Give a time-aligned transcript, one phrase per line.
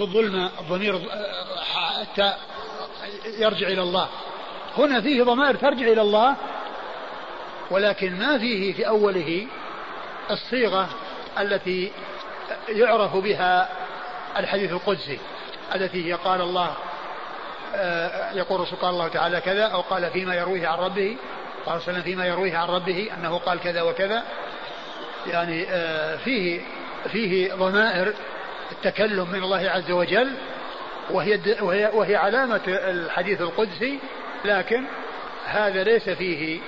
[0.00, 1.00] الظلم الضمير
[1.74, 2.34] حتى
[3.38, 4.08] يرجع إلى الله.
[4.78, 6.36] هنا فيه ضمائر ترجع إلى الله
[7.70, 9.46] ولكن ما فيه في أوله
[10.30, 10.88] الصيغة
[11.40, 11.92] التي
[12.68, 13.68] يعرف بها
[14.36, 15.18] الحديث القدسي
[15.74, 16.74] التي هي قال الله
[17.74, 21.16] آه، يقول رسول قال الله تعالى كذا أو قال فيما يرويه عن ربه
[21.66, 24.22] قال صلى الله فيما يرويه عن ربه أنه قال كذا وكذا.
[25.26, 26.60] يعني آه، فيه
[27.12, 28.14] فيه ضمائر
[28.72, 30.34] التكلم من الله عز وجل
[31.10, 33.98] وهي وهي, وهي علامة الحديث القدسي
[34.44, 34.84] لكن
[35.44, 36.60] هذا ليس فيه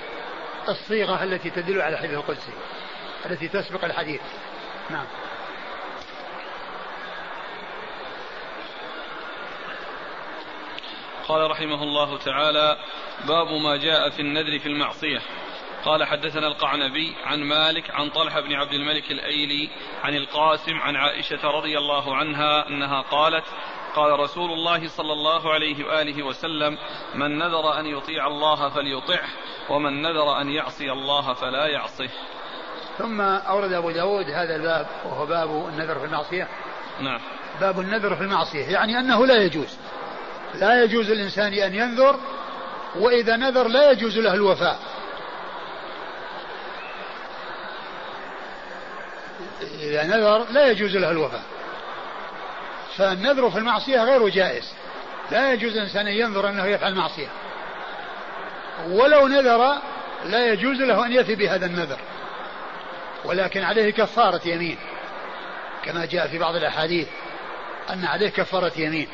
[0.69, 2.51] الصيغة التي تدل على الحديث القدسي
[3.25, 4.21] التي تسبق الحديث.
[4.89, 5.05] نعم.
[11.27, 12.77] قال رحمه الله تعالى
[13.27, 15.21] باب ما جاء في النذر في المعصية.
[15.85, 19.69] قال حدثنا القعنبي عن مالك عن طلحة بن عبد الملك الأيلي
[20.03, 23.43] عن القاسم عن عائشة رضي الله عنها أنها قالت
[23.95, 26.77] قال رسول الله صلى الله عليه وآله وسلم
[27.15, 29.27] من نذر أن يطيع الله فليطعه
[29.69, 32.09] ومن نذر أن يعصي الله فلا يعصه.
[32.97, 36.47] ثم أورد أبو داود هذا الباب وهو باب النذر في المعصية.
[37.01, 37.19] نعم.
[37.61, 39.77] باب النذر في المعصية يعني أنه لا يجوز.
[40.55, 42.19] لا يجوز الإنسان أن ينذر
[42.95, 44.94] وإذا نذر لا يجوز له الوفاء.
[49.85, 51.43] إذا نذر لا يجوز له الوفاء
[52.97, 54.73] فالنذر في المعصية غير جائز.
[55.31, 57.27] لا يجوز الإنسان أن ينذر أنه يفعل معصية.
[58.87, 59.75] ولو نذر
[60.25, 61.99] لا يجوز له أن يفي بهذا النذر.
[63.25, 64.77] ولكن عليه كفارة يمين.
[65.83, 67.07] كما جاء في بعض الأحاديث
[67.89, 69.07] أن عليه كفارة يمين.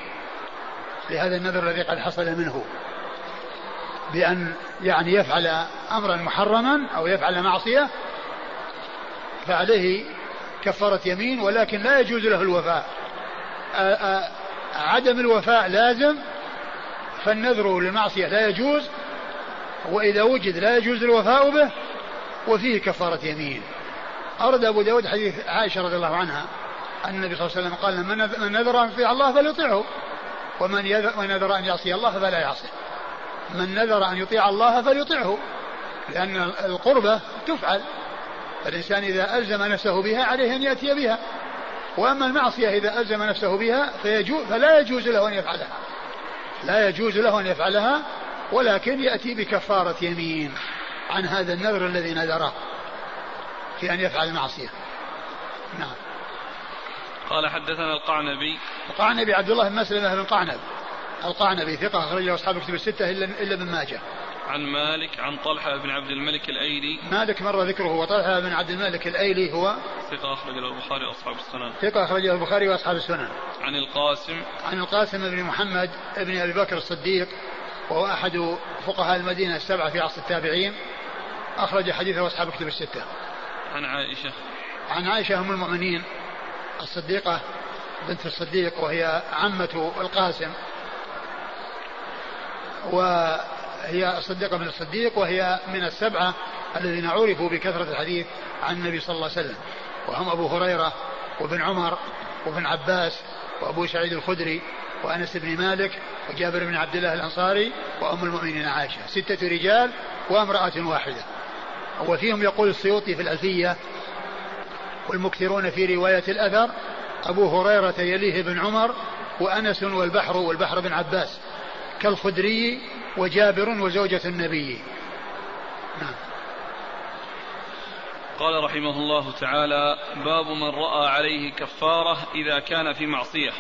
[1.10, 2.64] لهذا النذر الذي قد حصل منه.
[4.14, 5.48] بأن يعني يفعل
[5.92, 7.88] أمرا محرما أو يفعل معصية
[9.48, 10.06] فعليه
[10.64, 12.86] كفارة يمين ولكن لا يجوز له الوفاء.
[14.76, 16.18] عدم الوفاء لازم
[17.26, 18.90] فالنذر للمعصية لا يجوز
[19.92, 21.72] وإذا وجد لا يجوز الوفاء به
[22.48, 23.62] وفيه كفارة يمين.
[24.42, 26.46] أورد أبو داود حديث عائشة رضي الله عنها
[27.06, 28.06] أن النبي صلى الله عليه وسلم قال
[28.42, 29.84] من نذر أن يطيع الله فليطيعه
[30.60, 30.84] ومن
[31.28, 32.68] نذر أن يعصي الله فلا يعصي.
[33.54, 35.38] من نذر أن يطيع الله فليطيعه
[36.10, 37.82] لأن القربة تفعل
[38.66, 41.20] الإنسان إذا ألزم نفسه بها عليه أن يأتي بها.
[41.98, 45.78] وأما المعصية إذا ألزم نفسه بها فيجوز فلا يجوز له أن يفعلها.
[46.64, 48.02] لا يجوز له أن يفعلها
[48.52, 50.54] ولكن يأتي بكفارة يمين
[51.10, 52.54] عن هذا النذر الذي نذره
[53.80, 54.70] في أن يفعل المعصية.
[55.80, 55.96] نعم.
[57.30, 58.60] قال حدثنا القعنبي.
[58.90, 60.60] القعنبي عبد الله بن مسلمة بن قعنب
[61.24, 64.00] القعنبي ثقة أخرجه أصحاب كتب الستة إلا إلا ابن ماجه.
[64.52, 67.00] عن مالك عن طلحة بن عبد الملك الأيلي.
[67.12, 69.76] مالك مر ذكره وطلحة بن عبد الملك الأيلي هو
[70.10, 71.72] ثقة أخرج له البخاري وأصحاب السنن.
[71.82, 73.30] ثقة أخرجه البخاري وأصحاب السنن.
[73.62, 74.42] عن القاسم.
[74.66, 77.28] عن القاسم بن محمد بن أبي بكر الصديق
[77.90, 80.74] وهو أحد فقهاء المدينة السبعة في عصر التابعين.
[81.58, 83.04] أخرج حديثه أصحاب كتب الستة.
[83.76, 84.32] عن عائشة.
[84.90, 86.04] عن عائشة أم المؤمنين
[86.82, 87.42] الصديقة
[88.08, 90.52] بنت الصديق وهي عمة القاسم.
[93.82, 96.34] وهي الصديقة بن الصديق وهي من السبعة
[96.76, 98.26] الذين عرفوا بكثرة الحديث
[98.64, 99.56] عن النبي صلى الله عليه وسلم.
[100.08, 100.94] وهم أبو هريرة
[101.40, 101.98] وابن عمر
[102.46, 103.20] وابن عباس
[103.62, 104.62] وأبو سعيد الخدري
[105.04, 105.92] وأنس بن مالك
[106.30, 107.72] وجابر بن عبد الله الأنصاري
[108.02, 109.08] وأم المؤمنين عائشة.
[109.08, 109.92] ستة رجال
[110.30, 111.24] وامرأة واحدة.
[112.08, 113.76] وفيهم يقول السيوطي في الألفية
[115.10, 116.74] والمكثرون في رواية الأثر
[117.26, 118.96] أبو هريرة يليه بن عمر
[119.40, 121.40] وأنس والبحر والبحر بن عباس.
[122.02, 122.82] كالخدري
[123.18, 124.82] وجابر وزوجة النبي.
[126.02, 126.16] نعم.
[128.40, 133.52] قال رحمه الله تعالى باب من رأى عليه كفارة إذا كان في معصية.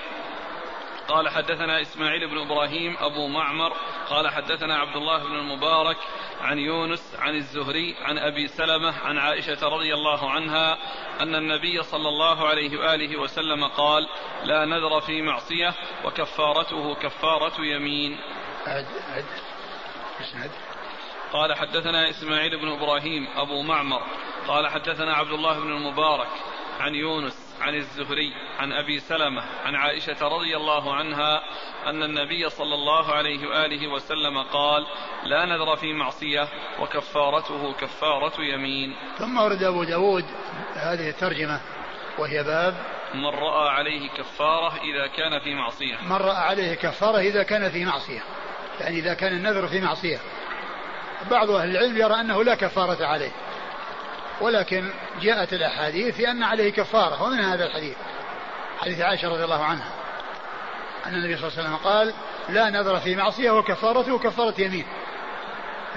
[1.07, 3.73] قال حدثنا إسماعيل بن إبراهيم أبو معمر
[4.09, 5.97] قال حدثنا عبد الله بن المبارك
[6.41, 10.77] عن يونس عن الزهري عن أبي سلمة عن عائشة رضي الله عنها
[11.21, 14.07] أن النبي صلى الله عليه وآله وسلم قال
[14.43, 15.73] لا نذر في معصية
[16.05, 18.17] وكفارته كفارة يمين.
[18.67, 20.51] عد عد.
[21.33, 24.01] قال حدثنا إسماعيل بن إبراهيم أبو معمر.
[24.47, 26.27] قال حدثنا عبد الله بن المبارك
[26.79, 31.41] عن يونس عن الزهري عن أبي سلمة عن عائشة رضي الله عنها
[31.85, 34.85] أن النبي صلى الله عليه وآله وسلم قال
[35.23, 36.47] لا نذر في معصية
[36.79, 38.95] وكفارته كفارة يمين.
[39.17, 40.25] ثم ورد أبو داود
[40.75, 41.61] هذه الترجمة
[42.17, 42.75] وهي باب
[43.13, 45.95] من رأى عليه كفارة إذا كان في معصية.
[46.01, 48.21] من رأى عليه كفارة إذا كان في معصية.
[48.79, 50.19] يعني إذا كان النذر في معصية.
[51.31, 53.31] بعض أهل العلم يرى أنه لا كفارة عليه.
[54.41, 54.89] ولكن
[55.21, 57.95] جاءت الأحاديث في أن عليه كفارة ومن هذا الحديث؟
[58.79, 59.91] حديث عائشة رضي الله عنها.
[61.05, 62.13] أن النبي صلى الله عليه وسلم قال
[62.49, 64.85] لا نذر في معصية وكفارته كفارة يمين.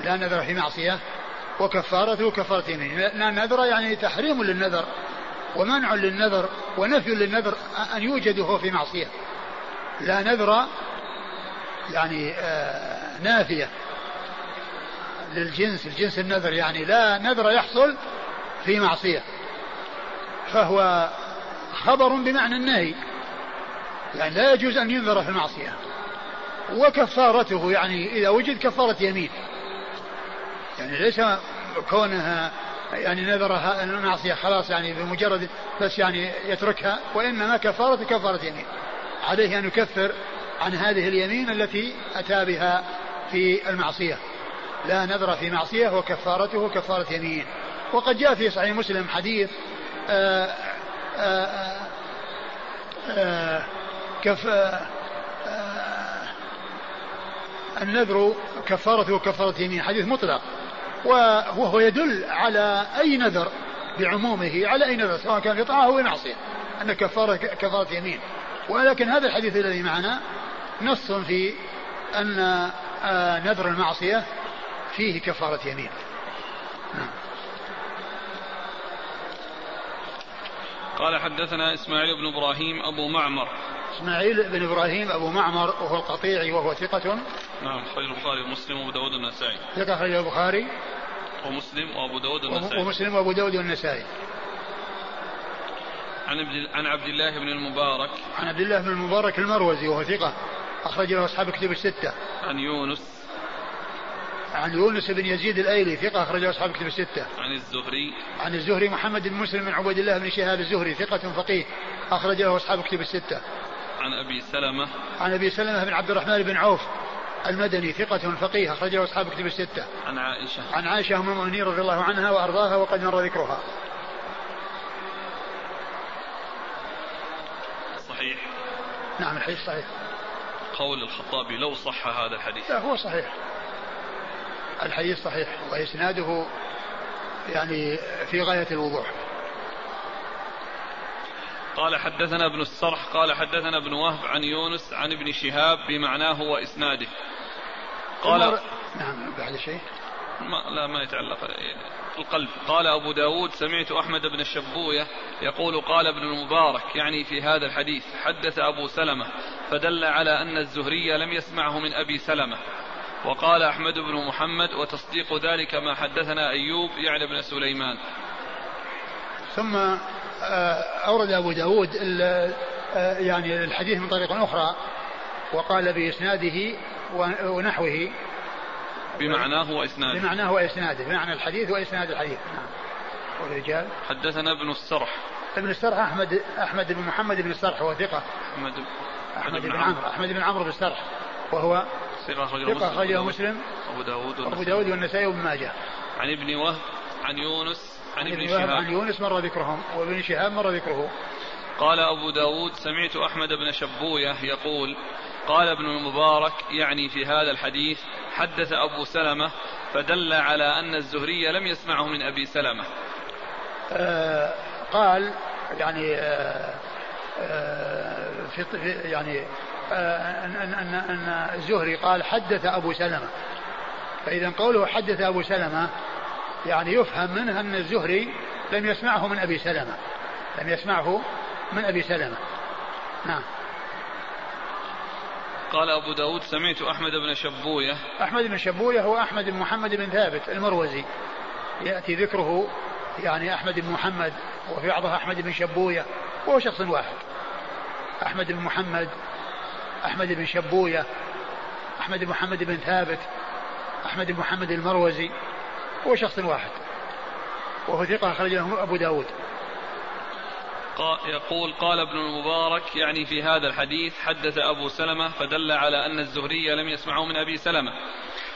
[0.05, 0.99] لا نذر في معصية
[1.61, 2.99] وكفارته كفارة يمين.
[2.99, 4.85] لا نذر يعني تحريم للنذر
[5.57, 6.49] ومنع للنذر
[6.79, 7.55] ونفي للنذر
[7.97, 9.07] أن يوجد هو في معصية.
[10.01, 10.67] لا نذر
[11.93, 13.69] يعني آه نافية
[15.35, 17.97] للجنس الجنس النذر يعني لا نذر يحصل
[18.65, 19.23] في معصية.
[20.53, 21.09] فهو
[21.75, 22.95] خبر بمعنى النهي
[24.15, 25.75] يعني لا يجوز أن ينذر في المعصية.
[26.73, 29.31] وكفارته يعني إذا وجد كفارة يمين
[30.79, 31.21] يعني ليس
[31.91, 32.53] كونها
[32.93, 35.49] يعني نذرها المعصية خلاص يعني بمجرد
[35.81, 38.67] بس يعني يتركها وإنما كفارة كفارة يمين.
[39.29, 40.13] عليه أن يكفر
[40.61, 42.85] عن هذه اليمين التي أتى بها
[43.31, 44.19] في المعصية.
[44.89, 47.45] لا نذر في معصية وكفارته كفارة يمين.
[47.93, 49.51] وقد جاء في صحيح مسلم حديث
[50.09, 50.55] آه،
[51.19, 51.77] آه،
[53.11, 53.65] آه،
[54.23, 54.47] كف
[57.83, 58.35] النذر
[58.67, 59.83] كفارته كفارة يمين.
[59.83, 60.41] حديث مطلق.
[61.05, 63.49] وهو يدل على أي نذر
[64.01, 66.35] بعمومه على أي نذر سواء كان في طاعة أو معصية
[66.83, 68.21] أن كفارة كفارة يمين.
[68.69, 70.21] ولكن هذا الحديث الذي معنا
[70.83, 71.55] نص في
[72.15, 72.71] أن
[73.45, 74.25] نذر المعصية
[74.97, 75.91] فيه كفارة يمين.
[80.99, 83.49] قال حدثنا إسماعيل بن إبراهيم أبو معمر.
[83.97, 87.19] إسماعيل بن إبراهيم أبو معمر وهو القطيعي وهو ثقة.
[87.63, 89.59] نعم خرج البخاري ومسلم وأبو داود والنسائي.
[89.77, 90.67] ثقة خرج البخاري
[91.47, 92.83] ومسلم وأبو داود والنسائي.
[92.83, 94.05] ومسلم وأبو داود والنسائي.
[96.27, 98.11] عن عن عبد الله بن المبارك.
[98.39, 100.33] عن عبد الله بن المبارك المروزي وهو ثقة.
[100.85, 103.15] أخرج له أصحاب كتب الستة عن يونس
[104.55, 107.27] عن يونس بن يزيد الأيلي ثقة اخرجه أصحاب كتب الستة.
[107.39, 111.65] عن الزهري عن الزهري محمد بن مسلم بن عبيد الله بن شهاب الزهري ثقة فقيه
[112.11, 113.41] اخرجه أصحاب كتب الستة.
[114.01, 114.89] عن أبي سلمة
[115.21, 116.81] عن أبي سلمة بن عبد الرحمن بن عوف
[117.47, 119.85] المدني ثقة فقيه أخرجه أصحاب كتب الستة.
[120.07, 120.63] عن عائشة.
[120.73, 123.61] عن عائشة أم المؤمنين رضي الله عنها وأرضاها وقد مر ذكرها.
[128.09, 128.39] صحيح.
[129.21, 129.85] نعم الحديث صحيح.
[130.79, 132.71] قول الخطابي لو صح هذا الحديث.
[132.71, 133.33] لا هو صحيح.
[134.83, 136.47] الحديث صحيح وإسناده
[137.49, 137.99] يعني
[138.31, 139.11] في غاية الوضوح
[141.77, 147.07] قال حدثنا ابن السرح قال حدثنا ابن وهب عن يونس عن ابن شهاب بمعناه وإسناده
[148.23, 148.59] قال
[148.97, 149.81] نعم بعد شيء
[150.41, 151.39] ما لا ما يتعلق
[152.19, 152.49] القلب.
[152.69, 155.07] قال أبو داود سمعت أحمد بن الشبوية
[155.43, 159.27] يقول قال ابن المبارك يعني في هذا الحديث حدث أبو سلمة
[159.71, 162.59] فدل على أن الزهري لم يسمعه من أبي سلمة.
[163.25, 167.97] وقال أحمد بن محمد وتصديق ذلك ما حدثنا أيوب يعني بن سليمان.
[169.55, 171.89] ثم آه، أورد أبو داود
[172.23, 174.75] آه، يعني الحديث من طريق أخرى
[175.53, 176.77] وقال بإسناده
[177.45, 178.11] ونحوه.
[179.19, 180.21] بمعناه وإسناده.
[180.21, 181.05] بمعناه وإسناده.
[181.05, 182.39] بمعنى الحديث وإسناد الحديث.
[182.55, 182.67] نعم.
[183.43, 185.17] والرجال حدثنا ابن السرح.
[185.57, 188.23] ابن السرح أحمد أحمد بن محمد بن السرح هو ثقة.
[188.57, 188.73] أحمد
[189.37, 190.07] أحمد بن عمرو.
[190.07, 191.03] أحمد بن عمرو بن السرح
[191.53, 191.87] وهو
[192.27, 192.45] ثقة
[192.93, 193.61] أخرجه مسلم.
[193.93, 195.73] أبو داود أبو داود والنسائي وابن ماجه.
[196.19, 196.81] عن ابن وهب
[197.25, 198.71] عن يونس عن ابن شهاب.
[198.71, 201.11] عن يونس مر ذكرهم وابن شهاب مر ذكره.
[201.79, 204.97] قال أبو داود سمعت أحمد بن شبوية يقول
[205.49, 208.01] قال ابن المبارك يعني في هذا الحديث
[208.35, 209.51] حدث أبو سلمة
[209.95, 212.85] فدل على أن الزهري لم يسمعه من أبي سلمة.
[213.93, 214.55] آه
[214.93, 215.33] قال
[215.79, 216.75] يعني آه
[217.41, 218.65] آه في
[219.05, 219.41] يعني
[219.93, 223.29] آه، أن أن أن الزهري قال حدث أبو سلمة.
[224.27, 225.89] فإذا قوله حدث أبو سلمة
[226.67, 228.35] يعني يفهم منه أن الزهري
[228.73, 229.97] لم يسمعه من أبي سلمة.
[230.59, 231.21] لم يسمعه
[231.73, 232.37] من أبي سلمة.
[233.27, 233.43] نعم.
[235.75, 237.97] قال أبو داود سمعت أحمد بن شبوية.
[238.23, 241.05] أحمد بن شبوية هو أحمد بن محمد بن ثابت المروزي.
[241.83, 242.69] يأتي ذكره
[243.23, 244.33] يعني أحمد بن محمد
[244.77, 246.05] وفي بعضها أحمد بن شبوية
[246.47, 247.15] وهو شخص واحد.
[248.23, 249.09] أحمد بن محمد
[250.05, 251.07] أحمد بن شبوية
[252.01, 253.21] أحمد بن محمد بن ثابت
[254.07, 255.31] أحمد بن محمد المروزي
[256.07, 256.71] هو شخص واحد.
[257.89, 259.27] وهو ثقة أخرج له أبو داود.
[261.27, 266.75] يقول قال ابن المبارك يعني في هذا الحديث حدث أبو سلمة فدل على أن الزهري
[266.75, 267.93] لم يسمعه من أبي سلمة.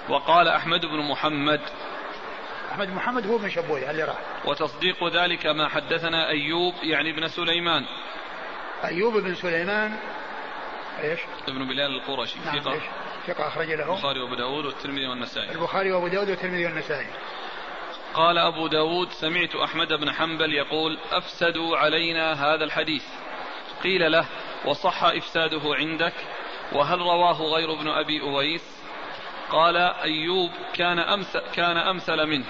[0.08, 1.60] وقال أحمد بن محمد.
[2.72, 4.18] أحمد محمد هو بن شبوية اللي راح.
[4.44, 7.84] وتصديق ذلك ما حدثنا أيوب يعني ابن سليمان.
[8.84, 9.96] أيوب بن سليمان
[11.02, 12.80] إيش؟ ابن بلال القرشي نعم ثقة.
[13.26, 13.94] ثقة أخرج له.
[13.94, 15.50] البخاري وأبو داود والترمذي والنسائي.
[15.50, 17.06] البخاري وأبو داود والترمذي والنسائي.
[18.18, 23.04] قال أبو داود سمعت أحمد بن حنبل يقول أفسدوا علينا هذا الحديث.
[23.82, 24.26] قيل له
[24.64, 26.12] وصح إفساده عندك
[26.72, 28.82] وهل رواه غير ابن أبي أويس؟
[29.50, 32.44] قال أيوب كان أمثل, كان أمثل منه.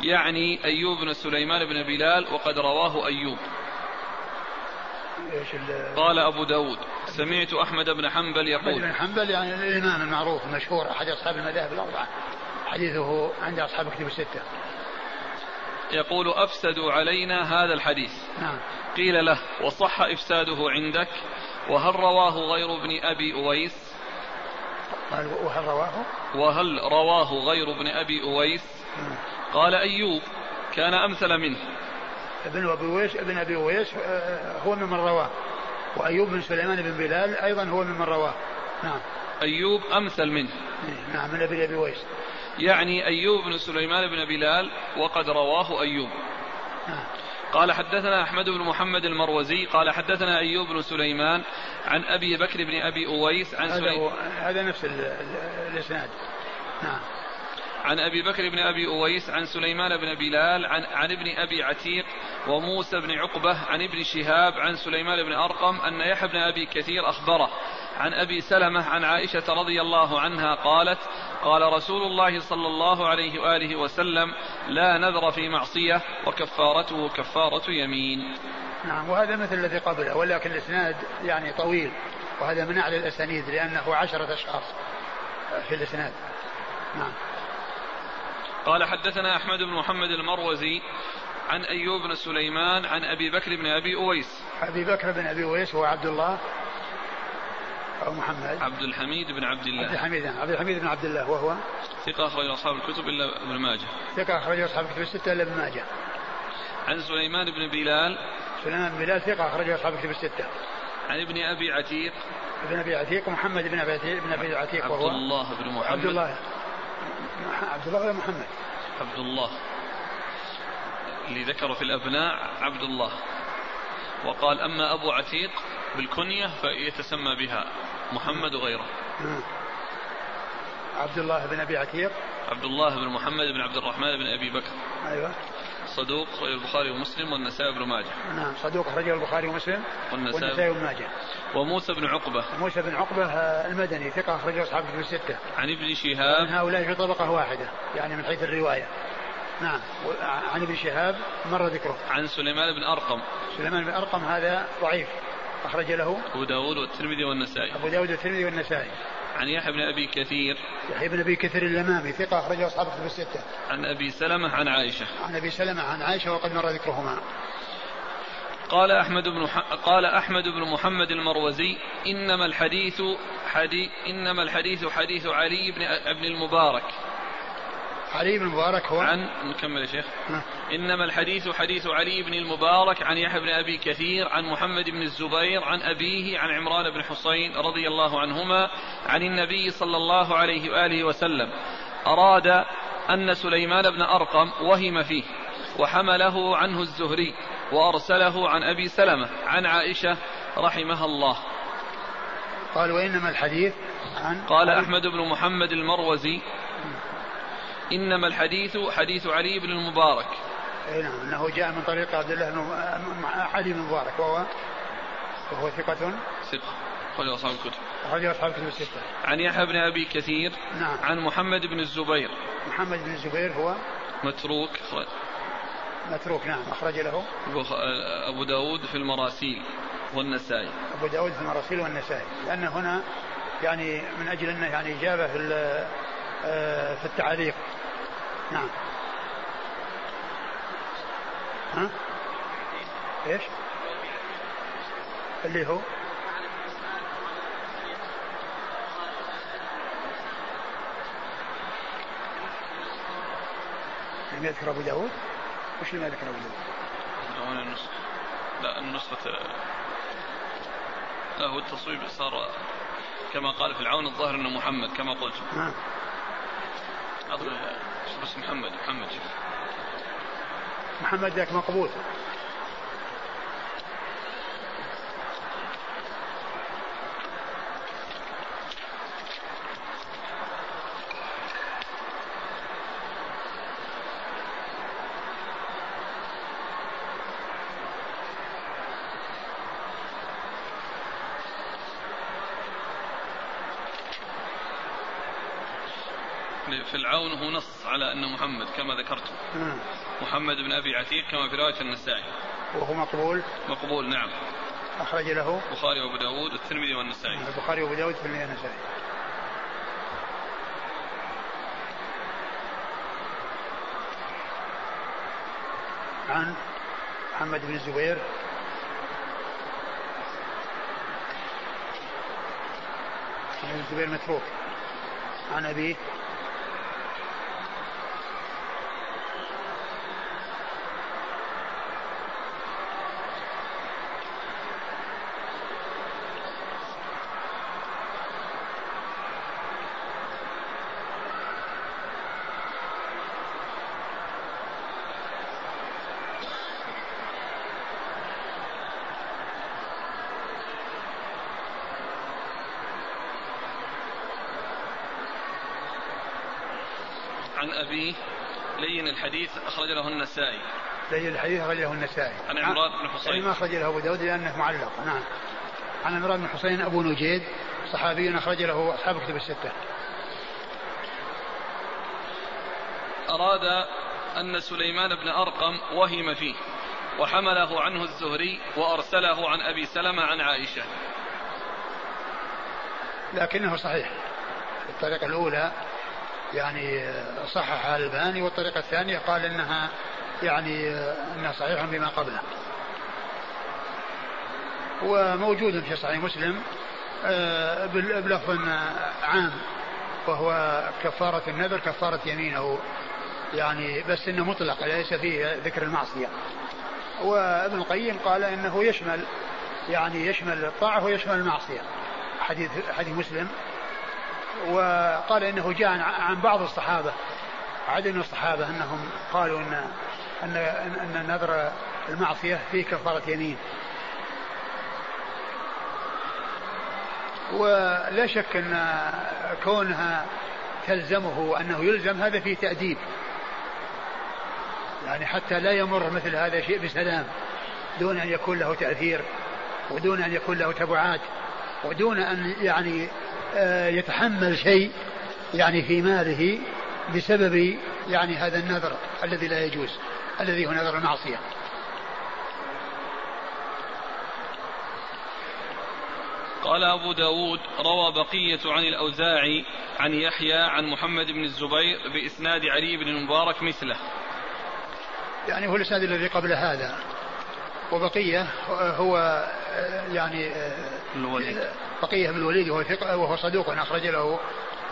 [0.00, 3.38] يعني أيوب بن سليمان بن بلال وقد رواه أيوب.
[5.96, 10.90] قال أبو داود سمعت أحمد بن حنبل يقول أحمد بن حنبل يعني الإمام المعروف المشهور
[10.90, 12.08] أحد أصحاب المذاهب الأربعة.
[12.66, 14.40] حديثه عند أصحاب كتب الستة.
[15.92, 18.12] يقول أفسدوا علينا هذا الحديث.
[18.40, 18.58] نعم.
[18.96, 21.08] قيل له وصح إفساده عندك
[21.68, 23.96] وهل رواه غير ابن أبي أويس؟
[25.10, 25.90] قال وهل رواه؟
[26.34, 28.64] وهل رواه غير ابن أبي أويس؟
[28.98, 29.16] نعم.
[29.54, 30.22] قال أيوب
[30.74, 31.58] كان أمثل منه.
[32.46, 35.30] ابن أبي أويس ابن أبي أويس آه، هو ممن رواه.
[35.96, 38.34] وأيوب بن سليمان بن بلال أيضا هو ممن رواه.
[38.82, 39.00] نعم.
[39.42, 40.50] أيوب أمثل منه.
[40.88, 42.04] إيه، نعم من أبي أبي أويس.
[42.58, 46.08] يعني أيوب بن سليمان بن بلال وقد رواه أيوب.
[47.52, 51.42] قال حدثنا أحمد بن محمد المروزي قال حدثنا أيوب بن سليمان
[51.84, 56.10] عن أبي بكر بن أبي أويس عن هذا, هذا نفس الإسناد.
[56.82, 57.00] نعم.
[57.84, 62.04] عن أبي بكر بن أبي أويس عن سليمان بن بلال عن, عن ابن أبي عتيق
[62.48, 67.08] وموسى بن عقبة عن ابن شهاب عن سليمان بن أرقم أن يحيى بن أبي كثير
[67.08, 67.50] أخبره.
[68.00, 70.98] عن أبي سلمة عن عائشة رضي الله عنها قالت
[71.42, 74.34] قال رسول الله صلى الله عليه وآله وسلم
[74.68, 78.36] لا نذر في معصية وكفارته كفارة يمين.
[78.84, 81.92] نعم وهذا مثل الذي قبله ولكن الإسناد يعني طويل
[82.40, 84.64] وهذا من أعلى الأسانيد لأنه عشرة أشخاص
[85.68, 86.12] في الإسناد.
[86.96, 87.12] نعم.
[88.66, 90.82] قال حدثنا أحمد بن محمد المروزي
[91.48, 94.42] عن أيوب بن سليمان عن أبي بكر بن أبي أويس.
[94.62, 96.38] أبي بكر بن أبي أويس هو عبد الله
[98.06, 99.84] أو محمد؟ عبد الحميد بن عبد الله.
[99.84, 101.54] عبد الحميد عبد الحميد بن عبد الله وهو؟
[102.06, 103.86] ثقة أخرج أصحاب الكتب إلا ابن ماجه.
[104.16, 105.84] ثقة أخرج أصحاب الكتب الستة إلا ابن ماجه.
[106.88, 108.18] عن سليمان بن بلال.
[108.64, 110.44] سليمان بن بلال ثقة أخرج أصحاب الكتب الستة.
[111.08, 112.12] عن ابن أبي عتيق.
[112.68, 115.92] ابن أبي عتيق محمد بن أبي عتيق بن أبي عتيق وهو؟ عبد الله بن محمد.
[115.92, 116.36] عبد الله.
[117.72, 118.46] عبد الله ولا محمد.
[119.00, 119.50] عبد الله.
[121.28, 123.10] اللي ذكر في الأبناء عبد الله.
[124.26, 125.50] وقال أما أبو عتيق
[125.96, 127.64] بالكنية فيتسمى بها
[128.12, 128.86] محمد وغيره
[130.96, 132.10] عبد الله بن أبي عتيق.
[132.48, 134.72] عبد الله بن محمد بن عبد الرحمن بن أبي بكر.
[135.06, 135.30] أيوة.
[135.86, 138.34] صدوق رجل البخاري ومسلم والنسائي بن ماجه.
[138.34, 141.08] نعم صدوق رجل البخاري ومسلم والنسائي بن ماجه.
[141.54, 142.44] وموسى بن عقبة.
[142.58, 145.36] موسى بن عقبة آه، المدني ثقة أخرجه أصحاب الكتب الستة.
[145.58, 146.46] عن ابن شهاب.
[146.46, 148.86] من هؤلاء في طبقة واحدة يعني من حيث الرواية.
[149.60, 149.80] نعم
[150.54, 151.16] عن ابن شهاب
[151.50, 151.96] مر ذكره.
[152.10, 153.20] عن سليمان بن أرقم.
[153.56, 155.08] سليمان بن أرقم هذا ضعيف.
[155.66, 157.74] أخرج له أبو داود والترمذي والنسائي.
[157.74, 158.90] أبو داود والترمذي والنسائي.
[159.36, 160.56] عن يحيى بن أبي كثير.
[160.90, 163.40] يحيى بن أبي كثير اللمامي ثقة أخرجه أصحاب الكتب الستة.
[163.70, 165.06] عن أبي سلمة عن عائشة.
[165.24, 167.18] عن أبي سلمة عن عائشة وقد مر ذكرهما.
[168.68, 169.58] قال أحمد بن ح...
[169.58, 173.02] قال أحمد بن محمد المروزي إنما الحديث
[173.46, 176.84] حديث إنما الحديث حديث علي بن ابن المبارك.
[178.16, 179.00] علي بن المبارك هو.
[179.00, 180.06] عن نكمل يا شيخ.
[180.72, 185.64] إنما الحديث حديث علي بن المبارك عن يحيى بن أبي كثير عن محمد بن الزبير
[185.64, 188.70] عن أبيه عن عمران بن حسين رضي الله عنهما
[189.06, 191.52] عن النبي صلى الله عليه وآله وسلم.
[192.06, 192.64] أراد
[193.10, 195.22] أن سليمان بن أرقم وهم فيه
[195.78, 197.34] وحمله عنه الزهري
[197.72, 200.16] وأرسله عن أبي سلمة عن عائشة
[200.58, 201.36] رحمها الله.
[202.74, 203.74] قال وإنما الحديث
[204.16, 206.40] عن قال أحمد بن محمد المروزي
[207.92, 210.26] إنما الحديث حديث علي بن المبارك.
[210.88, 214.44] أي نعم أنه جاء من طريق عبد الله بن علي بن المبارك وهو
[215.52, 216.12] وهو ثقة.
[216.52, 216.74] ثقة
[217.14, 217.80] أخرج أصحاب الكتب.
[218.08, 219.00] أخرج أصحاب الكتب الستة.
[219.24, 220.98] عن يحيى بن أبي كثير نعم.
[221.02, 222.30] عن محمد بن الزبير.
[222.68, 223.74] محمد بن الزبير هو؟
[224.24, 224.70] متروك
[226.10, 227.24] متروك نعم أخرج له.
[228.28, 229.62] أبو داود في المراسيل
[230.14, 230.68] والنسائي.
[230.98, 233.02] أبو داود في المراسيل والنسائي لأن هنا
[233.62, 235.36] يعني من أجل أنه يعني إجابة في
[236.42, 237.54] في التعليق.
[238.52, 238.68] نعم.
[241.74, 241.90] ها؟
[243.26, 243.42] إيش؟
[245.44, 245.78] اللي هو؟
[254.32, 255.10] لم يذكر أبو داود؟
[255.82, 256.66] وش لم يذكر أبو داود؟
[257.66, 257.88] النسخة.
[258.62, 259.30] لا النسخة
[261.38, 262.48] لا هو التصويب صار
[263.32, 265.34] كما قال في العون الظاهر إنه محمد كما قلت.
[265.56, 265.72] نعم.
[268.22, 269.08] بس محمد محمد
[271.02, 271.88] محمد ذاك مقبول.
[297.56, 299.22] نص على أن محمد كما ذكرت.
[299.54, 299.78] نعم.
[300.22, 302.24] محمد بن أبي عتيق كما في رواية النسائي.
[302.74, 303.42] وهو مقبول.
[303.68, 304.28] مقبول نعم.
[305.00, 305.60] أخرج له.
[305.70, 307.38] البخاري وأبو داود والترمذي والنسائي.
[307.48, 308.74] البخاري وأبو داود والترمذي والنسائي.
[316.28, 316.54] عن
[317.34, 318.18] محمد بن الزبير.
[323.62, 324.42] بن الزبير متروك.
[325.54, 325.94] عن أبيه.
[357.76, 358.14] أبيه
[358.78, 360.60] لين الحديث أخرج له النسائي.
[361.10, 362.34] لين الحديث أخرج له النسائي.
[362.48, 364.92] عن عمران بن حصين يعني ما أخرج له أبو داود لأنه معلق.
[365.06, 365.22] نعم.
[366.04, 367.42] عن عمران بن حصين أبو نجيد
[367.92, 369.72] صحابي أخرج له أصحاب كتب الستة.
[373.30, 373.86] أراد
[374.36, 376.54] أن سليمان بن أرقم وهم فيه
[377.18, 380.82] وحمله عنه الزهري وأرسله عن أبي سلمة عن عائشة.
[383.34, 384.10] لكنه صحيح.
[384.88, 385.72] الطريقة الأولى
[386.54, 387.12] يعني
[387.52, 389.88] صححها الباني والطريقة الثانية قال إنها
[390.42, 390.90] يعني
[391.36, 392.40] إنها صحيحة بما قبله.
[395.02, 396.62] وموجود في صحيح مسلم
[397.24, 398.58] آه، بلفظ
[399.22, 399.52] عام
[400.26, 402.78] وهو كفارة النذر كفارة يمينه.
[403.54, 406.26] يعني بس إنه مطلق ليس فيه ذكر المعصية.
[407.22, 409.20] وابن القيم قال إنه يشمل
[409.88, 411.80] يعني يشمل الطاعة ويشمل المعصية.
[412.40, 413.48] حديث حديث مسلم.
[414.68, 415.88] وقال إنه جاء
[416.20, 417.12] عن بعض الصحابة.
[417.88, 419.90] عدد من الصحابة أنهم قالوا ان
[420.42, 420.56] ان
[421.16, 421.72] أن نذر
[422.08, 423.56] المعصية فيه كفارة يمين.
[427.52, 429.00] ولا شك إن
[429.64, 430.26] كونها
[430.86, 432.96] تلزمه أنه يلزم هذا فيه تأديب.
[435.06, 437.26] يعني حتى لا يمر مثل هذا الشيء بسلام.
[438.00, 439.20] دون أن يكون له تأثير
[439.90, 441.20] ودون أن يكون له تبعات
[441.84, 443.08] ودون أن يعني
[443.98, 444.90] يتحمل شيء
[445.54, 446.58] يعني في ماله
[447.14, 449.98] بسبب يعني هذا النذر الذي لا يجوز
[450.40, 451.38] الذي هو نذر المعصية.
[456.64, 459.64] قال أبو داود روى بقية عن الأوزاعي
[459.98, 463.96] عن يحيى عن محمد بن الزبير بإسناد علي بن المبارك مثله.
[465.48, 466.98] يعني هو الإسناد الذي قبل هذا.
[467.92, 469.44] وبقية هو
[470.12, 470.52] يعني
[471.16, 471.58] الوليد.
[472.02, 474.40] بقية بن الوليد وهو ثقة وهو صدوق أخرج له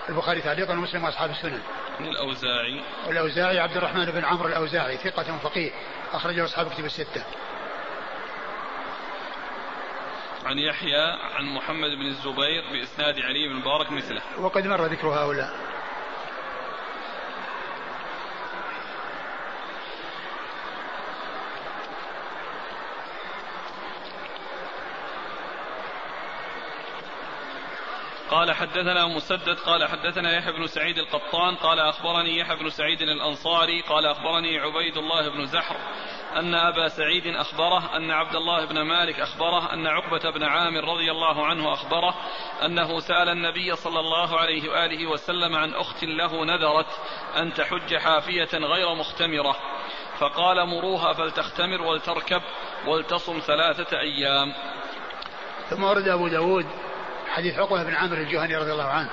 [0.09, 1.62] البخاري تعليقا ومسلم وأصحاب السنن.
[2.01, 5.71] من الأوزاعي الأوزاعي عبد الرحمن بن عمرو الأوزاعي ثقة فقيه
[6.12, 7.25] أخرجه أصحاب كتب الستة.
[10.45, 14.23] عن يحيى عن محمد بن الزبير بإسناد علي بن مبارك مثله.
[14.38, 15.63] وقد مر ذكر هؤلاء.
[28.44, 33.80] قال حدثنا مسدد قال حدثنا يحيى بن سعيد القطان قال أخبرني يحيى بن سعيد الأنصاري
[33.80, 35.76] قال أخبرني عبيد الله بن زحر
[36.37, 41.11] أن أبا سعيد أخبره أن عبد الله بن مالك أخبره أن عقبة بن عامر رضي
[41.11, 42.14] الله عنه أخبره
[42.64, 47.00] أنه سأل النبي صلى الله عليه وآله وسلم عن أخت له نذرت
[47.37, 49.57] أن تحج حافية غير مختمرة
[50.18, 52.42] فقال مروها فلتختمر ولتركب
[52.87, 54.52] ولتصم ثلاثة أيام.
[55.70, 56.66] ثم ورد أبو داود
[57.37, 59.11] حديث عقبة بن عامر الجهني رضي الله عنه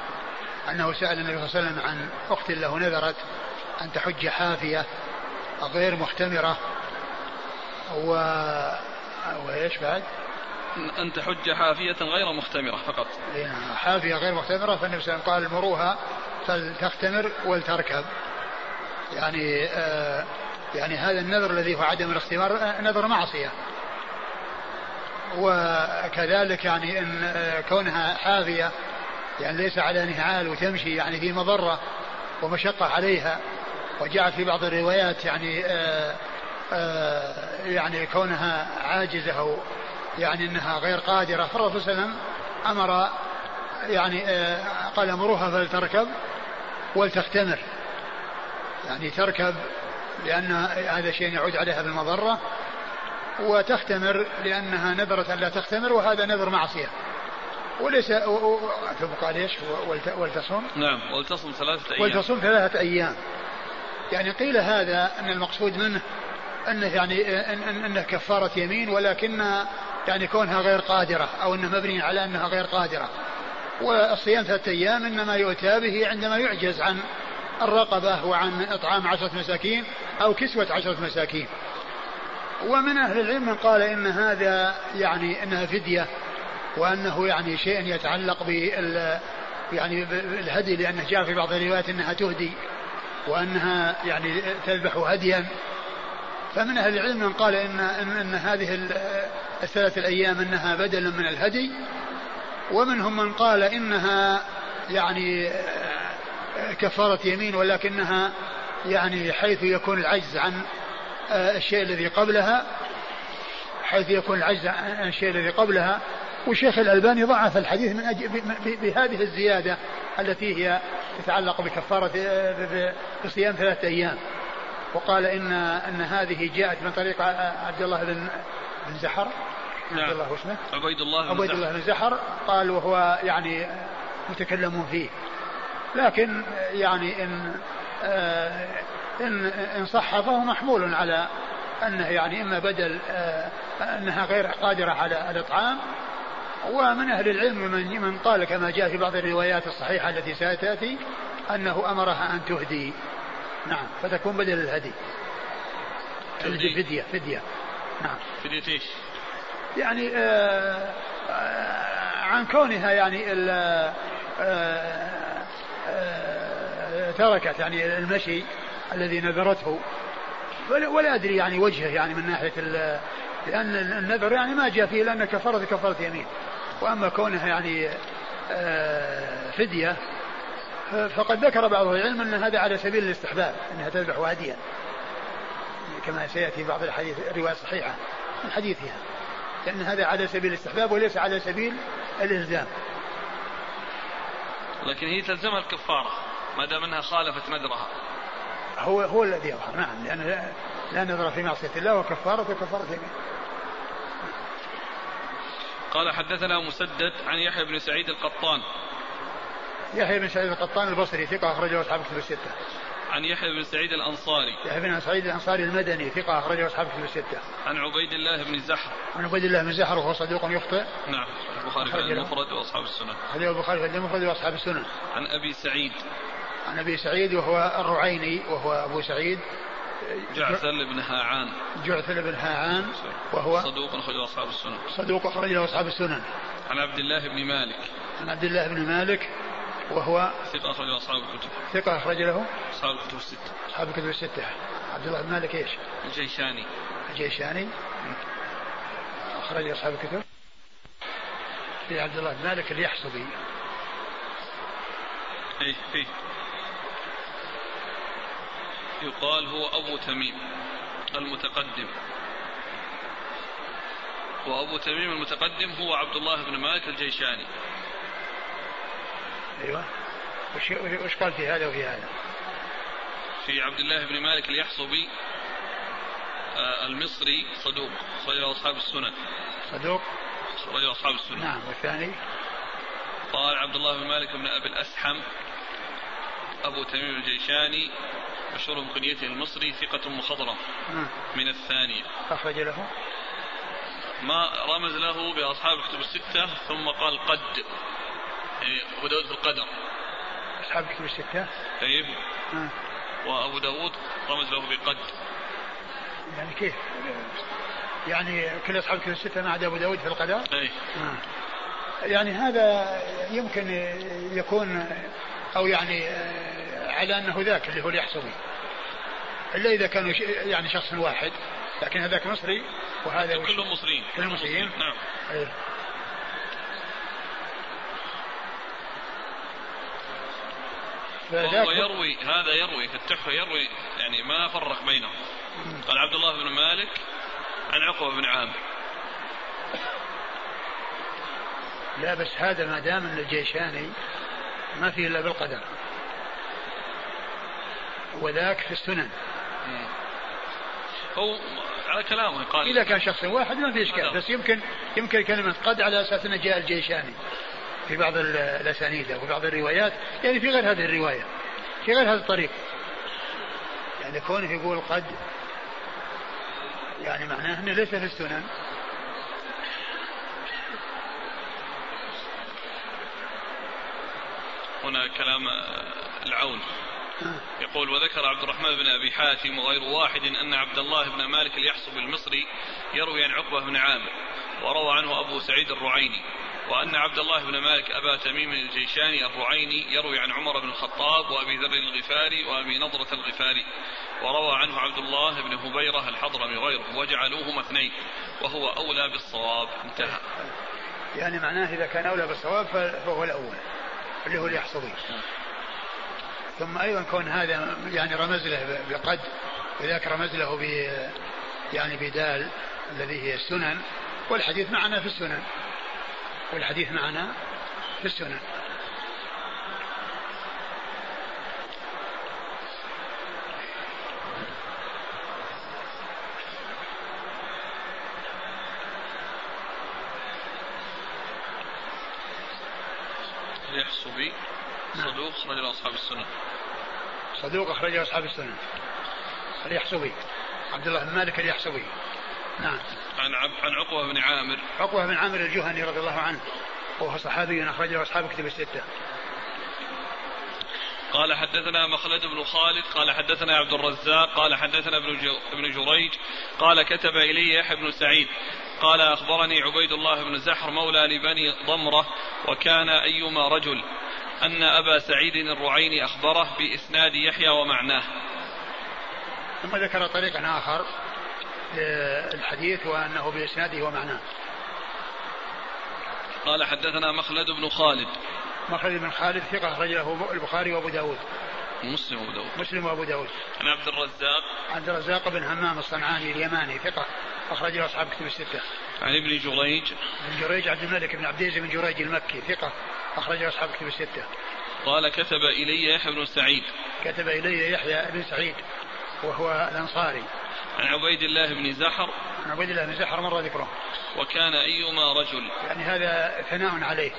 [0.70, 3.16] أنه سأل النبي صلى الله عليه وسلم عن أخت له نذرت
[3.82, 4.86] أن تحج حافية
[5.62, 6.58] غير محتمرة
[7.96, 8.12] و
[9.46, 10.04] وإيش بعد؟
[11.00, 13.08] أن تحج حافية غير مختمرة فقط.
[13.36, 15.98] إيه، حافية غير محتمرة فالنبي صلى الله عليه وسلم قال مروها
[16.48, 18.06] فلتختمر ولتركب.
[19.14, 20.26] يعني آه
[20.76, 23.52] يعني هذا النذر الذي هو عدم الاختمار آه، نذر معصية.
[25.38, 28.72] وكذلك يعني إن آه، كونها حافيه
[29.40, 31.80] يعني ليس على نهال وتمشي يعني في مضرة
[32.42, 33.40] ومشقة عليها
[34.00, 36.16] وجاء في بعض الروايات يعني آآ آه،
[36.74, 39.58] آآ آه، يعني كونها عاجزة أو
[40.18, 42.16] يعني إنها غير قادرة فالرسول صلى الله عليه وسلم
[42.66, 43.10] أمر
[43.90, 44.24] يعني
[44.96, 46.08] قال امروها فلتركب
[46.96, 47.60] ولتختمر
[48.88, 49.56] يعني تركب
[50.26, 50.52] لأن
[50.90, 52.40] هذا شيء يعود عليها بالمضرة
[53.40, 56.88] وتختمر لأنها نذرت أن لا تختمر وهذا نذر معصية.
[57.82, 58.12] وليس
[59.00, 59.52] ثم قال إيش
[60.18, 62.02] ولتصوم؟ نعم ولتصوم ثلاثة أيام.
[62.02, 63.16] ولتصوم ثلاثة أيام.
[64.12, 66.02] يعني قيل هذا أن المقصود منه
[66.68, 69.44] أنه يعني أن أنه كفارة يمين ولكن
[70.08, 73.10] يعني كونها غير قادرة أو أنه مبني على أنها غير قادرة.
[73.82, 77.00] والصيام ثلاثة أيام إنما يؤتى به عندما يعجز عن
[77.62, 79.84] الرقبة وعن إطعام عشرة مساكين
[80.22, 81.48] أو كسوة عشرة مساكين.
[82.68, 86.08] ومن أهل العلم من قال إن هذا يعني أنها فدية
[86.78, 89.20] وأنه يعني شيء يتعلق بال
[89.74, 92.52] يعني بالهدي لأنه جاء في بعض الروايات أنها تهدي
[93.28, 95.46] وأنها يعني تذبح هديا.
[96.56, 98.80] فمن أهل العلم من قال إن, إن, إن هذه
[99.64, 101.72] الثلاث الأيام أنها بدل من الهدي
[102.72, 104.42] ومنهم من قال إنها
[104.90, 105.52] يعني
[106.80, 108.32] كفارة يمين ولكنها
[108.86, 110.62] يعني حيث يكون العجز عن
[111.32, 112.66] الشيء الذي قبلها
[113.84, 116.00] حيث يكون العجز عن الشيء الذي قبلها.
[116.48, 118.30] وشيخ الألباني ضعف الحديث من أجل
[118.82, 119.78] بهذه الزيادة
[120.20, 120.80] التي هي
[121.24, 122.12] تتعلق بكفارة
[123.26, 124.18] بصيام ثلاثة أيام.
[124.94, 127.22] وقال إن أن هذه جاءت من طريق
[127.68, 128.28] عبد الله بن
[128.88, 129.28] بن زحر.
[129.92, 130.00] نعم.
[130.00, 130.56] عبد الله اسمه.
[130.74, 133.68] عبيد الله بن عبيد الله بن زحر قال وهو يعني
[134.30, 135.10] متكلم فيه.
[135.96, 137.56] لكن يعني إن
[138.04, 138.68] آه
[139.22, 141.28] إن إن صح فهو محمول على
[141.88, 143.50] أنه يعني إما بدل آه
[143.82, 145.78] أنها غير قادرة على الإطعام
[146.72, 150.98] ومن أهل العلم من من قال كما جاء في بعض الروايات الصحيحة التي ستأتي
[151.56, 152.94] أنه أمرها أن تهدي.
[153.68, 154.92] نعم فتكون بدل الهدي.
[156.40, 157.42] فدية فدية.
[158.02, 158.16] نعم.
[158.44, 158.84] فدية إيش؟
[159.78, 160.90] يعني آه
[161.30, 163.94] آه عن كونها يعني آه
[167.18, 168.44] تركت يعني المشي
[168.92, 169.80] الذي نذرته.
[170.70, 172.62] ولا أدري يعني وجهه يعني من ناحية
[173.48, 176.26] لأن النذر يعني ما جاء فيه لأن كفاره كفاره يمين.
[176.82, 177.90] وأما كونها يعني
[178.52, 179.96] آه فدية
[181.16, 184.56] فقد ذكر بعض العلم أن هذا على سبيل الاستحباب أنها تذبح واديا
[186.06, 187.96] كما سيأتي بعض الحديث الروايه الصحيحه
[188.44, 188.96] من حديثها.
[189.66, 191.74] لأن هذا على سبيل الاستحباب وليس على سبيل
[192.22, 192.68] الإلزام.
[194.86, 196.12] لكن هي تلزمها الكفارة
[196.58, 197.88] ما دام أنها خالفت نذرها.
[198.78, 200.52] هو هو الذي يظهر نعم لأن
[200.92, 203.10] لا نذر في معصية الله وكفارة وكفارة يمين
[205.92, 208.62] قال حدثنا مسدد عن يحيى بن سعيد القطان
[209.94, 212.52] يحيى بن سعيد القطان البصري ثقة أخرجه أصحاب كتب الستة.
[213.12, 214.56] عن يحيى بن سعيد الأنصاري.
[214.66, 217.40] يحيى بن سعيد الأنصاري المدني ثقة أخرجه أصحاب كتب الستة.
[217.66, 218.92] عن عبيد الله بن زحر.
[219.16, 220.84] عن عبيد الله بن زحر وهو صدوق يخطئ.
[221.08, 221.28] نعم
[221.62, 223.16] البخاري في المفرد وأصحاب السنن.
[223.30, 224.86] أخرجه البخاري في المفرد وأصحاب السنن.
[225.16, 225.94] عن أبي سعيد.
[226.72, 229.40] عن أبي سعيد وهو الرعيني وهو أبو سعيد.
[230.36, 231.50] جعثل بن هاعان.
[231.86, 232.92] جعثل بن هاعان
[233.34, 234.78] وهو صدوق أخرجه أصحاب السنن.
[234.98, 236.24] صدوق أخرجه أصحاب السنن.
[236.70, 237.76] عن عبد الله بن مالك.
[238.22, 239.30] عن عبد الله بن مالك
[239.92, 241.50] وهو ثقة أخرج أصحاب الكتب.
[241.74, 243.52] ثقة أخرج له أصحاب الكتب الستة.
[243.70, 244.46] أصحاب الكتب الستة.
[244.94, 245.70] عبد الله بن مالك إيش؟
[246.06, 246.66] الجيشاني.
[247.10, 247.68] الجيشاني.
[249.44, 250.24] أخرج أصحاب الكتب.
[251.90, 253.26] في عبد الله بن مالك اليحصبي.
[255.62, 256.06] إيه فيه
[259.02, 260.38] يقال هو أبو تميم
[261.16, 261.88] المتقدم.
[264.48, 267.46] وأبو تميم المتقدم هو عبد الله بن مالك الجيشاني.
[269.64, 269.86] أيوه.
[270.56, 270.72] وش
[271.06, 272.10] وش قال في هذا وفي هذا؟
[273.46, 275.10] في عبد الله بن مالك اليحصبي
[276.58, 277.90] آه المصري صدوق
[278.26, 279.14] صدوق أصحاب السنن.
[279.72, 280.02] صدوق؟
[280.66, 281.40] صدوق أصحاب السنن.
[281.40, 282.12] نعم والثاني؟
[283.34, 285.20] قال عبد الله بن مالك بن أبي الأسحم
[286.64, 287.90] أبو تميم الجيشاني
[288.56, 290.56] مشهور بكنيته المصري ثقة مخضرم.
[290.94, 291.08] نعم.
[291.36, 292.88] من الثانية أخرج له.
[294.24, 297.40] ما رمز له بأصحاب الكتب الستة ثم قال قد.
[298.62, 299.66] يعني أبو داود في القدر.
[300.62, 301.48] أصحاب الكتب الستة.
[301.82, 302.06] طيب.
[302.54, 302.70] نعم.
[303.26, 303.92] وأبو داود
[304.30, 304.98] رمز له بقد.
[306.38, 306.76] يعني كيف؟
[308.08, 310.70] يعني كل أصحاب الكتب الستة ما عدا أبو داود في القدر؟ أي.
[310.96, 311.18] نعم.
[312.02, 313.70] يعني هذا يمكن
[314.32, 314.88] يكون
[315.56, 316.08] أو يعني
[316.88, 318.32] على أنه ذاك اللي هو اليحصبي
[319.56, 320.14] إلا إذا كانوا
[320.46, 321.32] يعني شخص واحد
[321.82, 322.64] لكن هذاك مصري
[323.06, 324.04] وهذا كلهم مصريين.
[324.16, 324.94] كلهم مصريين؟ نعم.
[325.32, 325.48] أيه.
[331.32, 333.68] وهو يروي هذا يروي في التحفة يروي
[334.00, 335.14] يعني ما فرق بينهم.
[335.88, 336.90] قال عبد الله بن مالك
[337.72, 338.54] عن عقبة بن عامر.
[342.02, 343.90] لا بس هذا ما دام إن الجيشاني
[344.80, 345.60] ما فيه إلا بالقدر.
[348.22, 349.10] وذاك في السنن.
[351.18, 351.38] هو
[351.88, 354.60] على كلامه قال إذا كان شخص واحد ما في إشكال بس يمكن
[354.98, 357.14] يمكن كلمة قد على أساس أنه جاء الجيشاني.
[357.88, 361.26] في بعض الأسانيد أو في بعض الروايات يعني في غير هذه الرواية
[361.86, 362.50] في غير هذا الطريق.
[364.02, 365.04] يعني كونه يقول قد
[367.02, 368.44] يعني معناه أنه ليس في السنن.
[374.84, 375.48] هنا كلام
[376.26, 376.60] العون.
[377.62, 381.98] يقول وذكر عبد الرحمن بن أبي حاتم وغير واحد أن عبد الله بن مالك اليحصب
[381.98, 382.48] المصري
[382.94, 384.10] يروي عن عقبة بن عامر
[384.64, 386.22] وروى عنه أبو سعيد الرعيني
[386.70, 391.58] وأن عبد الله بن مالك أبا تميم الجيشاني الرعيني يروي عن عمر بن الخطاب وأبي
[391.58, 393.66] ذر الغفاري وأبي نضرة الغفاري
[394.24, 397.92] وروى عنه عبد الله بن هبيرة الحضرمي وغيره وجعلوه مثنين
[398.42, 399.70] وهو أولى بالصواب.
[399.84, 400.20] انتهى.
[401.16, 402.66] يعني معناه إذا كان أولى بالصواب
[403.06, 403.56] فهو الأول.
[404.28, 404.94] اللي هو اليحصبي
[406.60, 409.20] ثم أيضا كون هذا يعني رمز له بقد
[409.80, 410.62] وذاك رمز له ب
[411.74, 412.48] يعني بدال
[412.92, 413.82] الذي هي السنن
[414.30, 415.44] والحديث معنا في السنن.
[416.54, 417.34] والحديث معنا
[418.00, 418.40] في السنن
[433.70, 434.34] اليحصبي
[435.36, 436.26] صدوق أخرج أصحاب السنن
[437.42, 438.56] صدوق أخرج أصحاب السنن
[439.66, 440.12] اليحصبي
[440.74, 441.84] عبد الله بن مالك اليحصبي
[442.60, 442.80] نعم.
[443.20, 444.60] عن عن عقبة بن عامر.
[444.80, 446.42] عقبة بن عامر الجهني رضي الله عنه.
[447.00, 448.84] وهو صحابي أخرجه أصحاب كتب الستة.
[451.14, 456.12] قال حدثنا مخلد بن خالد قال حدثنا عبد الرزاق قال حدثنا ابن ابن جريج
[456.60, 458.28] قال كتب إلي يحيى بن سعيد.
[458.82, 462.08] قال أخبرني عبيد الله بن زحر مولى لبني ضمرة
[462.48, 463.84] وكان أيما رجل.
[464.44, 468.04] أن أبا سعيد الرعيني أخبره بإسناد يحيى ومعناه.
[469.62, 470.86] ثم ذكر طريقا آخر
[472.34, 474.20] الحديث وأنه بإسناده ومعناه.
[476.46, 478.08] قال حدثنا مخلد بن خالد.
[478.70, 481.18] مخلد بن خالد ثقة أخرجه البخاري وأبو داود.
[481.84, 482.50] مسلم وأبو داود.
[482.58, 483.30] مسلم وأبو داود.
[483.62, 484.44] عن عبد الرزاق.
[484.72, 487.06] عبد الرزاق بن همام الصنعاني اليماني ثقة.
[487.52, 488.62] أخرجه أصحاب كتب الستة.
[489.02, 489.84] عن ابن جريج.
[490.28, 492.72] بن جريج عبد الملك بن عبد العزيز بن جريج المكي ثقة.
[493.18, 494.24] أخرجه أصحاب كتب الستة.
[494.86, 496.64] قال كتب إلي يحيى بن سعيد.
[497.06, 498.56] كتب إلي يحيى بن سعيد
[499.24, 500.24] وهو الأنصاري.
[500.80, 502.10] عن عبيد الله بن زحر.
[502.46, 503.72] عن عبيد الله بن زحر مر ذكره.
[504.18, 505.50] وكان أيما رجل.
[505.68, 507.12] يعني هذا ثناء عليه.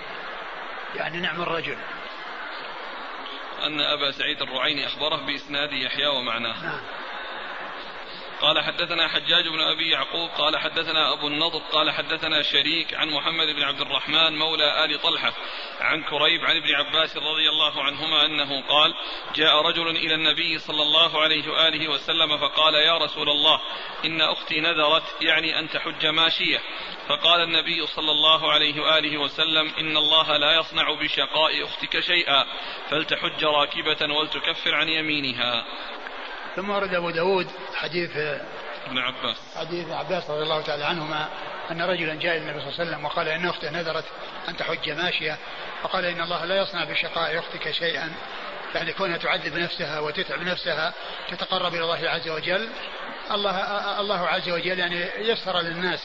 [0.95, 1.77] يعني نعم الرجل.
[3.63, 6.63] أن أبا سعيد الرعيني أخبره بإسناد يحيى ومعناه.
[6.63, 6.81] نعم.
[8.43, 13.47] قال حدثنا حجاج بن أبي يعقوب قال حدثنا أبو النضر قال حدثنا شريك عن محمد
[13.47, 15.33] بن عبد الرحمن مولى آل طلحة
[15.81, 18.95] عن كريب عن ابن عباس رضي الله عنهما أنه قال
[19.35, 23.61] جاء رجل إلى النبي صلى الله عليه وآله وسلم فقال يا رسول الله
[24.05, 26.61] إن أختي نذرت يعني أن تحج ماشية.
[27.09, 32.45] فقال النبي صلى الله عليه وآله وسلم إن الله لا يصنع بشقاء أختك شيئا
[32.91, 35.65] فلتحج راكبة ولتكفر عن يمينها.
[36.57, 38.17] ثم ورد أبو داود حديث
[38.87, 39.37] ابن عباس.
[39.57, 41.29] حديث عباس رضي الله تعالى عنهما
[41.71, 44.05] أن رجلا جاء إلى النبي صلى الله عليه وسلم وقال إن أخته نذرت
[44.49, 45.37] أن تحج ماشية
[45.83, 48.13] فقال إن الله لا يصنع بشقاء أختك شيئا
[48.75, 50.93] يعني كونها تعذب نفسها وتتعب نفسها
[51.31, 52.69] تتقرب إلى الله عز وجل.
[53.31, 56.01] الله الله عز وجل يعني يسر للناس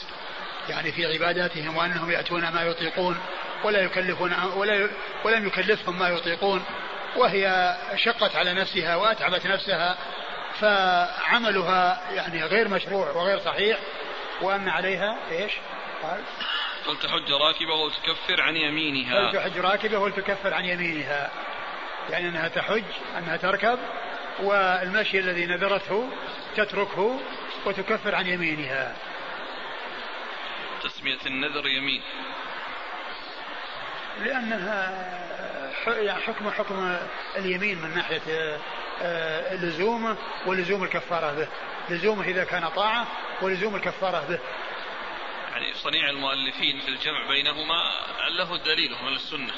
[0.70, 3.18] يعني في عباداتهم وأنهم يأتون ما يطيقون
[3.64, 4.90] ولا يكلفون ولا
[5.24, 6.64] ولم يكلفهم ما يطيقون
[7.16, 9.98] وهي شقت على نفسها وأتعبت نفسها.
[10.62, 13.78] فعملها يعني غير مشروع وغير صحيح
[14.42, 15.52] وأن عليها إيش؟
[16.04, 16.22] قال
[16.86, 21.32] فلتحج راكبة وتكفر عن يمينها؟ فلتحج راكبة ولتكفر عن يمينها؟
[22.10, 22.84] يعني أنها تحج
[23.18, 23.80] أنها تركب
[24.40, 26.10] والمشي الذي نذرته
[26.56, 27.20] تتركه
[27.66, 28.96] وتكفر عن يمينها.
[30.84, 32.02] تسمية النذر يمين.
[34.20, 35.08] لأنها
[35.88, 36.98] يعني حكم حكم
[37.38, 38.58] اليمين من ناحية
[39.52, 41.48] لزومه ولزوم الكفارة به.
[41.90, 43.08] لزومه إذا كان طاعة
[43.42, 44.40] ولزوم الكفارة به.
[45.52, 47.92] يعني صنيع المؤلفين في الجمع بينهما
[48.30, 49.54] له دليل من السنة.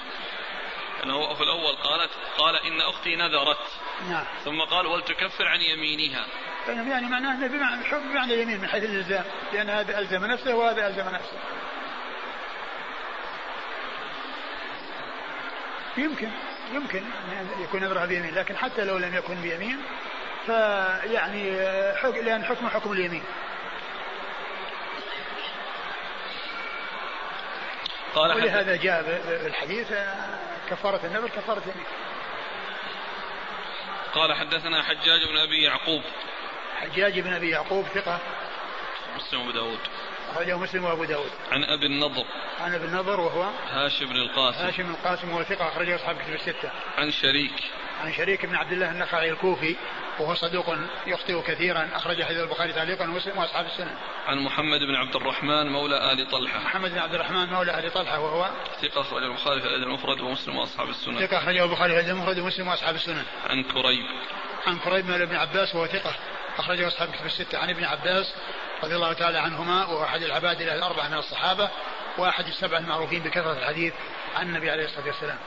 [1.04, 3.68] أنه في الأول قالت قال إن أختي نذرت.
[4.10, 4.26] نعم.
[4.46, 6.26] ثم قال ولتكفر عن يمينها.
[6.68, 9.26] يعني معناه بمعنى بمعنى اليمين من حيث الإلزام.
[9.54, 11.38] لأن هذا ألزم نفسه وهذا ألزم نفسه.
[15.98, 16.30] يمكن.
[16.74, 19.78] يمكن أن يكون نذرها بيمين لكن حتى لو لم يكن بيمين
[20.46, 21.52] فيعني
[22.22, 23.24] لأن حكم حكم اليمين.
[28.16, 29.04] قال ولهذا جاء
[29.44, 29.88] بالحديث
[30.70, 31.86] كفارة النذر كفارة يمين
[34.14, 36.02] قال حدثنا حجاج بن أبي يعقوب.
[36.82, 38.20] حجاج بن أبي يعقوب ثقة.
[39.16, 39.80] مسلم أبو داود.
[40.32, 41.32] أخرجه مسلم وأبو داود.
[41.52, 42.26] عن أبي النضر.
[42.62, 44.66] عن أبي النضر وهو هاشم بن القاسم.
[44.66, 46.72] هاشم القاسم وهو ثقة أخرجه أصحاب كتب الستة.
[46.98, 47.64] عن شريك.
[48.04, 49.76] عن شريك بن عبد الله النخعي الكوفي
[50.20, 50.76] وهو صدوق
[51.08, 53.96] يخطئ كثيرا أخرج حديث البخاري تعليقا ومسلم وأصحاب السنن
[54.28, 56.60] عن محمد بن عبد الرحمن مولى آل طلحة.
[56.60, 58.50] محمد بن عبد الرحمن مولى آل طلحة وهو
[58.82, 62.40] ثقة أخرج البخاري في الأدب المفرد ومسلم وأصحاب السنن ثقة أخرجه البخاري في الأدب المفرد
[62.40, 64.06] ومسلم وأصحاب السنن عن كريب.
[64.68, 66.16] عن كريب مولى ابن عباس وهو ثقة
[66.58, 67.58] أخرجه أصحاب كتب الستة.
[67.58, 68.34] عن ابن عباس
[68.84, 71.70] رضي الله تعالى عنهما وهو أحد العباد الأربعة من الصحابة
[72.18, 73.94] وأحد السبعة المعروفين بكثرة الحديث
[74.36, 75.38] عن النبي عليه الصلاة والسلام.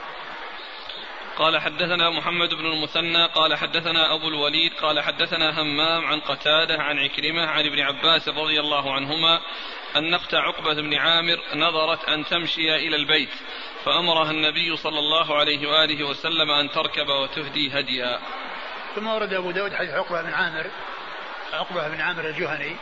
[1.37, 6.99] قال حدثنا محمد بن المثنى قال حدثنا أبو الوليد قال حدثنا همام عن قتادة عن
[6.99, 9.41] عكرمة عن ابن عباس رضي الله عنهما
[9.95, 13.29] أن أخت عقبة بن عامر نظرت أن تمشي إلى البيت
[13.85, 18.19] فأمرها النبي صلى الله عليه وآله وسلم أن تركب وتهدي هديا.
[18.95, 20.65] ثم ورد أبو داود حديث عقبة بن عامر
[21.53, 22.75] عقبة بن عامر الجهني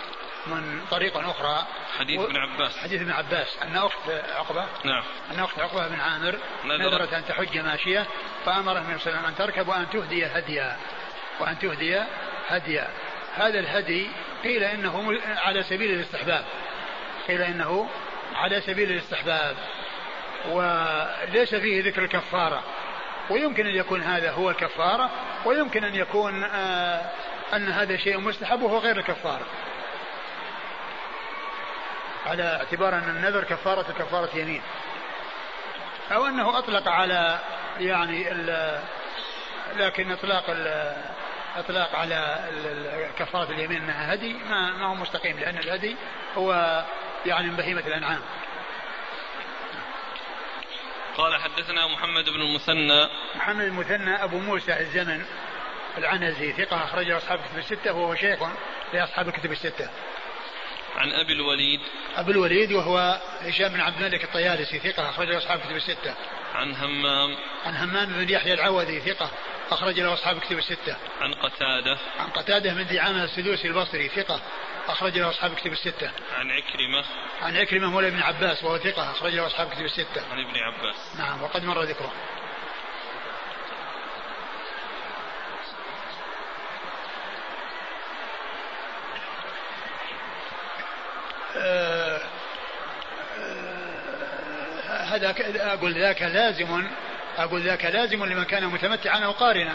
[0.47, 1.65] من طريق أخرى.
[1.99, 2.77] حديث ابن عباس.
[2.77, 3.58] حديث ابن عباس.
[3.63, 4.65] أن أخت عقبة.
[4.84, 5.04] نعم.
[5.32, 7.13] أن أخت عقبة بن عامر نذرت.
[7.13, 8.06] أن تحج ماشية
[8.45, 10.77] فأمر النبي صلى الله عليه وسلم أن تركب وأن تهدي هديا.
[11.39, 11.99] وأن تهدي
[12.47, 12.88] هديا.
[13.36, 14.08] هذا الهدي
[14.43, 16.45] قيل إنه على سبيل الاستحباب.
[17.27, 17.89] قيل إنه
[18.36, 19.56] على سبيل الاستحباب.
[20.49, 22.63] وليس فيه ذكر الكفارة.
[23.30, 25.10] ويمكن أن يكون هذا هو الكفارة
[25.45, 27.10] ويمكن أن يكون آه
[27.54, 29.45] أن هذا شيء مستحب وهو غير الكفارة.
[32.25, 34.62] على اعتبار أن النذر كفارة كفارة يمين.
[36.12, 37.39] أو أنه أطلق على
[37.79, 38.79] يعني ال
[39.75, 40.93] لكن إطلاق ال
[41.57, 42.49] إطلاق على
[43.19, 45.95] كفارة اليمين أنها هدي ما, ما هو مستقيم لأن الهدي
[46.38, 46.81] هو
[47.25, 48.21] يعني من بهيمة الأنعام.
[51.17, 53.10] قال حدثنا محمد بن المثنى.
[53.36, 55.25] محمد المثنى أبو موسى الزمن
[55.97, 58.39] العنزي ثقة أخرجه أصحاب الكتب الستة وهو شيخ
[58.93, 59.89] لأصحاب الكتب الستة.
[60.95, 61.80] عن أبي الوليد
[62.15, 66.15] أبو الوليد وهو هشام بن عبد الملك الطيالسي ثقة أخرجه أصحاب الكتب الستة.
[66.56, 69.32] عن همام عن همام بن يحيى العوذي ثقة
[69.71, 70.97] أخرج له أصحاب الكتب الستة.
[71.21, 74.41] عن قتادة عن قتادة بن دعامة السدوسي البصري ثقة
[74.88, 76.12] أخرج له أصحاب الكتب الستة.
[76.36, 77.06] عن عكرمة
[77.41, 80.21] عن عكرمة مولى ابن عباس وهو ثقة أخرج له أصحاب الكتب الستة.
[80.32, 80.95] عن ابن عباس.
[81.17, 82.12] نعم وقد مر ذكره.
[94.88, 96.88] هذا ك- أقول ذاك لازم
[97.38, 99.74] أقول ذاك لازم لمن كان متمتعا أو قارنا.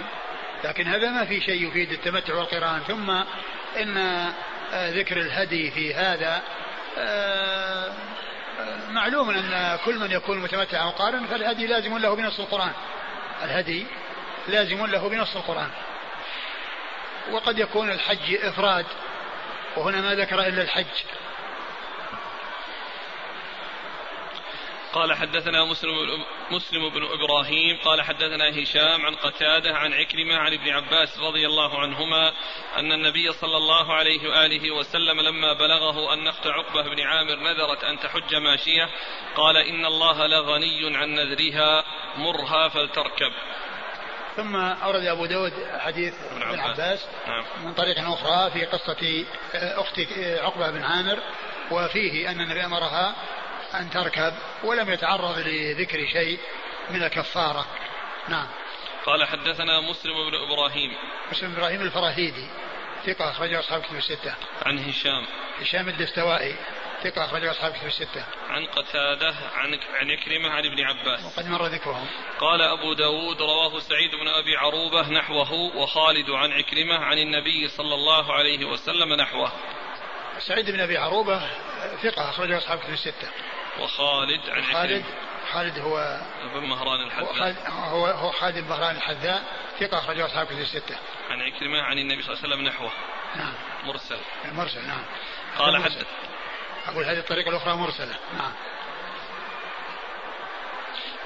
[0.65, 2.81] لكن هذا ما في شيء يفيد التمتع والقران.
[2.89, 3.11] ثم
[3.83, 3.97] إن
[4.73, 6.43] آه، ذكر الهدي في هذا
[6.99, 7.93] آه،
[8.61, 12.73] آه، معلوم أن كل من يكون متمتعا أو قارنا فالهدي لازم له بنص القرآن.
[13.45, 13.87] الهدي
[14.49, 15.71] لازم له بنص القرآن.
[17.31, 18.87] وقد يكون الحج إفراد
[19.77, 20.85] وهنا ما ذكر إلا الحج.
[24.97, 30.69] قال حدثنا مسلم مسلم بن إبراهيم قال حدثنا هشام عن قتادة عن عكرمة عن ابن
[30.71, 32.33] عباس رضي الله عنهما
[32.77, 37.85] أن النبي صلى الله عليه وآله وسلم لما بلغه أن اخت عقبة بن عامر نذرت
[37.85, 38.89] أن تحج ماشية
[39.37, 41.85] قال إن الله لغني عن نذرها
[42.17, 43.33] مرها فلتركب.
[44.37, 46.61] ثم أورد أبو داود حديث ابن عباس.
[46.61, 47.45] عباس نعم.
[47.65, 51.19] من طريق أخرى في قصة أخت عقبة بن عامر
[51.71, 53.15] وفيه أن النبي أمرها
[53.75, 56.39] أن تركب ولم يتعرض لذكر شيء
[56.91, 57.67] من الكفارة.
[58.29, 58.47] نعم.
[59.07, 60.97] قال حدثنا مسلم بن إبراهيم.
[61.33, 62.49] مسلم بن إبراهيم الفراهيدي.
[63.07, 64.35] ثقة أخرجه أصحاب كتب الستة.
[64.67, 65.27] عن هشام.
[65.61, 66.57] هشام الدستوائي
[67.03, 68.25] ثقة أخرجه أصحاب كتب الستة.
[68.49, 71.25] عن قتادة عن عن عكرمه عن ابن عباس.
[71.25, 72.07] وقد مر ذكرهم.
[72.41, 77.95] قال أبو داود رواه سعيد بن أبي عروبة نحوه وخالد عن عكرمة عن النبي صلى
[77.95, 79.53] الله عليه وسلم نحوه.
[80.39, 81.41] سعيد بن أبي عروبة
[82.03, 83.29] ثقة أخرجه أصحاب كتب الستة.
[83.81, 85.05] وخالد عن خالد
[85.53, 86.21] خالد هو
[86.55, 87.33] بن مهران الحذاء.
[87.33, 89.45] خالد هو, هو خالد بن بهران الحذاء
[89.81, 90.97] ثقة أخرجه أصحاب كتب الستة.
[91.31, 92.91] عن عكرمة عن النبي صلى الله عليه وسلم نحوه.
[93.37, 93.55] نعم.
[93.85, 94.19] مرسل.
[94.45, 95.05] المرسل نعم.
[95.59, 95.99] قال المرسل.
[95.99, 96.07] حد
[96.87, 98.15] أقول هذه الطريقة الأخرى مرسلة.
[98.39, 98.53] نعم.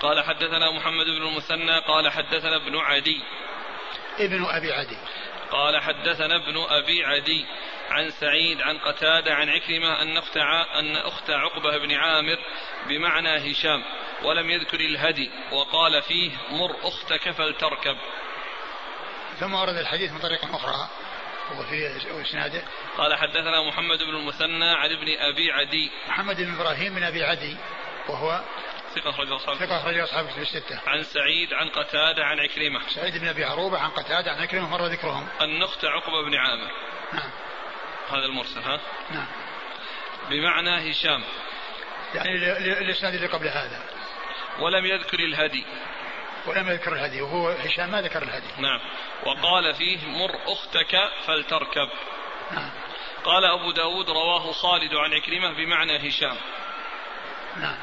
[0.01, 3.23] قال حدثنا محمد بن المثنى قال حدثنا ابن عدي.
[4.19, 4.97] ابن أبي عدي.
[5.51, 7.47] قال حدثنا ابن أبي عدي
[7.91, 10.37] عن سعيد عن قتادة عن عكرمة أن أخت
[10.79, 12.39] أن أخت عقبة بن عامر
[12.89, 13.85] بمعنى هشام
[14.23, 17.97] ولم يذكر الهدي وقال فيه مر أختك فلتركب.
[19.41, 20.89] ثم ورد الحديث من طريق أخرى
[21.59, 22.63] وفي إسناده.
[22.99, 25.91] قال حدثنا محمد بن المثنى عن ابن أبي عدي.
[26.09, 27.57] محمد بن إبراهيم بن أبي عدي
[28.09, 28.41] وهو
[28.95, 30.81] ثقة أخرجه أصحاب ثقة أخرجه أصحاب كتب الستة.
[30.87, 32.89] عن سعيد عن قتادة عن عكرمة.
[32.89, 35.29] سعيد بن أبي عروبة عن قتادة عن عكرمة مر ذكرهم.
[35.41, 36.71] أخت عقبة بن عامر.
[37.13, 37.31] نعم.
[38.11, 38.81] هذا المرسل ها؟
[39.11, 39.27] نعم.
[40.31, 41.25] بمعنى هشام.
[42.15, 42.35] يعني
[42.81, 43.83] الإسناد اللي قبل هذا.
[44.61, 45.65] ولم يذكر الهدي.
[46.47, 48.63] ولم يذكر الهدي وهو هشام ما ذكر الهدي.
[48.63, 48.81] نعم.
[49.27, 51.89] وقال فيه مر أختك فلتركب.
[52.51, 52.71] نعم.
[53.25, 56.37] قال أبو داود رواه خالد عن عكرمة بمعنى هشام.
[57.57, 57.77] نعم.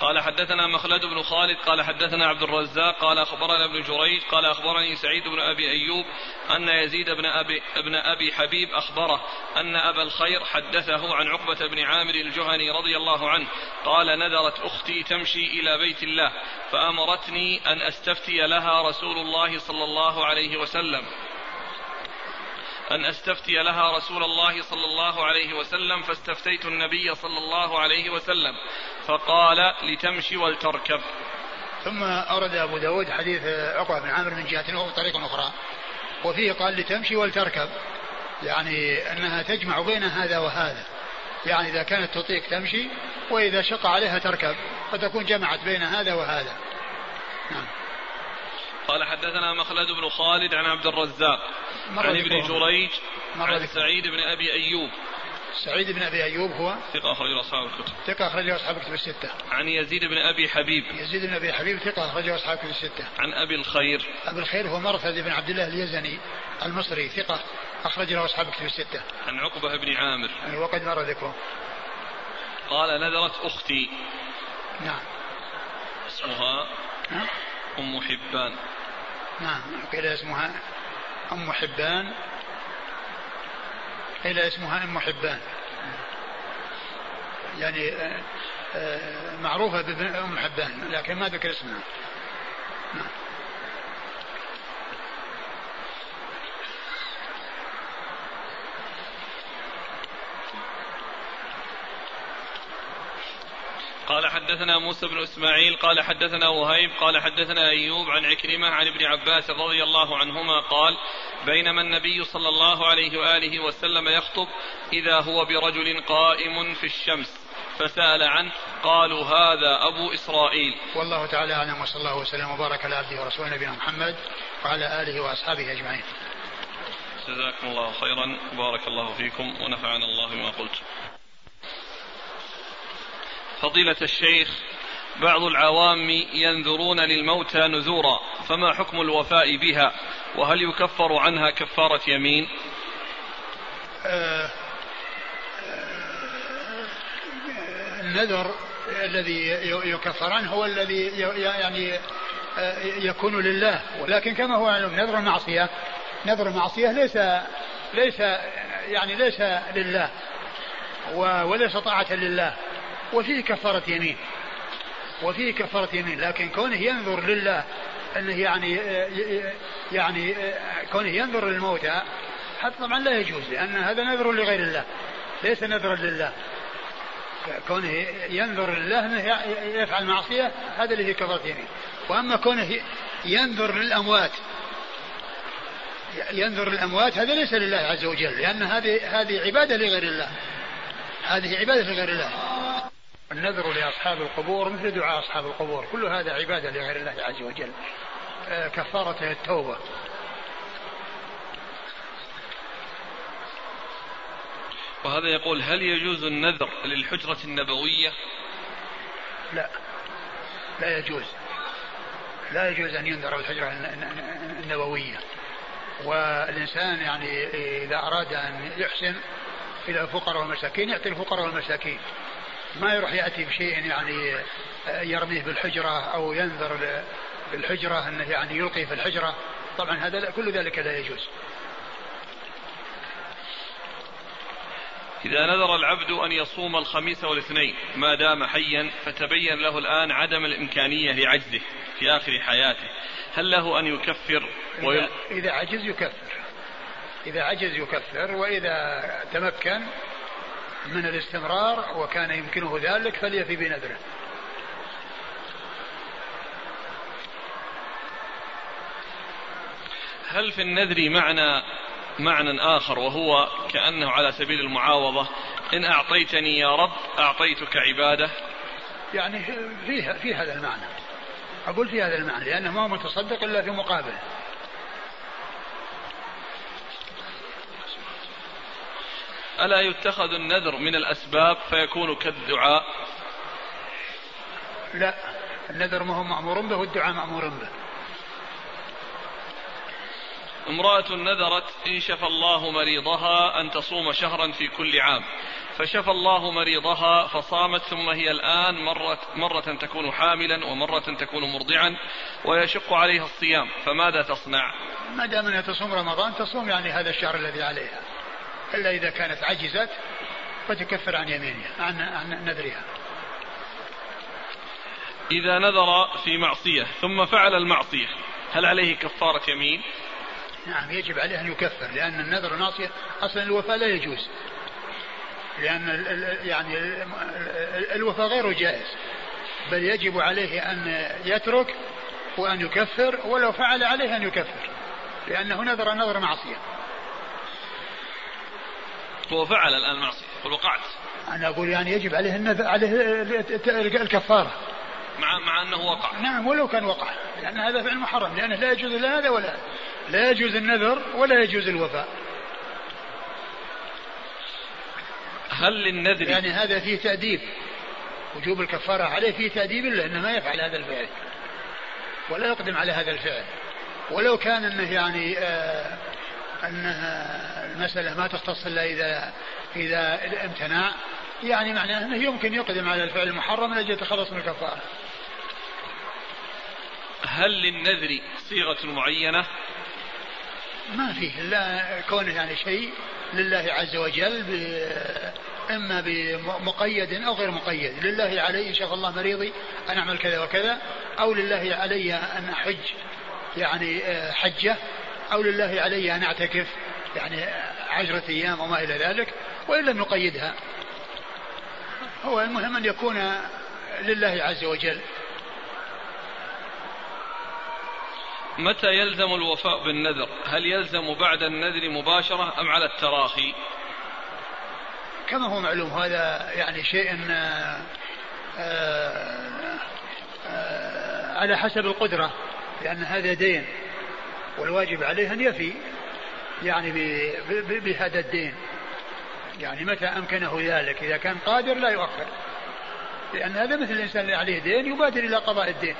[0.00, 4.96] قال حدثنا مخلد بن خالد قال حدثنا عبد الرزاق قال أخبرنا ابن جريج قال أخبرني
[4.96, 6.06] سعيد بن أبي أيوب
[6.50, 9.24] أن يزيد بن أبي ابن أبي حبيب أخبره
[9.56, 13.48] أن أبا الخير حدثه عن عقبة بن عامر الجهني رضي الله عنه
[13.84, 16.32] قال نذرت أختي تمشي إلى بيت الله
[16.70, 21.04] فأمرتني أن أستفتي لها رسول الله صلى الله عليه وسلم.
[22.90, 28.54] أن أستفتي لها رسول الله صلى الله عليه وسلم فاستفتيت النبي صلى الله عليه وسلم
[29.06, 31.00] فقال لتمشي ولتركب.
[31.84, 33.44] ثم أورد أبو داود حديث
[33.76, 35.52] عقبة بن عامر من جهة أخرى طريق أخرى
[36.24, 37.68] وفيه قال لتمشي ولتركب.
[38.42, 40.84] يعني أنها تجمع بين هذا وهذا.
[41.46, 42.88] يعني إذا كانت تطيق تمشي
[43.30, 44.56] وإذا شق عليها تركب
[44.92, 46.56] فتكون جمعت بين هذا وهذا.
[47.50, 47.66] نعم.
[48.88, 51.40] قال حدثنا مخلد بن خالد عن عبد الرزاق.
[51.96, 52.90] عن ابن جريج
[53.36, 54.90] عن سعيد بن أبي أيوب.
[55.64, 57.92] سعيد بن أبي أيوب هو؟ ثقة أخرجه أصحاب الكتب.
[58.06, 59.30] ثقة أخرجه أصحاب الكتب الستة.
[59.50, 60.84] عن يزيد بن أبي حبيب.
[60.94, 63.08] يزيد بن أبي حبيب ثقة أخرجه أصحاب الكتب الستة.
[63.18, 64.06] عن أبي الخير.
[64.26, 66.18] أبي الخير هو مرثد بن عبد الله اليزني
[66.62, 67.08] المصري.
[67.08, 67.40] ثقة
[67.84, 69.02] أخرج له أصحاب الكتب الستة.
[69.26, 70.30] عن عقبة بن عامر.
[70.44, 71.34] يعني وقد مر ذكره.
[72.70, 73.90] قال نذرت أختي.
[74.80, 75.00] نعم.
[76.08, 76.66] اسمها
[77.78, 78.56] أم حبان.
[79.40, 79.60] نعم.
[79.92, 80.50] قيل اسمها
[81.32, 82.12] أم حبان.
[84.24, 85.40] قيل اسمها أم حبان.
[87.58, 88.20] يعني آه،
[88.74, 91.80] آه، معروفة بأم حبان لكن ما ذكر اسمها.
[92.94, 93.08] نعم
[104.08, 109.04] قال حدثنا موسى بن إسماعيل قال حدثنا وهيب قال حدثنا أيوب عن عكرمة عن ابن
[109.04, 110.96] عباس رضي الله عنهما قال
[111.46, 114.48] بينما النبي صلى الله عليه وآله وسلم يخطب
[114.92, 120.74] إذا هو برجل قائم في الشمس فسأل عنه قالوا هذا أبو إسرائيل.
[120.96, 124.16] والله تعالى أعلم وصلى الله وسلم وبارك على عبده ورسوله نبينا محمد
[124.64, 126.02] وعلى آله وأصحابه أجمعين.
[127.28, 130.82] جزاكم الله خيرا بارك الله فيكم ونفعنا الله بما قلت.
[133.60, 134.48] فضيلة الشيخ
[135.20, 139.92] بعض العوام ينذرون للموتى نذورا فما حكم الوفاء بها؟
[140.36, 142.48] وهل يكفر عنها كفارة يمين؟
[144.06, 144.50] آه
[148.00, 148.54] النذر
[149.04, 149.48] الذي
[149.84, 151.06] يكفر عنه هو الذي
[151.36, 151.94] يعني
[152.58, 155.68] آه، يكون لله ولكن كما هو نذر المعصية
[156.26, 157.18] نذر المعصية ليس
[157.94, 158.20] ليس
[158.88, 159.40] يعني ليس
[159.74, 160.10] لله
[161.14, 162.54] وليس طاعة لله.
[163.12, 164.16] وفيه كفارة يمين.
[165.22, 166.20] وفيه كفارة يمين.
[166.20, 167.64] لكن كونه ينظر لله
[168.16, 168.78] إنه يعني
[169.92, 170.34] يعني
[170.92, 172.02] كونه ينظر للموتى
[172.60, 174.84] هذا طبعا لا يجوز لأن هذا نذر لغير الله
[175.42, 176.32] ليس نذرا لله.
[177.68, 179.38] كونه ينظر لله إنه
[179.82, 181.66] يفعل معصية هذا اللي فيه كفارة يمين.
[182.08, 182.68] وأما كونه
[183.24, 184.32] ينظر للأموات
[186.32, 190.28] ينظر للأموات هذا ليس لله عز وجل لأن هذه هذه عبادة لغير الله.
[191.24, 192.30] هذه عبادة لغير الله.
[193.32, 195.86] النذر لأصحاب القبور مثل دعاء أصحاب القبور.
[195.92, 197.72] كل هذا عبادة لغير الله عز وجل.
[198.48, 199.76] آه، كفارة التوبة.
[205.04, 208.12] وهذا يقول هل يجوز النذر للحجرة النبوية؟
[209.52, 209.68] لا.
[210.80, 211.24] لا يجوز.
[212.52, 213.68] لا يجوز أن ينذر الحجرة
[214.62, 215.20] النبوية.
[216.04, 217.46] والإنسان يعني
[217.84, 219.14] إذا أراد أن يحسن
[219.88, 221.98] إلى الفقراء والمساكين يعطي الفقراء والمساكين.
[222.76, 224.34] ما يروح يأتي بشيء يعني
[224.88, 227.02] يرميه بالحجرة أو ينذر
[227.52, 229.36] بالحجرة أنه يعني يلقي في الحجرة.
[229.78, 231.28] طبعا هذا كل ذلك لا يجوز.
[235.24, 241.12] إذا نذر العبد أن يصوم الخميس والاثنين ما دام حيا فتبين له الآن عدم الإمكانية
[241.12, 241.60] لعجزه
[241.98, 242.88] في آخر حياته.
[243.34, 244.48] هل له أن يكفر
[244.82, 245.08] ويل...
[245.30, 246.32] إذا عجز يكفر.
[247.26, 249.86] إذا عجز يكفر وإذا تمكن
[250.86, 253.96] من الاستمرار وكان يمكنه ذلك فليفي بنذره.
[260.28, 261.62] هل في النذر معنى
[262.18, 265.28] معنى آخر وهو كأنه على سبيل المعاوضة
[265.74, 268.30] إن أعطيتني يا رب أعطيتك عبادة؟
[269.14, 269.44] يعني
[269.86, 270.82] فيها في هذا المعنى.
[271.66, 274.12] أقول في هذا المعنى لأنه ما هو متصدق إلا في مقابل.
[279.60, 282.84] ألا يتخذ النذر من الأسباب فيكون كالدعاء؟
[284.94, 285.14] لا
[285.70, 287.68] النذر ما هو مأمور به والدعاء مأمور به.
[290.68, 295.24] امرأة نذرت إن شفى الله مريضها أن تصوم شهرا في كل عام.
[295.78, 301.96] فشفى الله مريضها فصامت ثم هي الآن مرة, مرة تكون حاملا ومرة تكون مرضعا
[302.44, 303.68] ويشق عليها الصيام.
[303.84, 304.74] فماذا تصنع؟
[305.14, 308.17] ما دام أنها تصوم رمضان تصوم يعني هذا الشهر الذي عليها.
[308.74, 309.90] إلا إذا كانت عجزت
[310.68, 312.82] فتكفر عن يمينها عن, عن نذرها.
[315.30, 318.06] إذا نذر في معصية ثم فعل المعصية
[318.52, 319.82] هل عليه كفارة يمين؟
[320.66, 322.90] نعم يجب عليه أن يكفر لأن النذر ناصية
[323.20, 324.28] أصلا الوفاء لا يجوز.
[325.58, 326.04] لأن
[326.44, 326.76] يعني
[327.94, 328.86] الوفاء غير جائز.
[329.70, 331.74] بل يجب عليه أن يترك
[332.38, 334.70] وأن يكفر ولو فعل عليه أن يكفر
[335.28, 336.56] لأنه نذر نذر معصية.
[339.32, 340.80] هو فعل الآن معصية يقول وقعت.
[341.28, 344.52] أنا أقول يعني يجب عليه النذر عليه الكفارة.
[345.18, 346.18] مع مع أنه وقع.
[346.18, 347.08] نعم ولو كان وقع.
[347.42, 349.54] لأن هذا فعل محرم لأنه لا يجوز لا هذا ولا
[350.08, 352.08] لا يجوز النذر ولا يجوز الوفاء.
[355.50, 357.40] هل للنذر؟ يعني هذا فيه تأديب.
[358.36, 361.06] وجوب الكفارة عليه فيه تأديب لأنه ما يفعل هذا الفعل.
[362.30, 363.44] ولا يقدم على هذا الفعل.
[364.10, 365.98] ولو كان أنه يعني آه
[366.64, 366.90] أنه
[367.74, 369.32] المسألة ما تختص إلا إذا
[369.76, 370.92] إذا امتنع.
[371.42, 374.82] يعني معناه أنه يمكن يقدم على الفعل المحرم لأجل يتخلص من الكفارة.
[377.26, 379.46] هل للنذر صيغة معينة؟
[380.94, 382.92] ما فيه لا كونه يعني شيء
[383.34, 384.44] لله عز وجل
[385.70, 388.04] إما بمقيد أو غير مقيد.
[388.04, 389.52] لله علي إن شاء الله مريضي
[389.88, 390.78] أن أعمل كذا وكذا.
[391.20, 392.76] أو لله علي أن أحج
[393.56, 394.76] يعني آه، حجة.
[395.32, 396.66] أو لله علي أن أعتكف
[397.16, 397.44] يعني
[397.90, 399.34] عشرة أيام وما إلى ذلك
[399.68, 400.54] وإن لم يقيدها
[402.24, 403.40] هو المهم أن يكون
[404.00, 405.00] لله عز وجل.
[408.58, 413.54] متى يلزم الوفاء بالنذر؟ هل يلزم بعد النذر مباشرة أم على التراخي؟
[415.28, 417.80] كما هو معلوم هذا يعني شيء آه،
[418.58, 419.78] آه،
[420.48, 422.32] آه، على حسب القدرة
[422.82, 423.66] لأن هذا دين.
[424.58, 425.72] والواجب عليه أن يفي
[426.62, 426.92] يعني
[427.80, 428.54] بهذا الدين.
[429.60, 432.26] يعني متى أمكنه ذلك؟ إذا كان قادر لا يؤخر.
[433.34, 435.96] لأن هذا مثل الإنسان اللي عليه دين يبادر إلى قضاء الدين.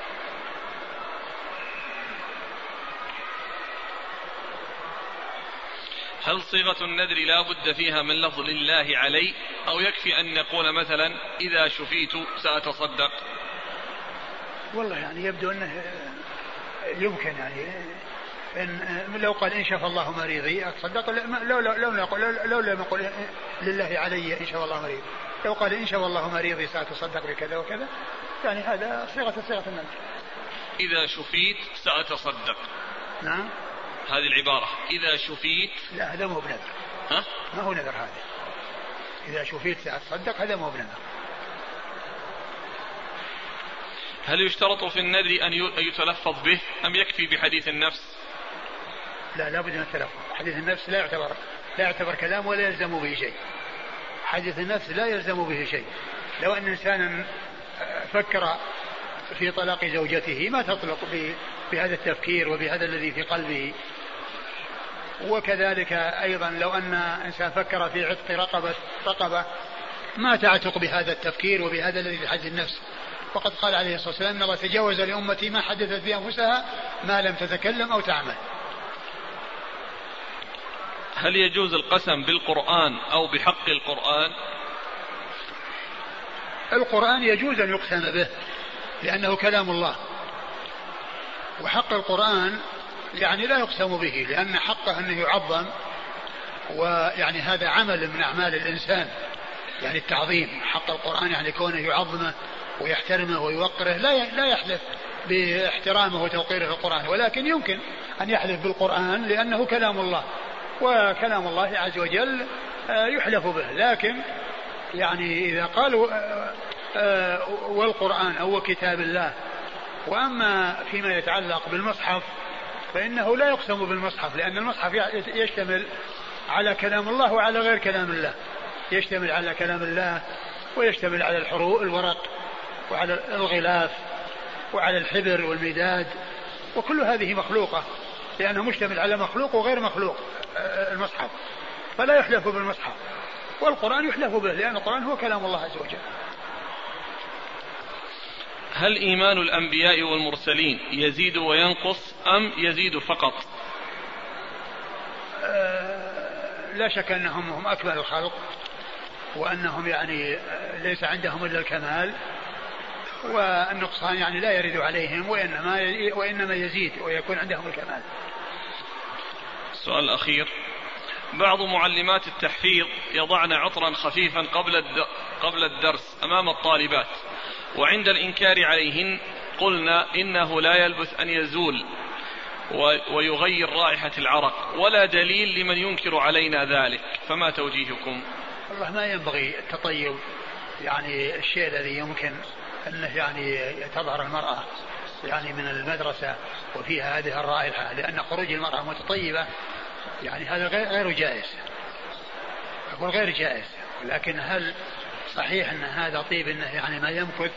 [6.25, 9.35] هل صيغة النذر لا بد فيها من لفظ لله علي؟
[9.69, 13.13] أو يكفي أن نقول مثلا إذا شفيت سأتصدق؟
[14.75, 15.83] والله يعني يبدو أنه
[16.99, 17.67] يمكن يعني
[18.57, 21.11] إن لو قال إن شفى الله مريضي أتصدق.
[21.11, 23.11] لو لو لو نقول لو لم يقل
[23.63, 25.03] لله علي إن شفى الله مريضي
[25.45, 27.89] لو قال إن شفى الله مريضي سأتصدق بكذا وكذا.
[28.45, 29.85] يعني هذا صيغة صيغة النذر
[30.81, 32.57] إذا شفيت سأتصدق.
[33.23, 33.49] نعم.
[34.09, 34.69] هذه العبارة.
[34.91, 36.71] إذا شفيت لا هذا مو بنذر.
[37.11, 37.25] ها؟
[37.55, 38.23] ما هو نذر هذا.
[39.29, 40.99] إذا شفيت سأتصدق هذا مو بنذر.
[44.27, 48.17] هل يشترط في النذر أن يتلفظ به أم يكفي بحديث النفس؟
[49.37, 50.18] لا لابد من التلفظ.
[50.35, 51.33] حديث النفس لا يعتبر
[51.79, 53.33] لا يعتبر كلام ولا يلزم به شيء.
[54.24, 55.85] حديث النفس لا يلزم به شيء.
[56.43, 57.24] لو أن إنسانا
[58.12, 58.57] فكر
[59.39, 60.99] في طلاق زوجته ما تطلق
[61.72, 63.74] بهذا التفكير وبهذا الذي في قلبه.
[65.29, 68.74] وكذلك أيضا لو أن إنسان فكر في عتق رقبة
[69.07, 69.45] رقبة
[70.16, 72.81] ما تعتق بهذا التفكير وبهذا الذي في حد النفس.
[73.35, 76.64] وقد قال عليه الصلاة والسلام إن الله تجاوز لأمتي ما حدثت بأنفسها
[77.05, 78.35] ما لم تتكلم أو تعمل.
[81.21, 84.31] هل يجوز القسم بالقرآن أو بحق القرآن؟
[86.73, 88.27] القرآن يجوز أن يقسم به
[89.03, 89.97] لأنه كلام الله.
[91.61, 92.59] وحق القرآن
[93.14, 95.66] يعني لا يقسم به لأن حقه أنه يعظم
[96.77, 99.09] ويعني هذا عمل من أعمال الإنسان.
[99.83, 102.35] يعني التعظيم حق القرآن يعني كونه يعظمه
[102.81, 104.81] ويحترمه ويوقره لا لا يحلف
[105.29, 107.79] باحترامه وتوقيره القرآن ولكن يمكن
[108.21, 110.25] أن يحلف بالقرآن لأنه كلام الله.
[110.81, 112.47] وكلام الله عز وجل
[112.91, 113.72] آه، يحلف به.
[113.72, 114.16] لكن
[114.95, 116.53] يعني إذا قالوا آه،
[116.97, 119.33] آه، والقرآن أو كتاب الله
[120.07, 122.22] وأما فيما يتعلق بالمصحف
[122.95, 124.93] فإنه لا يقسم بالمصحف لأن المصحف
[125.35, 125.87] يشتمل
[126.49, 128.35] على كلام الله وعلى غير كلام الله.
[128.93, 130.22] يشتمل على كلام الله
[130.76, 132.26] ويشتمل على الحروف الورق
[132.91, 133.91] وعلى الغلاف
[134.72, 136.07] وعلى الحبر والمداد
[136.76, 137.85] وكل هذه مخلوقة
[138.41, 140.16] لأنه مشتمل على مخلوق وغير مخلوق.
[140.57, 141.31] المصحف.
[141.99, 142.93] فلا يحلف بالمصحف.
[143.61, 145.99] والقرآن يحلف به لأن القرآن هو كلام الله عز وجل.
[148.75, 153.35] هل إيمان الأنبياء والمرسلين يزيد وينقص أم يزيد فقط؟
[155.45, 158.33] آه، لا شك أنهم هم أكمل الخلق
[159.37, 160.39] وأنهم يعني
[160.83, 162.13] ليس عندهم إلا الكمال
[163.25, 165.81] والنقصان يعني لا يرد عليهم وإنما
[166.15, 168.01] وإنما يزيد ويكون عندهم الكمال.
[169.81, 170.49] السؤال الأخير.
[171.33, 174.85] بعض معلمات التحفيظ يضعن عطرا خفيفا قبل
[175.43, 177.07] قبل الدرس أمام الطالبات
[177.76, 179.18] وعند الإنكار عليهن
[179.59, 181.85] قلنا إنه لا يلبث أن يزول
[183.11, 187.01] ويغير رائحة العرق ولا دليل لمن ينكر علينا ذلك.
[187.29, 188.22] فما توجيهكم؟
[188.70, 190.14] والله ما ينبغي التطيب
[190.85, 192.33] يعني الشيء الذي يمكن
[192.87, 194.64] أنه يعني تظهر المرأة.
[195.25, 196.35] يعني من المدرسة
[196.77, 199.47] وفيها هذه الرائحة لأن خروج المرأة متطيبة
[200.23, 201.55] يعني هذا غير جائز.
[202.93, 203.64] أقول غير جائز
[204.05, 204.75] لكن هل
[205.35, 207.51] صحيح أن هذا طيب أنه يعني ما يمكث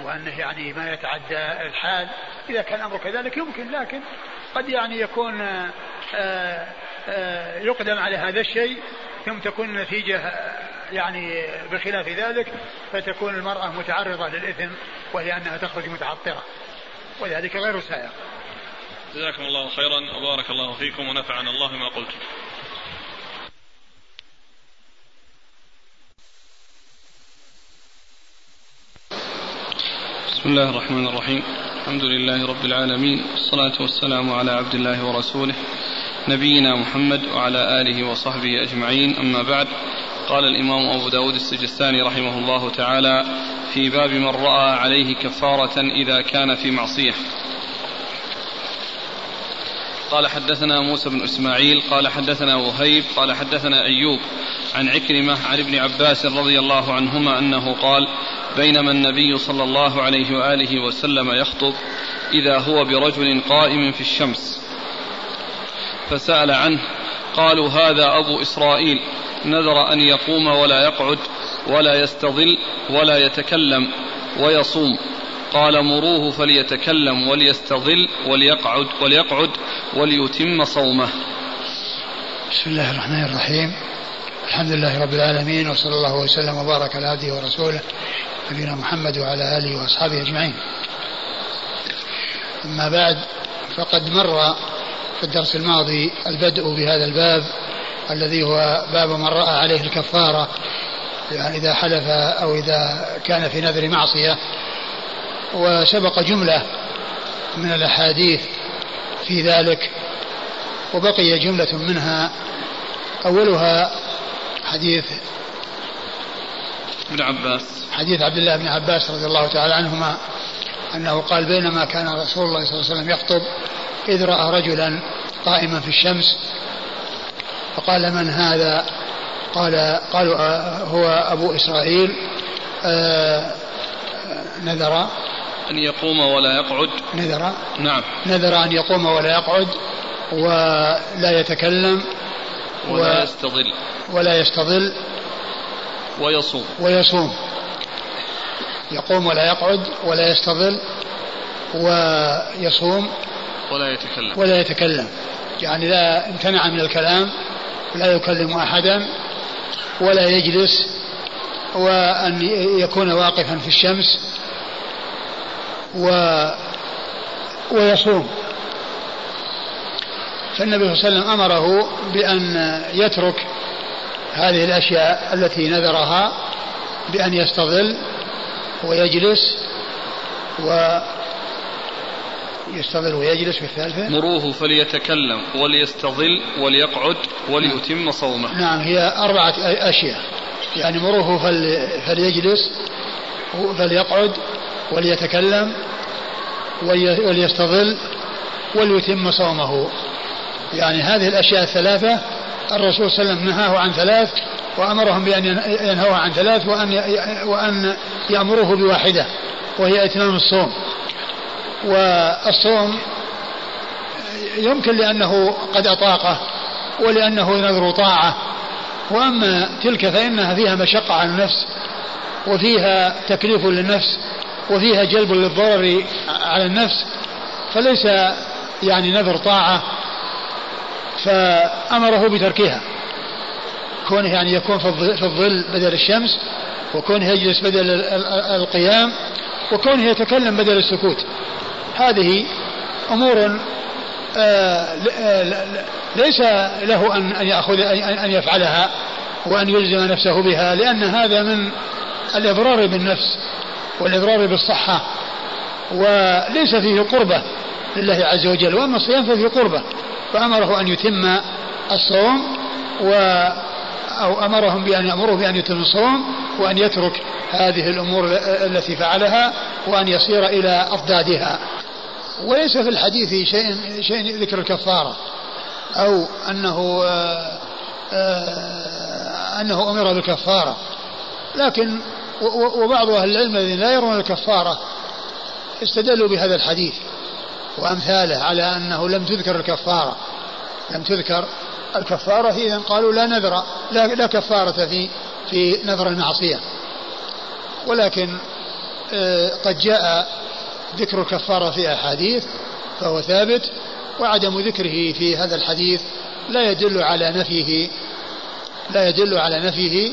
[0.00, 2.08] وأنه يعني ما يتعدى الحال؟
[2.50, 4.00] إذا كان الأمر كذلك يمكن لكن
[4.54, 5.40] قد يعني يكون
[6.14, 6.66] آه،
[7.08, 8.82] آه، يقدم على هذا الشيء
[9.24, 10.32] ثم تكون النتيجة
[10.92, 12.52] يعني بخلاف ذلك
[12.92, 14.68] فتكون المرأة متعرضة للإثم
[15.12, 16.42] وهي أنها تخرج متعطرة.
[17.22, 18.10] ولذلك غير سائغ
[19.14, 22.18] جزاكم الله خيرا وبارك الله فيكم ونفعنا الله ما قلتم
[30.26, 31.42] بسم الله الرحمن الرحيم.
[31.80, 35.54] الحمد لله رب العالمين والصلاة والسلام على عبد الله ورسوله
[36.28, 39.16] نبينا محمد وعلى آله وصحبه أجمعين.
[39.16, 39.68] أما بعد
[40.28, 43.24] قال الإمام أبو داود السجستاني رحمه الله تعالى
[43.74, 47.12] في باب من رأى عليه كفارة إذا كان في معصية.
[50.10, 54.20] قال حدثنا موسى بن إسماعيل قال حدثنا وهيب قال حدثنا أيوب
[54.74, 58.08] عن عكرمة عن ابن عباس رضي الله عنهما أنه قال
[58.56, 61.74] بينما النبي صلى الله عليه وآله وسلم يخطب
[62.34, 64.62] إذا هو برجل قائم في الشمس.
[66.10, 66.80] فسأل عنه
[67.36, 69.00] قالوا هذا أبو إسرائيل.
[69.44, 71.18] نذر أن يقوم ولا يقعد
[71.66, 72.58] ولا يستظل
[72.90, 73.88] ولا يتكلم
[74.40, 74.98] ويصوم.
[75.52, 79.50] قال مروه فليتكلم وليستظل وليقعد وليقعد
[79.94, 81.08] وليتم صومه.
[82.50, 83.72] بسم الله الرحمن الرحيم.
[84.48, 87.80] الحمد لله رب العالمين وصلى الله وسلم وبارك على عبده ورسوله
[88.50, 90.54] نبينا محمد وعلى آله وأصحابه أجمعين.
[92.64, 93.16] أما بعد
[93.76, 94.56] فقد مر
[95.22, 97.44] في الدرس الماضي البدء بهذا الباب
[98.10, 100.48] الذي هو باب من رأى عليه الكفارة
[101.32, 104.38] يعني إذا حلف أو إذا كان في نذر معصية
[105.54, 106.62] وسبق جملة
[107.56, 108.40] من الأحاديث
[109.26, 109.90] في ذلك
[110.94, 112.32] وبقي جملة منها.
[113.26, 113.90] أولها
[114.64, 115.04] حديث
[117.10, 117.62] ابن عباس.
[117.92, 120.16] حديث عبد الله بن عباس رضي الله تعالى عنهما
[120.94, 123.42] أنه قال بينما كان رسول الله صلى الله عليه وسلم يخطب
[124.08, 125.00] إذ رأى رجلا
[125.44, 126.24] قائما في الشمس
[127.76, 128.84] فقال من هذا؟
[129.54, 132.16] قال قالوا آه، هو أبو إسرائيل.
[132.84, 133.54] آه،
[134.62, 135.06] نذر.
[135.70, 136.88] أن يقوم ولا يقعد.
[137.14, 137.52] نذر.
[137.78, 138.02] نعم.
[138.26, 139.68] نذر أن يقوم ولا يقعد
[140.32, 142.02] ولا يتكلم
[142.88, 143.72] ولا و يستظل.
[144.12, 144.92] ولا يستظل.
[146.20, 146.64] ويصوم.
[146.80, 147.34] ويصوم.
[148.92, 150.80] يقوم ولا يقعد ولا يستظل
[151.74, 153.08] ويصوم.
[153.72, 154.32] ولا يتكلم.
[154.36, 155.08] ولا يتكلم.
[155.62, 157.30] يعني لا امتنع من الكلام
[157.94, 159.08] لا يكلم أحدا
[160.00, 160.88] ولا يجلس
[161.74, 162.42] وأن
[162.78, 164.38] يكون واقفا في الشمس
[165.94, 166.08] و
[167.70, 168.28] ويصوم.
[170.56, 173.46] فالنبي صلى الله عليه وسلم أمره بأن يترك
[174.32, 176.32] هذه الأشياء التي نذرها
[177.12, 177.96] بأن يستظل
[178.84, 179.56] ويجلس
[180.58, 180.98] و
[182.74, 187.16] يستظل ويجلس في الثالثة؟ مروه فليتكلم وليستظل وليقعد
[187.50, 188.58] وليتم صومه.
[188.58, 190.20] نعم هي أربعة أشياء.
[190.76, 191.38] يعني مروه
[192.06, 192.70] فليجلس
[193.78, 194.30] فليقعد
[194.92, 195.72] وليتكلم
[197.26, 197.96] وليستظل
[198.74, 199.88] وليتم صومه.
[200.74, 202.20] يعني هذه الأشياء الثلاثة
[202.72, 204.32] الرسول صلى الله عليه وسلم نهاه عن ثلاث
[204.78, 205.44] وأمرهم بأن
[205.80, 207.02] ينهوا عن ثلاث وأن
[207.46, 207.96] وأن
[208.30, 209.26] يأمروه بواحدة
[209.78, 210.72] وهي إتمام الصوم.
[211.84, 212.98] والصوم
[214.58, 216.40] يمكن لأنه قد أطاقه
[217.00, 218.36] ولأنه نذر طاعة.
[219.10, 221.66] وأما تلك فإنها فيها مشقة على النفس
[222.46, 224.18] وفيها تكليف للنفس
[224.70, 226.04] وفيها جلب للضرر
[226.44, 227.04] على النفس
[227.74, 228.04] فليس
[228.82, 229.82] يعني نذر طاعة
[231.24, 232.80] فأمره بتركها.
[234.08, 236.38] كونه يعني يكون في الظل بدل الشمس
[236.94, 237.90] وكونه يجلس بدل
[238.54, 239.12] القيام
[239.72, 241.24] وكونه يتكلم بدل السكوت.
[241.96, 242.44] هذه
[243.10, 243.58] أمور
[244.36, 245.66] آه، آه،
[246.16, 246.40] ليس
[246.82, 247.80] له أن يأخذ
[248.24, 248.90] أن يفعلها
[249.46, 251.70] وأن يلزم نفسه بها لأن هذا من
[252.34, 253.38] الإضرار بالنفس
[254.00, 255.00] والإضرار بالصحة
[255.94, 257.42] وليس فيه قربة
[257.96, 259.82] لله عز وجل وأما الصيام ففيه قربة
[260.32, 261.38] فأمره أن يتم
[261.92, 262.56] الصوم
[263.00, 263.12] و
[264.20, 266.24] أو أمرهم بأن يأمره بأن يتم الصوم
[266.58, 269.52] وأن يترك هذه الأمور التي فعلها
[269.86, 271.58] وأن يصير إلى أضدادها
[272.44, 275.16] وليس في الحديث شيء شيء ذكر الكفارة
[275.96, 277.58] أو أنه آآ
[278.12, 280.76] آآ أنه أمر بالكفارة.
[281.54, 282.00] لكن
[282.74, 284.78] وبعض أهل العلم الذين لا يرون الكفارة
[285.82, 286.94] استدلوا بهذا الحديث
[287.78, 290.16] وأمثاله على أنه لم تذكر الكفارة.
[290.90, 291.44] لم تذكر
[291.96, 295.08] الكفارة إذا قالوا لا نذر لا, لا كفارة في
[295.50, 296.60] في نذر المعصية.
[297.86, 298.38] ولكن
[299.14, 300.28] آه، قد جاء
[300.96, 302.44] ذكر الكفارة في أحاديث
[303.00, 303.70] فهو ثابت
[304.20, 306.02] وعدم ذكره في هذا الحديث
[306.48, 307.88] لا يدل على نفيه
[308.90, 310.12] لا يدل على نفيه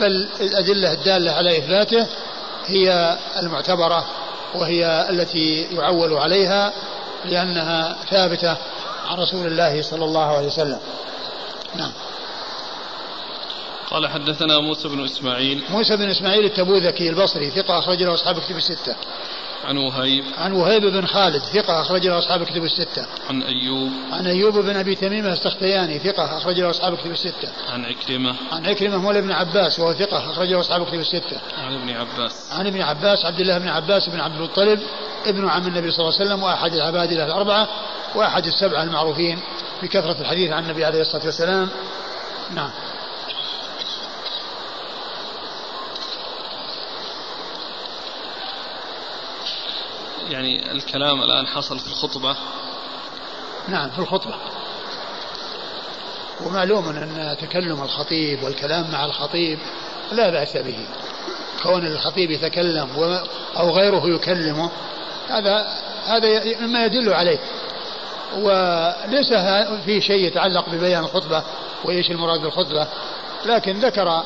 [0.00, 2.06] بل الأدلة الدالة على إثباته
[2.66, 4.04] هي المعتبرة
[4.54, 6.72] وهي التي يعول عليها
[7.24, 8.56] لأنها ثابتة
[9.06, 10.78] عن رسول الله صلى الله عليه وسلم.
[11.74, 11.92] نعم.
[13.90, 15.64] قال حدثنا موسى بن إسماعيل.
[15.70, 18.96] موسى بن إسماعيل التبوذكي البصري ثقة أخرج له أصحاب كتب الستة.
[19.64, 20.24] عن وهيب.
[20.38, 23.06] عن وهيب بن خالد ثقة أخرج له أصحاب كتب الستة.
[23.28, 23.90] عن أيوب.
[24.12, 27.48] عن أيوب بن أبي تميم السختياني ثقة أخرج له أصحاب كتب الستة.
[27.72, 31.40] عن عكرمة عن عكرمة مولى ابن عباس وهو ثقة أخرج له أصحاب كتب الستة.
[31.58, 32.52] عن ابن عباس.
[32.52, 34.80] عن ابن عباس عبد الله بن عباس بن عبد المطلب
[35.26, 37.68] ابن عم النبي صلى الله عليه وسلم وأحد العبادلة الأربعة
[38.14, 39.38] وأحد السبعة المعروفين
[39.82, 41.68] بكثرة الحديث عن النبي عليه الصلاة والسلام.
[42.54, 42.70] نعم.
[50.32, 52.36] يعني الكلام الآن حصل في الخطبة؟
[53.68, 54.34] نعم في الخطبة.
[56.46, 59.58] ومعلوم أن تكلم الخطيب والكلام مع الخطيب
[60.12, 60.86] لا بأس به.
[61.62, 62.88] كون الخطيب يتكلم
[63.56, 64.70] أو غيره يكلمه
[65.28, 65.66] هذا
[66.06, 67.38] هذا مما يدل عليه.
[68.36, 69.32] وليس
[69.84, 71.42] في شيء يتعلق ببيان الخطبة
[71.84, 72.86] وإيش المراد بالخطبة
[73.44, 74.22] لكن ذكر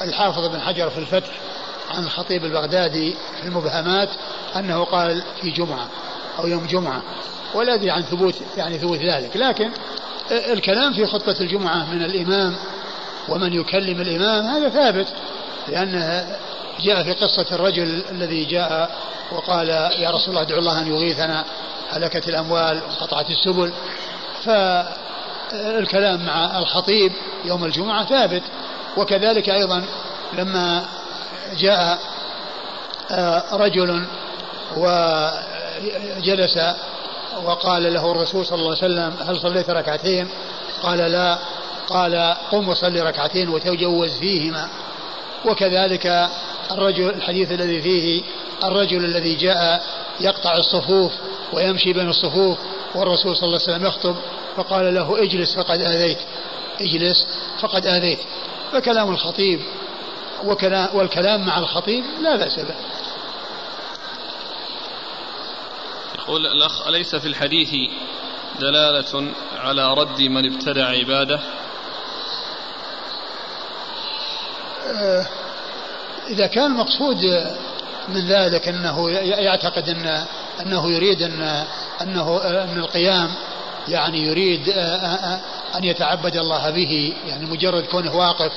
[0.00, 1.30] الحافظ بن حجر في الفتح
[1.94, 4.08] عن الخطيب البغدادي في المبهمات
[4.56, 5.88] أنه قال في جمعة
[6.38, 7.02] أو يوم جمعة
[7.54, 9.70] ولا أدري عن ثبوت يعني ثبوت ذلك لكن
[10.30, 12.56] الكلام في خطبة الجمعة من الإمام
[13.28, 15.06] ومن يكلم الإمام هذا ثابت
[15.68, 16.26] لأنه
[16.80, 18.90] جاء في قصة الرجل الذي جاء
[19.32, 21.44] وقال يا رسول الله ادعو الله أن يغيثنا
[21.90, 23.72] هلكت الأموال وانقطعت السبل.
[24.44, 27.12] فالكلام مع الخطيب
[27.44, 28.42] يوم الجمعة ثابت
[28.96, 29.84] وكذلك أيضا
[30.32, 30.84] لما
[31.52, 31.98] جاء
[33.10, 34.06] آه، رجل
[34.76, 36.58] وجلس
[37.44, 40.28] وقال له الرسول صلى الله عليه وسلم هل صليت ركعتين؟
[40.82, 41.38] قال لا.
[41.88, 44.68] قال قم وصلي ركعتين وتجوز فيهما.
[45.44, 46.28] وكذلك
[46.70, 48.22] الرجل الحديث الذي فيه
[48.64, 49.82] الرجل الذي جاء
[50.20, 51.12] يقطع الصفوف
[51.52, 52.58] ويمشي بين الصفوف
[52.94, 54.16] والرسول صلى الله عليه وسلم يخطب
[54.56, 56.18] فقال له اجلس فقد آذيت
[56.80, 57.26] اجلس
[57.60, 58.18] فقد آذيت.
[58.72, 59.60] فكلام الخطيب
[60.94, 62.74] والكلام مع الخطيب لا بأس به.
[66.18, 67.90] يقول الأخ أليس في الحديث
[68.60, 71.40] دلالة على رد من ابتدع عبادة؟
[74.86, 75.26] آه،
[76.30, 77.16] إذا كان المقصود
[78.08, 80.24] من ذلك أنه يعتقد أن
[80.60, 81.64] أنه يريد أن
[82.02, 83.30] أنه أن القيام
[83.88, 84.68] يعني يريد
[85.74, 88.52] أن يتعبد الله به يعني مجرد كونه واقف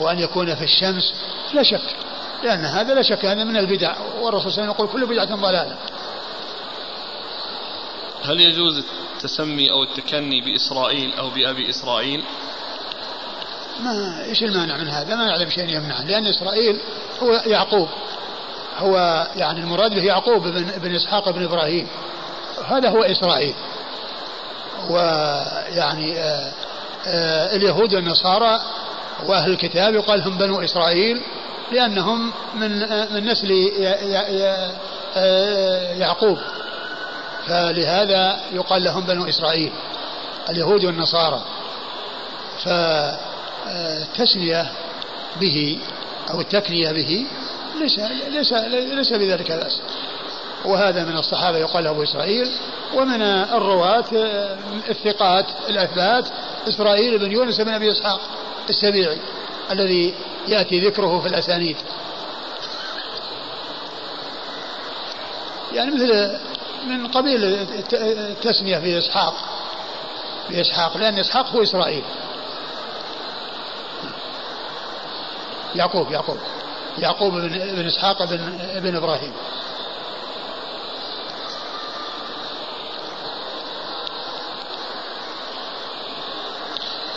[0.00, 1.14] وأن يكون في الشمس
[1.54, 1.96] لا شك.
[2.42, 3.94] لأن هذا لا شك هذا من البدع.
[4.20, 5.76] والرسول صلى الله عليه وسلم يقول كل بدعة ضلالة.
[8.24, 8.84] هل يجوز
[9.16, 12.24] التسمي أو التكني بإسرائيل أو بأبي إسرائيل؟
[13.80, 16.02] ما إيش المانع من هذا؟ ما يعلم شيء يمنع.
[16.02, 16.80] لأن إسرائيل
[17.22, 17.88] هو يعقوب.
[18.78, 21.88] هو يعني المراد به يعقوب بن, بن إسحاق بن إبراهيم.
[22.66, 23.54] هذا هو إسرائيل.
[24.90, 26.52] ويعني آآ
[27.06, 28.60] آآ اليهود والنصارى
[29.26, 31.20] وأهل الكتاب يقال هم بنو إسرائيل
[31.72, 32.78] لأنهم من
[33.14, 33.50] من نسل
[35.98, 36.38] يعقوب.
[37.46, 39.72] فلهذا يقال لهم بنو إسرائيل
[40.50, 41.42] اليهود والنصارى.
[42.64, 42.68] ف
[43.68, 44.72] التسمية
[45.40, 45.78] به
[46.30, 47.26] أو التكنية به
[47.80, 47.98] ليس
[48.28, 48.52] ليس
[48.92, 49.80] ليس بذلك بأس.
[50.64, 52.50] وهذا من الصحابة يقال أبو إسرائيل
[52.94, 54.04] ومن الرواة
[54.90, 56.28] الثقات الأثبات
[56.68, 58.20] إسرائيل بن يونس بن أبي إسحاق.
[58.70, 59.18] السبيعي
[59.70, 60.14] الذي
[60.48, 61.76] يأتي ذكره في الأسانيد.
[65.72, 66.38] يعني مثل
[66.86, 67.44] من قبيل
[67.94, 69.34] التسمية في إسحاق
[70.48, 72.02] في إسحاق لأن إسحاق هو إسرائيل.
[75.74, 76.38] يعقوب يعقوب
[76.98, 79.32] يعقوب بن, إسحاق بن, بن إبراهيم.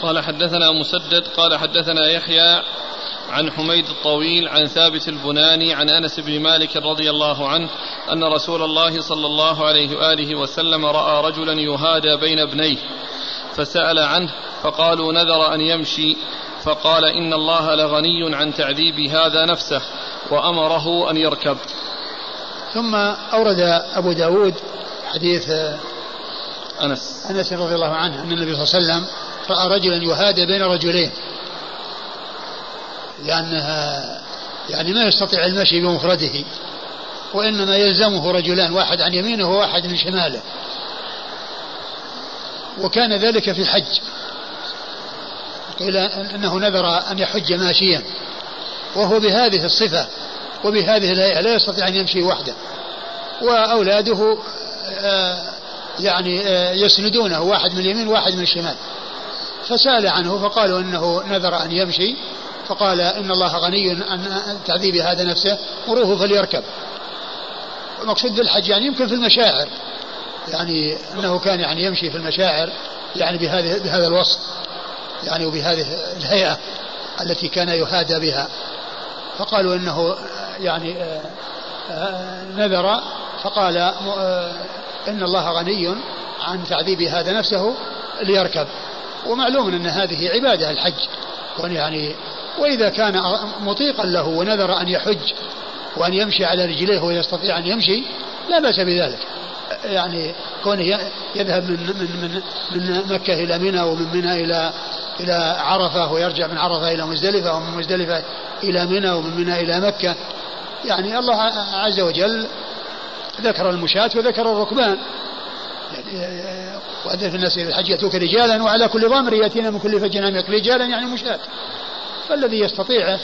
[0.02, 2.62] قال حدثنا مسدد قال حدثنا يحيى
[3.30, 7.70] عن حميد الطويل عن ثابت البناني عن أنس بن مالك رضي الله عنه
[8.12, 12.78] أن رسول الله صلى الله عليه وآله وسلم رأى رجلا يهادى بين ابنيه
[13.56, 14.32] فسأل عنه
[14.64, 16.18] فقالوا نذر أن يمشي
[16.64, 19.82] فقال إن الله لغني عن تعذيب هذا نفسه
[20.32, 21.58] وأمره أن يركب.
[22.74, 22.96] ثم
[23.34, 23.60] أورد
[23.94, 24.54] أبو داود
[25.14, 25.50] حديث
[26.82, 27.26] أنس.
[27.30, 31.12] أنس رضي الله عنه أن النبي صلى الله عليه وسلم راى رجلا يهادى بين رجلين.
[33.26, 34.22] لأنها
[34.70, 36.44] يعني ما يستطيع المشي بمفرده
[37.34, 40.42] وإنما يلزمه رجلان واحد عن يمينه وواحد من شماله.
[42.82, 44.00] وكان ذلك في الحج.
[45.80, 48.02] قيل أنه نذر أن يحج ماشيا.
[48.96, 50.08] وهو بهذه الصفة
[50.64, 52.54] وبهذه الهيئة لا يستطيع أن يمشي وحده.
[53.42, 54.38] وأولاده
[55.00, 55.42] آه،
[56.00, 58.76] يعني آه، يسندونه واحد من اليمين وواحد من الشمال
[59.68, 62.16] فسأل عنه فقالوا إنه نذر أن يمشي
[62.68, 65.58] فقال إن الله غني عن تعذيب هذا نفسه
[65.88, 66.64] مروه فليركب.
[68.02, 69.68] المقصود بالحج يعني يمكن في المشاعر
[70.48, 72.70] يعني إنه كان يعني يمشي في المشاعر
[73.16, 74.40] يعني بهذه بهذا الوصف
[75.24, 75.86] يعني وبهذه
[76.18, 76.58] الهيئة
[77.22, 78.48] التي كان يهادى بها.
[79.38, 80.16] فقالوا إنه
[80.60, 81.22] يعني آه،
[81.92, 83.02] آه، نذر
[83.44, 84.52] فقال آه،
[85.08, 85.96] إن الله غني
[86.42, 87.74] عن تعذيب هذا نفسه
[88.22, 88.68] ليركب.
[89.28, 90.94] ومعلوم أن هذه عبادة الحج.
[91.64, 92.16] يعني
[92.60, 93.22] وإذا كان
[93.62, 95.34] مطيقا له ونذر أن يحج
[95.98, 98.04] وأن يمشي على رجليه ويستطيع أن يمشي
[98.50, 99.20] لا بأس بذلك.
[99.86, 101.00] يعني كونه
[101.36, 104.74] يذهب من من من من مكة إلى منى ومن منى إلى
[105.20, 108.24] إلى عرفة ويرجع من عرفة إلى مزدلفة ومن مزدلفة
[108.64, 110.16] إلى منى ومن منى إلى مكة.
[110.86, 111.42] يعني الله
[111.74, 112.48] عز وجل
[113.42, 114.98] ذكر المشاة وذكر الركبان.
[117.06, 120.86] وأذن في الناس الحج يأتوك رجالا وعلى كل ضامر يأتينا من كل فج عميق رجالا
[120.86, 121.40] يعني مشاة
[122.30, 123.18] فالذي يستطيع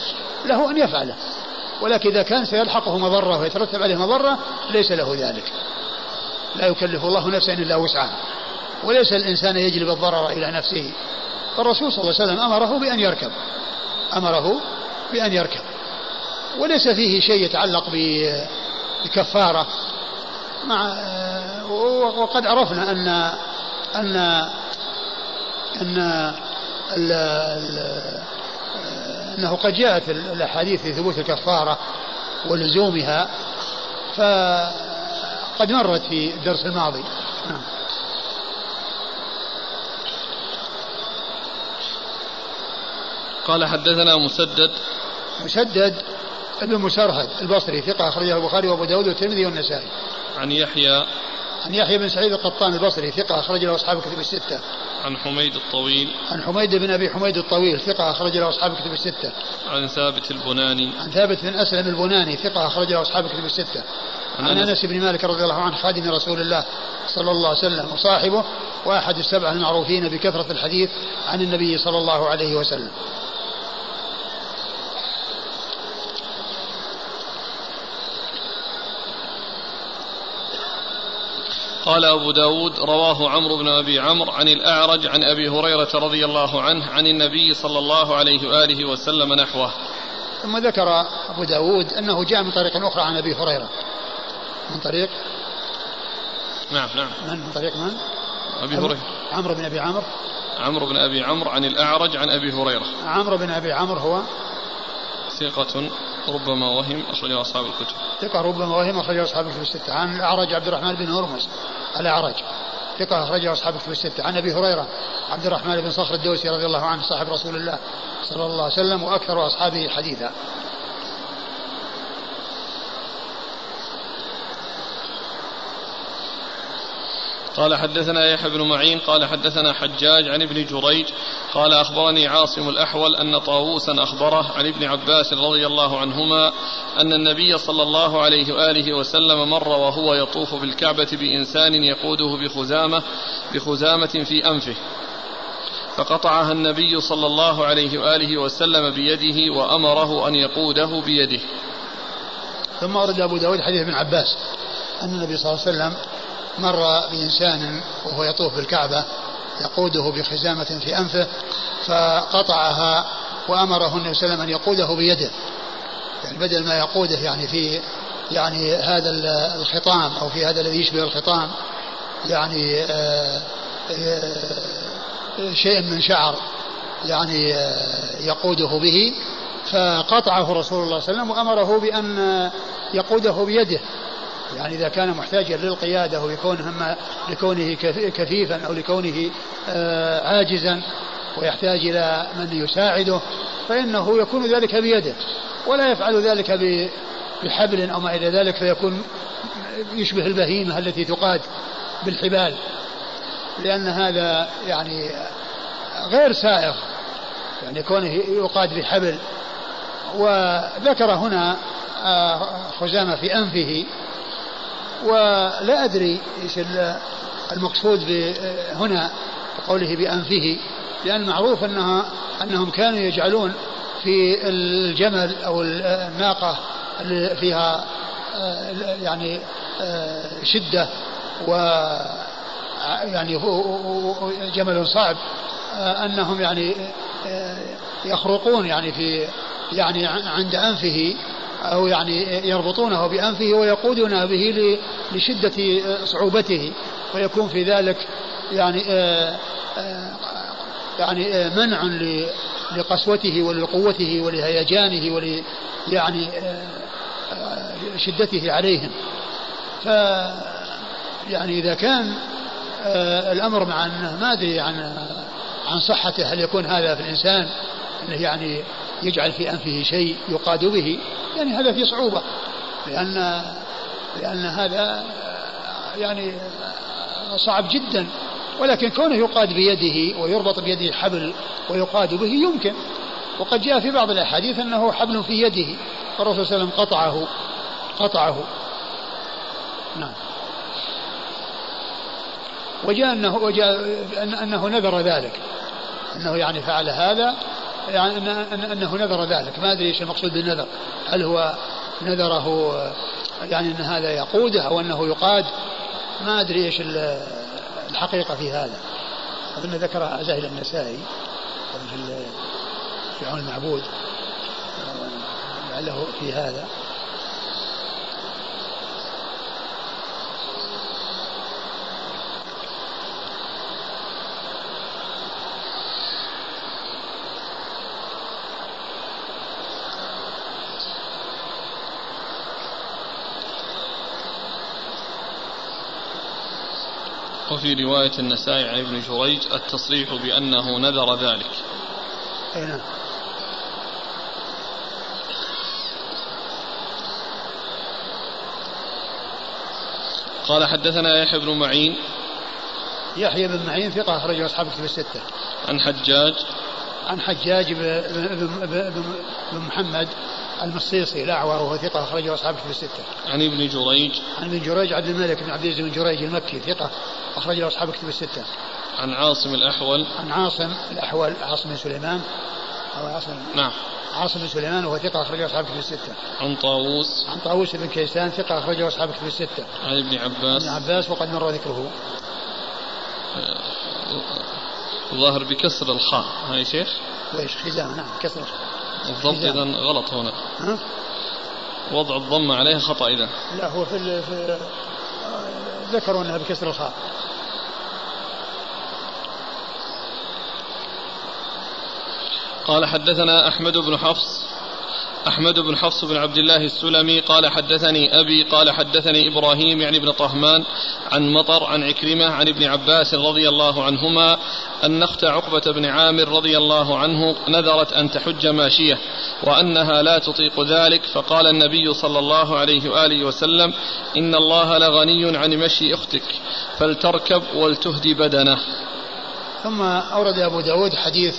[0.46, 1.16] له أن يفعله.
[1.82, 4.38] ولكن إذا كان سيلحقه مضرة ويترتب عليه مضرة
[4.70, 5.52] ليس له ذلك.
[6.56, 8.18] لا يكلف الله نفسا إلا وسعها.
[8.84, 10.92] وليس الإنسان يجلب الضرر إلى نفسه.
[11.58, 13.32] فالرسول صلى الله عليه وسلم أمره بأن يركب.
[14.18, 14.62] أمره
[15.14, 15.62] بأن يركب.
[16.60, 17.90] وليس فيه شيء يتعلق
[19.06, 19.68] بكفارة.
[20.68, 20.94] مع
[22.02, 23.08] وقد عرفنا أن
[23.96, 24.16] أن
[25.82, 25.98] أن
[26.98, 28.22] ال ال
[29.38, 31.78] أنه قد جاءت الأحاديث في ثبوت الكفارة
[32.50, 33.30] ولزومها
[34.16, 37.04] فقد مرت في الدرس الماضي.
[37.50, 37.62] نعم.
[43.48, 44.72] قال حدثنا مسدد.
[45.44, 45.96] مسدد
[46.62, 49.88] ابن مسرهد البصري ثقة أخرجه البخاري وأبو داود والترمذي والنسائي.
[50.38, 51.06] عن يحيى
[51.66, 54.60] عن يحيى بن سعيد القطان البصري ثقة أخرج له أصحاب الكتب الستة.
[55.04, 56.16] عن حميد الطويل.
[56.32, 59.32] عن حميد بن أبي حميد الطويل ثقة أخرج له أصحاب الكتب الستة.
[59.70, 60.92] عن ثابت البناني.
[61.00, 63.84] عن ثابت بن أسلم البناني ثقة أخرج له أصحاب الكتب الستة.
[64.40, 66.66] عن, عن أنس بن مالك رضي الله عنه خادم رسول الله
[67.08, 68.44] صلى الله عليه وسلم وصاحبه
[68.86, 70.90] وأحد السبعة المعروفين بكثرة الحديث
[71.28, 72.92] عن النبي صلى الله عليه وسلم.
[81.86, 86.62] قال أبو داود رواه عمرو بن أبي عمرو عن الأعرج عن أبي هريرة رضي الله
[86.62, 89.72] عنه عن النبي صلى الله عليه وآله وسلم نحوه.
[90.42, 93.70] ثم ذكر أبو داود أنه جاء من طريق أخرى عن أبي هريرة.
[94.72, 95.10] من طريق؟
[96.72, 97.10] نعم نعم.
[97.28, 97.98] من؟ من طريق من؟
[98.62, 99.00] أبي هريرة.
[99.32, 100.04] عمرو بن أبي عمرو.
[100.60, 102.86] عمرو بن أبي عمرو عن الأعرج عن أبي هريرة.
[103.06, 104.22] عمرو بن أبي عمرو هو؟
[105.40, 105.90] ثقة
[106.28, 107.96] ربما وهم أخرجه أصحاب الكتب.
[108.22, 109.94] ثقة ربما وهم أخرجه أصحاب الكتب الستة.
[109.94, 111.50] عن الأعرج عبد الرحمن بن هرمز
[112.00, 112.36] الأعرج
[113.00, 114.24] ثقة أخرجه أصحاب الكتب الستة.
[114.24, 114.88] عن أبي هريرة
[115.30, 117.80] عبد الرحمن بن صخر الدوسي رضي الله عنه صاحب رسول الله
[118.24, 120.32] صلى الله عليه وسلم وأكثر أصحابه حديثا.
[127.58, 131.06] قال حدثنا يحيى بن معين قال حدثنا حجاج عن ابن جريج
[131.54, 136.52] قال أخبرني عاصم الأحول أن طاووسا أخبره عن ابن عباس رضي الله عنهما
[137.00, 143.04] أن النبي صلى الله عليه وآله وسلم مر وهو يطوف بالكعبة بإنسان يقوده بخزامة
[143.54, 144.76] بخزامة في أنفه.
[145.96, 151.42] فقطعها النبي صلى الله عليه وآله وسلم بيده وأمره أن يقوده بيده.
[152.80, 154.38] ثم ورد أبو داود حديث ابن عباس
[155.02, 155.94] أن النبي صلى الله عليه وسلم
[156.60, 159.04] مر بإنسان وهو يطوف بالكعبة
[159.62, 161.28] يقوده بخزامة في أنفه
[161.86, 163.06] فقطعها
[163.48, 165.30] وأمره النبي صلى الله عليه وسلم أن يقوده بيده.
[166.24, 167.80] يعني بدل ما يقوده يعني في
[168.32, 169.10] يعني هذا
[169.56, 171.52] الخطام أو في هذا الذي يشبه الخطام
[172.30, 173.42] يعني آه،
[173.92, 176.36] آه، شيء من شعر
[177.06, 179.14] يعني آه، يقوده به
[179.72, 182.52] فقطعه رسول الله صلى الله عليه وسلم وأمره بأن
[182.94, 183.80] يقوده بيده.
[184.58, 186.74] يعني إذا كان محتاجا للقيادة ويكون
[187.30, 187.74] لكونه
[188.16, 189.30] كفيفا أو لكونه
[190.24, 190.82] عاجزا
[191.38, 193.20] ويحتاج إلى من يساعده
[193.70, 195.14] فإنه يكون ذلك بيده
[195.68, 196.52] ولا يفعل ذلك
[197.44, 199.04] بحبل أو ما إلى ذلك فيكون
[199.94, 201.42] يشبه البهيمة التي تقاد
[202.06, 202.54] بالحبال
[203.64, 205.12] لأن هذا يعني
[206.12, 206.76] غير سائغ
[207.64, 209.18] يعني كونه يقاد بحبل.
[210.18, 211.58] وذكر هنا
[212.04, 212.48] آه،
[212.80, 213.86] خزامة في أنفه
[215.04, 216.60] ولا أدري إيش
[217.52, 218.00] المقصود
[218.74, 219.12] هنا
[219.60, 220.58] بقوله بأنفه
[221.06, 222.06] لأن معروف أنها
[222.44, 223.54] أنهم كانوا يجعلون
[224.04, 226.60] في الجمل أو الناقة
[227.02, 227.86] اللي فيها
[228.36, 228.72] آه،
[229.02, 229.40] يعني
[229.82, 230.88] آه، شدة
[231.48, 231.52] و
[233.04, 233.40] يعني
[234.56, 235.16] جمل صعب
[235.76, 236.76] آه، أنهم يعني
[238.06, 239.28] يخرقون يعني في
[239.72, 241.16] يعني عند أنفه
[241.62, 244.78] أو يعني يربطونه بأنفه ويقودون به
[245.12, 246.72] لشدة صعوبته.
[247.16, 248.08] ويكون في ذلك
[248.52, 248.82] يعني
[251.00, 251.84] يعني منع
[252.78, 255.44] لقسوته ولقوته ولهيجانه ول
[255.88, 256.28] يعني
[257.98, 258.90] شدته عليهم.
[259.84, 259.86] ف
[261.30, 262.14] يعني إذا كان
[262.86, 264.94] آه، الأمر مع أنه ما أدري عن
[265.68, 267.48] عن صحته هل يكون هذا في الإنسان
[268.08, 268.62] أنه يعني
[269.04, 271.00] يجعل في أنفه شيء يقاد به
[271.38, 272.22] يعني هذا في صعوبة
[272.88, 273.44] لأن
[274.22, 275.04] لأن هذا
[275.98, 276.34] يعني
[277.36, 278.08] صعب جدا
[278.60, 281.34] ولكن كونه يقاد بيده ويربط بيده حبل
[281.70, 282.74] ويقاد به يمكن.
[283.40, 285.76] وقد جاء في بعض الأحاديث أنه حبل في يده
[286.18, 287.28] فالرسول صلى الله عليه وسلم قطعه
[288.00, 288.44] قطعه.
[290.00, 290.14] نعم.
[292.84, 293.76] وجاء أنه, وجاء
[294.24, 295.40] أنه نذر ذلك
[296.16, 297.36] أنه يعني فعل هذا
[297.92, 298.18] يعني
[298.74, 299.60] أنه نذر ذلك.
[299.60, 300.66] ما أدري إيش المقصود بالنذر.
[301.08, 301.54] هل هو
[302.02, 302.74] نذره
[303.42, 305.46] يعني أن هذا يقوده أو أنه يقاد؟
[306.26, 306.82] ما أدري إيش
[307.90, 308.80] الحقيقة في هذا.
[309.58, 311.00] أظن ذكرها زاهد النسائي
[311.90, 312.26] في
[313.20, 313.84] في عون المعبود
[315.72, 316.68] لعله في هذا.
[337.52, 341.52] وفي رواية النسائي عن ابن جريج التصريح بأنه نذر ذلك.
[342.56, 342.80] أي نعم.
[350.48, 351.98] قال حدثنا يحيى بن معين.
[353.18, 355.22] يحيى بن معين ثقة أخرجه أصحاب كتب الستة.
[355.68, 356.34] عن حجاج.
[357.08, 357.74] عن حجاج
[359.52, 360.08] بن محمد
[360.62, 363.04] المصيصي الأعور وهو ثقة أخرجه أصحاب كتب الستة.
[363.28, 366.90] عن ابن جريج عن ابن جريج عبد الملك بن عبد العزيز بن جريج المكي ثقة
[367.36, 368.44] أخرجه أصحاب كتب الستة.
[368.98, 372.22] عن عاصم الأحول عن عاصم الأحول عاصم بن سليمان
[373.00, 373.72] أو عاصم نعم
[374.14, 376.14] عاصم بن سليمان وهو ثقة أخرجه أصحاب كتب الستة.
[376.40, 379.66] عن طاووس عن طاووس بن كيسان ثقة أخرجه أصحاب كتب الستة.
[379.84, 381.92] عن ابن عباس ابن عباس وقد مر ذكره.
[385.14, 386.88] الظاهر بكسر الخاء ها يا شيخ؟
[387.40, 388.48] إيش خزامة نعم كسر
[389.10, 390.32] الضبط إذا غلط هنا.
[390.62, 390.80] ها؟
[391.92, 393.30] وضع الضمة عليها خطأ إذا.
[393.58, 394.58] لا هو في, في
[395.92, 396.94] ذكروا أنها بكسر الخاء.
[402.66, 404.46] قال حدثنا أحمد بن حفص
[405.28, 410.12] أحمد بن حفص بن عبد الله السلمي قال حدثني أبي قال حدثني إبراهيم يعني ابن
[410.12, 410.64] طهمان
[411.12, 414.38] عن مطر عن عكرمة عن ابن عباس رضي الله عنهما
[414.84, 418.98] أن أخت عقبة بن عامر رضي الله عنه نذرت أن تحج ماشية
[419.44, 423.74] وأنها لا تطيق ذلك فقال النبي صلى الله عليه وآله وسلم
[424.18, 426.24] إن الله لغني عن مشي أختك
[426.78, 428.58] فلتركب ولتهدي بدنه.
[429.64, 431.36] ثم أورد أبو داود حديث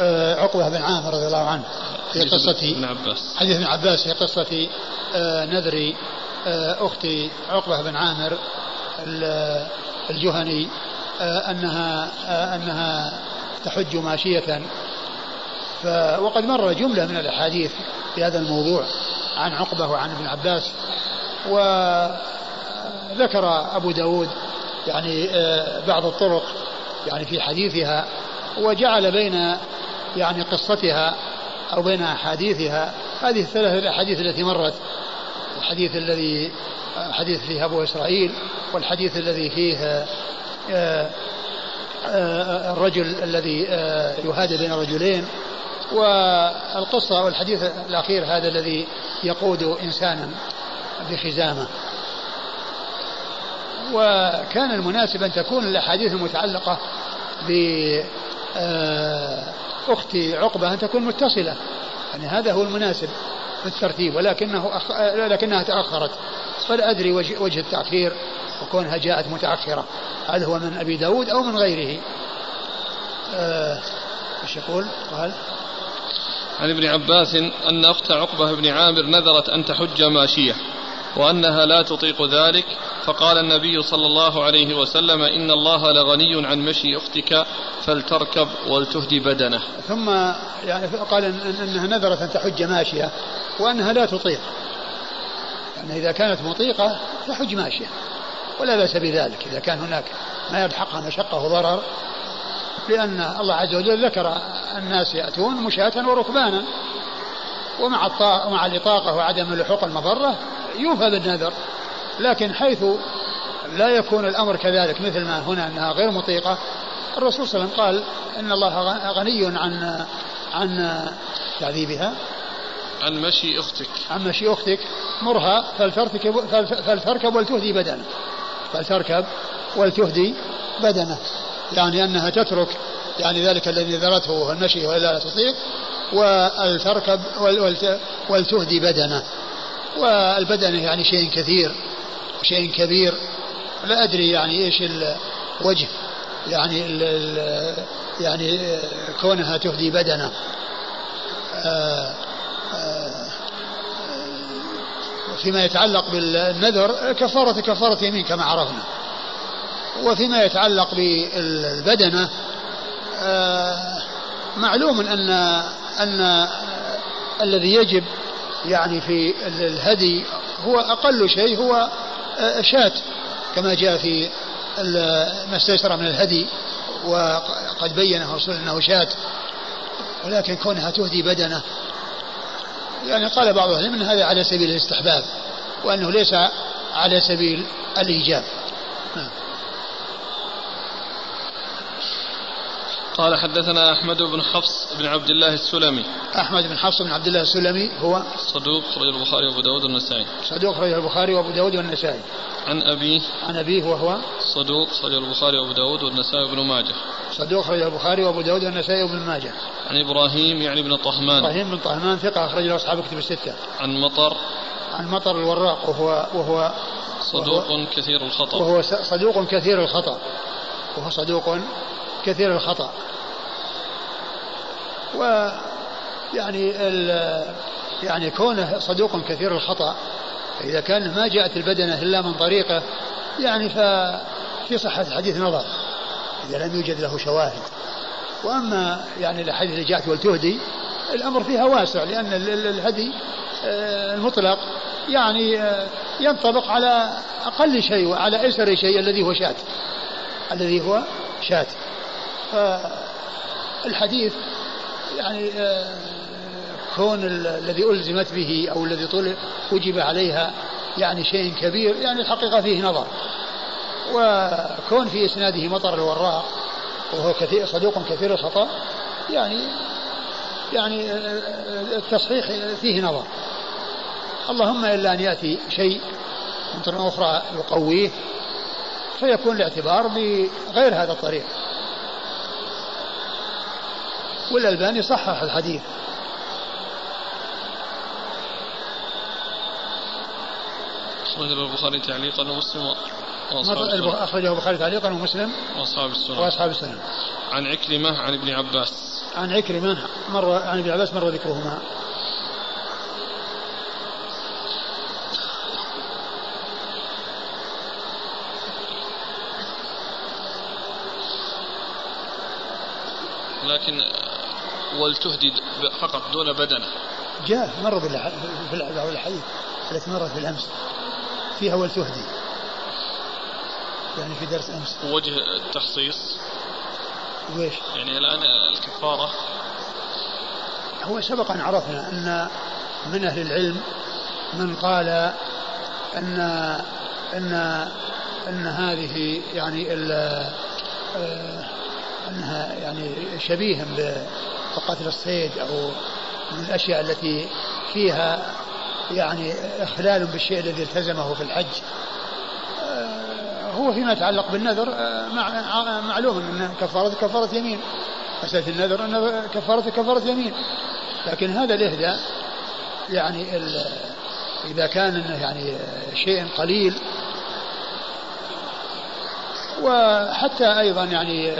[0.00, 1.64] آه، عقبة بن عامر رضي الله عنه
[2.12, 2.74] في قصة
[3.36, 4.68] حديث ابن عباس في قصة
[5.14, 5.94] آه، نذر
[6.46, 7.06] آه، أخت
[7.50, 8.38] عقبة بن عامر
[10.10, 10.68] الجهني
[11.20, 12.10] أنها
[12.56, 13.20] أنها
[13.64, 14.62] تحج ماشية
[15.82, 15.86] ف
[16.20, 17.72] وقد مر جملة من الأحاديث
[18.14, 18.84] في هذا الموضوع
[19.36, 20.72] عن عقبة وعن ابن عباس
[21.48, 22.16] وذكر
[23.76, 24.28] أبو داود
[24.86, 26.42] يعني آه، بعض الطرق
[27.06, 28.04] يعني في حديثها
[28.58, 29.56] وجعل بين
[30.16, 31.14] يعني قصتها
[31.72, 34.74] أو بين أحاديثها هذه الثلاث الأحاديث التي مرت
[35.58, 36.52] الحديث الذي
[37.10, 38.32] حديث فيه أبو إسرائيل
[38.72, 39.76] والحديث الذي فيه
[40.70, 41.10] آه،
[42.06, 43.62] آه، الرجل الذي
[44.24, 45.24] يهادى بين رجلين.
[45.94, 48.86] والقصة والحديث الأخير هذا الذي
[49.24, 50.28] يقود إنسانا
[51.10, 51.66] بخزامة.
[53.92, 56.78] وكان المناسب أن تكون الأحاديث المتعلقة
[59.88, 61.56] بأخت عقبة أن تكون متصلة.
[62.12, 63.08] يعني هذا هو المناسب
[63.62, 64.90] في الترتيب ولكنه أخ...
[65.16, 66.10] لكنها تأخرت.
[66.68, 68.12] فلا أدري وجه, وجه التأخير
[68.62, 69.84] وكونها جاءت متأخرة.
[70.28, 72.00] هل هو من أبي داود أو من غيره؟
[73.34, 73.78] آه،
[74.42, 75.32] إيش يقول؟ قال
[76.60, 77.34] عن ابن عباس
[77.70, 80.54] أن أخت عقبة بن عامر نذرت أن تحج ماشية
[81.16, 82.64] وأنها لا تطيق ذلك
[83.04, 87.46] فقال النبي صلى الله عليه وسلم إن الله لغني عن مشي أختك
[87.82, 89.60] فلتركب ولتهدي بدنه.
[89.88, 90.10] ثم
[90.64, 93.10] يعني قال أنها نذرت أن تحج ماشية
[93.60, 94.40] وأنها لا تطيق.
[95.76, 96.98] يعني إذا كانت مطيقة
[97.28, 97.86] تحج ماشية
[98.60, 99.46] ولا بأس بذلك.
[99.50, 100.04] إذا كان هناك
[100.52, 101.82] ما يلحقها مشقة وضرر
[102.88, 104.38] لأن الله عز وجل ذكر
[104.76, 106.64] الناس يأتون مشاة وركبانا.
[107.80, 108.08] ومع
[108.48, 110.34] مع الإطاقة وعدم لحوق المضرة
[110.78, 111.52] يوفى بالنذر
[112.20, 112.84] لكن حيث
[113.76, 116.58] لا يكون الأمر كذلك مثل ما هنا أنها غير مطيقة
[117.16, 118.02] الرسول صلى الله عليه وسلم قال
[118.38, 120.04] إن الله غني عن
[120.54, 121.00] عن
[121.60, 122.14] تعذيبها.
[123.02, 123.88] عن مشي أختك.
[124.10, 124.78] عن مشي أختك.
[125.22, 126.40] مرها فلتركب,
[126.86, 128.04] فلتركب ولتهدي بدنه.
[128.72, 129.24] فلتركب
[129.76, 130.34] ولتهدي
[130.82, 131.18] بدنه.
[131.72, 132.68] يعني أنها تترك
[133.18, 135.54] يعني ذلك الذي ذرته المشي وإلا لا تطيق
[136.12, 137.20] ولتركب
[138.28, 139.22] ولتهدي بدنه.
[139.96, 141.74] والبدنه يعني شيء كثير
[142.42, 143.14] شيء كبير.
[143.84, 145.88] لا أدري يعني إيش الوجه
[146.46, 147.76] يعني ال
[148.20, 148.78] يعني
[149.20, 150.30] كونها تهدي بدنه.
[151.64, 152.14] آه،
[152.74, 153.26] آه،
[155.42, 158.82] فيما يتعلق بالنذر كفارة كفارة يمين كما عرفنا.
[160.02, 162.28] وفيما يتعلق بالبدنة
[163.22, 164.02] آه،
[164.56, 165.30] معلوم أن
[166.00, 166.48] أن
[167.42, 168.04] الذي يجب
[168.64, 170.24] يعني في الهدي
[170.64, 171.88] هو أقل شيء هو
[172.60, 172.92] شاة
[173.54, 174.28] كما جاء في
[175.50, 176.46] ما استيسر من الهدي
[177.06, 179.08] وقد بينه الرسول أنه شاة
[180.24, 181.62] ولكن كونها تهدي بدنه.
[183.06, 185.24] يعني قال بعض العلم أن هذا على سبيل الاستحباب
[185.84, 186.34] وأنه ليس
[186.94, 187.66] على سبيل
[187.98, 188.44] الإيجاب.
[189.16, 189.28] نعم.
[193.22, 196.04] قال حدثنا أحمد بن حفص بن عبد الله السلمي.
[196.36, 200.26] أحمد بن حفص بن عبد الله السلمي هو صدوق خرج البخاري وأبو داود والنسائي.
[200.42, 202.20] صدوق خرج البخاري وأبو داود والنسائي.
[202.66, 204.18] عن أبيه عن أبيه وهو
[204.54, 206.94] صدوق خرج البخاري وأبو داود والنسائي وابن ماجه.
[207.32, 209.52] صدوق خرج البخاري وأبو داود والنسائي وابن ماجه.
[209.90, 211.38] عن إبراهيم يعني بن طهمان.
[211.44, 213.54] إبراهيم بن طهمان ثقة أخرج له أصحاب كتب الستة.
[213.80, 214.36] عن مطر.
[214.92, 216.72] عن مطر الوراق وهو وهو
[217.20, 218.56] صدوق وهو كثير الخطأ.
[218.56, 220.18] وهو صدوق كثير الخطأ.
[220.96, 221.58] وهو صدوق
[222.24, 222.92] كثير الخطأ.
[225.14, 225.48] و
[226.34, 226.70] يعني
[228.02, 229.96] يعني كونه صدوق كثير الخطأ.
[230.64, 232.82] إذا كان ما جاءت البدنة إلا من طريقه
[233.38, 235.64] يعني ففي صحة الحديث نظر.
[236.48, 237.62] إذا لم يوجد له شواهد.
[238.44, 240.58] وأما يعني الأحاديث اللي جاءت والتهدي
[241.14, 243.12] الأمر فيها واسع لأن الهدي
[243.64, 244.58] آه، المطلق
[245.08, 245.86] يعني آه،
[246.20, 247.10] ينطبق على
[247.44, 249.54] أقل شيء وعلى أيسر شيء الذي هو شاة
[250.52, 251.02] الذي هو
[251.40, 251.66] شاة
[252.52, 254.34] فالحديث
[255.16, 255.96] يعني آه،
[256.96, 259.36] كون الذي ألزمت به أو الذي طلب
[259.72, 260.52] وجب عليها
[260.98, 263.06] يعني شيء كبير يعني الحقيقة فيه نظر.
[264.12, 266.44] وكون في إسناده مطر الوراق
[267.12, 268.68] وهو كثير صدوق كثير الخطأ
[269.30, 269.58] يعني
[270.72, 272.46] يعني آه، التصحيح
[272.80, 273.24] فيه نظر.
[274.50, 276.00] اللهم إلا أن يأتي شيء
[276.86, 278.10] من أخرى يقويه
[279.20, 281.44] فيكون الاعتبار بغير هذا الطريق.
[284.52, 285.82] والألباني صحح الحديث.
[291.36, 292.94] أخرجه البخاري تعليقا ومسلم
[294.06, 296.98] أخرجه البخاري تعليقا ومسلم وأصحاب السنن وأصحاب السنن
[297.52, 299.22] عن عكرمة عن ابن عباس.
[299.36, 301.78] عن عكرمة مر عن ابن عباس مر ذكرهما.
[313.64, 314.21] لكن
[315.00, 315.52] ولتهدي
[316.00, 316.86] فقط دون بدنه.
[317.46, 318.06] جاء مر في
[319.10, 319.42] الحديث
[319.92, 320.68] التي مرت بالأمس.
[321.58, 322.24] فيها ولتهدي.
[324.18, 324.96] يعني في درس أمس.
[325.04, 326.38] وجه التخصيص.
[327.56, 328.42] ويش؟ يعني الآن
[328.72, 329.30] الكفارة.
[331.04, 332.48] هو سبق أن عرفنا أن
[333.12, 333.80] من أهل العلم
[334.54, 335.32] من قال
[336.16, 336.38] ان
[337.34, 337.52] ان
[338.48, 339.86] أن هذه يعني
[341.16, 341.64] آه،
[342.28, 343.82] أنها يعني شبيه
[344.76, 345.90] بقتل الصيد أو
[346.52, 347.48] من الأشياء التي
[347.92, 348.52] فيها
[349.10, 351.82] يعني إخلال بالشيء الذي التزمه في الحج.
[352.82, 355.28] آه، هو فيما يتعلق بالنذر آه،
[356.00, 357.80] معلوم أن كفاره كفارة يمين.
[358.44, 360.52] مساله النذر أن كفاره كفارة يمين.
[361.26, 362.18] لكن هذا الاهداء
[363.10, 363.56] يعني
[364.64, 365.76] إذا كان يعني
[366.14, 366.94] شيء قليل
[369.82, 371.56] وحتى أيضا يعني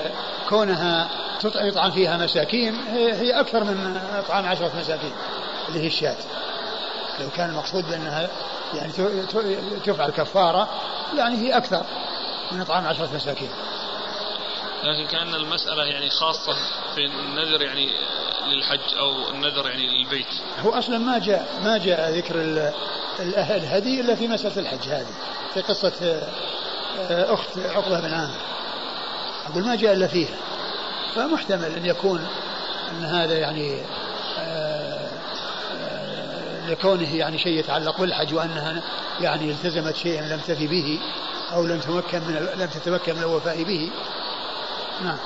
[0.49, 1.09] كونها
[1.45, 2.75] يطعم فيها مساكين.
[2.97, 5.13] هي أكثر من اطعام عشرة مساكين
[5.69, 6.17] اللي هي الشاة.
[7.21, 8.29] لو كان المقصود بأنها
[8.75, 8.93] يعني
[9.85, 10.69] تفعل كفارة
[11.17, 11.85] يعني هي أكثر
[12.53, 13.51] من اطعام عشرة مساكين.
[14.85, 16.53] لكن كأن المسألة يعني خاصة
[16.95, 17.89] في النذر يعني
[18.47, 20.27] للحج أو النذر يعني للبيت.
[20.59, 22.35] هو أصلا ما جاء ما جاء ذكر
[23.21, 25.15] الهدي إلا في مسألة الحج هذه
[25.55, 26.21] في قصة
[26.99, 28.41] آه، أخت عقبة بن عامر.
[29.51, 30.37] أقول ما جاء إلا فيها.
[31.15, 32.27] فمحتمل أن يكون
[32.91, 33.81] أن هذا يعني
[34.39, 35.09] آه،
[35.81, 38.83] آه، لكونه يعني شيء يتعلق بالحج وأنها
[39.21, 41.01] يعني التزمت شيئا لم تفي به
[41.53, 43.91] أو لم تمكن من لم تتمكن من الوفاء به.
[45.05, 45.19] نعم.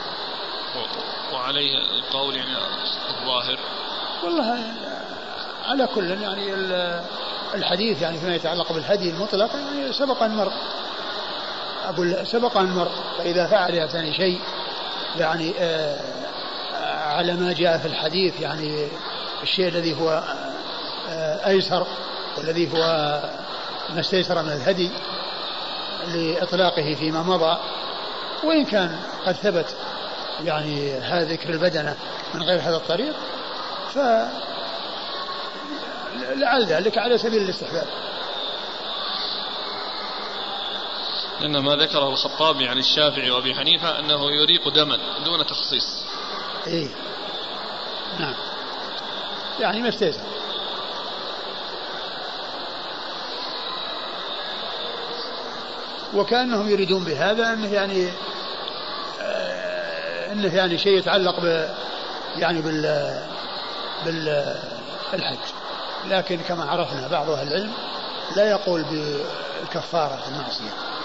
[1.33, 2.57] وعليه القول يعني
[3.09, 3.59] الظاهر.
[4.25, 4.65] والله
[5.65, 6.55] على كل يعني
[7.55, 10.53] الحديث يعني فيما يتعلق بالهدي المطلق يعني سبق أن مر.
[11.85, 12.91] أقول سبق أن مر.
[13.19, 14.41] فإذا فعل يعني شيء
[15.19, 15.99] يعني آه
[17.17, 18.89] على ما جاء في الحديث يعني
[19.43, 20.23] الشيء الذي هو
[21.09, 21.87] آه أيسر
[22.39, 22.79] والذي هو
[23.95, 24.91] ما استيسر من الهدي
[26.07, 27.59] لإطلاقه فيما مضى
[28.45, 29.77] وإن كان قد ثبت
[30.45, 31.95] يعني هذا ذكر البدنة
[32.35, 33.15] من غير هذا الطريق
[33.95, 33.99] ف
[36.37, 37.87] لعل ذلك على سبيل الاستحباب.
[41.41, 46.05] لأن ما ذكره الخطابي عن الشافعي وأبي حنيفة أنه يريق دما دون تخصيص.
[46.67, 46.89] إيه.
[48.19, 48.35] نعم.
[49.61, 49.91] يعني ما
[56.15, 58.09] وكأنهم يريدون بهذا أنه يعني
[59.21, 61.69] آه أنه يعني شيء يتعلق ب
[62.37, 63.25] يعني بال
[64.05, 65.39] بالحج.
[66.09, 67.73] لكن كما عرفنا بعض أهل العلم
[68.37, 70.96] لا يقول بالكفارة المعصية.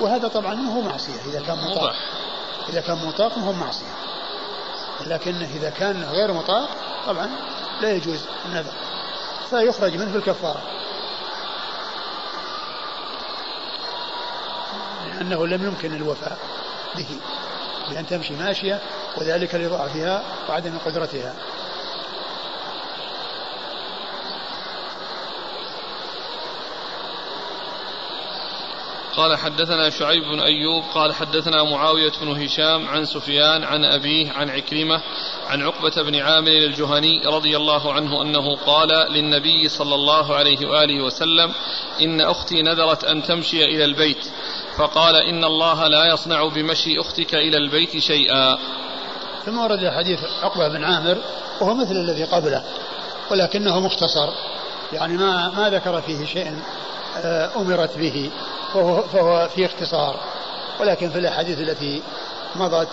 [0.00, 1.20] وهذا طبعا ما هو معصية.
[1.26, 1.94] إذا كان مطاق.
[2.68, 3.94] إذا كان مطاق هو معصية.
[5.06, 6.68] لكن إذا كان غير مطاق
[7.06, 7.30] طبعا
[7.80, 8.72] لا يجوز النذر.
[9.50, 10.62] فيخرج منه بالكفارة
[15.14, 16.38] لأنه لم يمكن الوفاء
[16.96, 17.06] به.
[17.90, 18.80] بأن تمشي ماشية
[19.16, 21.34] وذلك لضعفها وعدم قدرتها.
[29.16, 34.50] قال حدثنا شعيب بن أيوب قال حدثنا معاوية بن هشام عن سفيان عن أبيه عن
[34.50, 35.00] عكرمة
[35.48, 41.04] عن عقبة بن عامر الجهني رضي الله عنه أنه قال للنبي صلى الله عليه وآله
[41.04, 41.52] وسلم
[42.00, 44.30] إن أختي نذرت أن تمشي إلى البيت
[44.76, 48.58] فقال إن الله لا يصنع بمشي أختك إلى البيت شيئا.
[49.46, 51.18] ثم ورد حديث عقبة بن عامر
[51.60, 52.64] وهو مثل الذي قبله
[53.30, 54.28] ولكنه مختصر
[54.92, 56.56] يعني ما ما ذكر فيه شيء.
[57.56, 58.30] أمرت به
[58.72, 60.20] فهو, فهو في اختصار.
[60.80, 62.02] ولكن في الأحاديث التي
[62.56, 62.88] مضت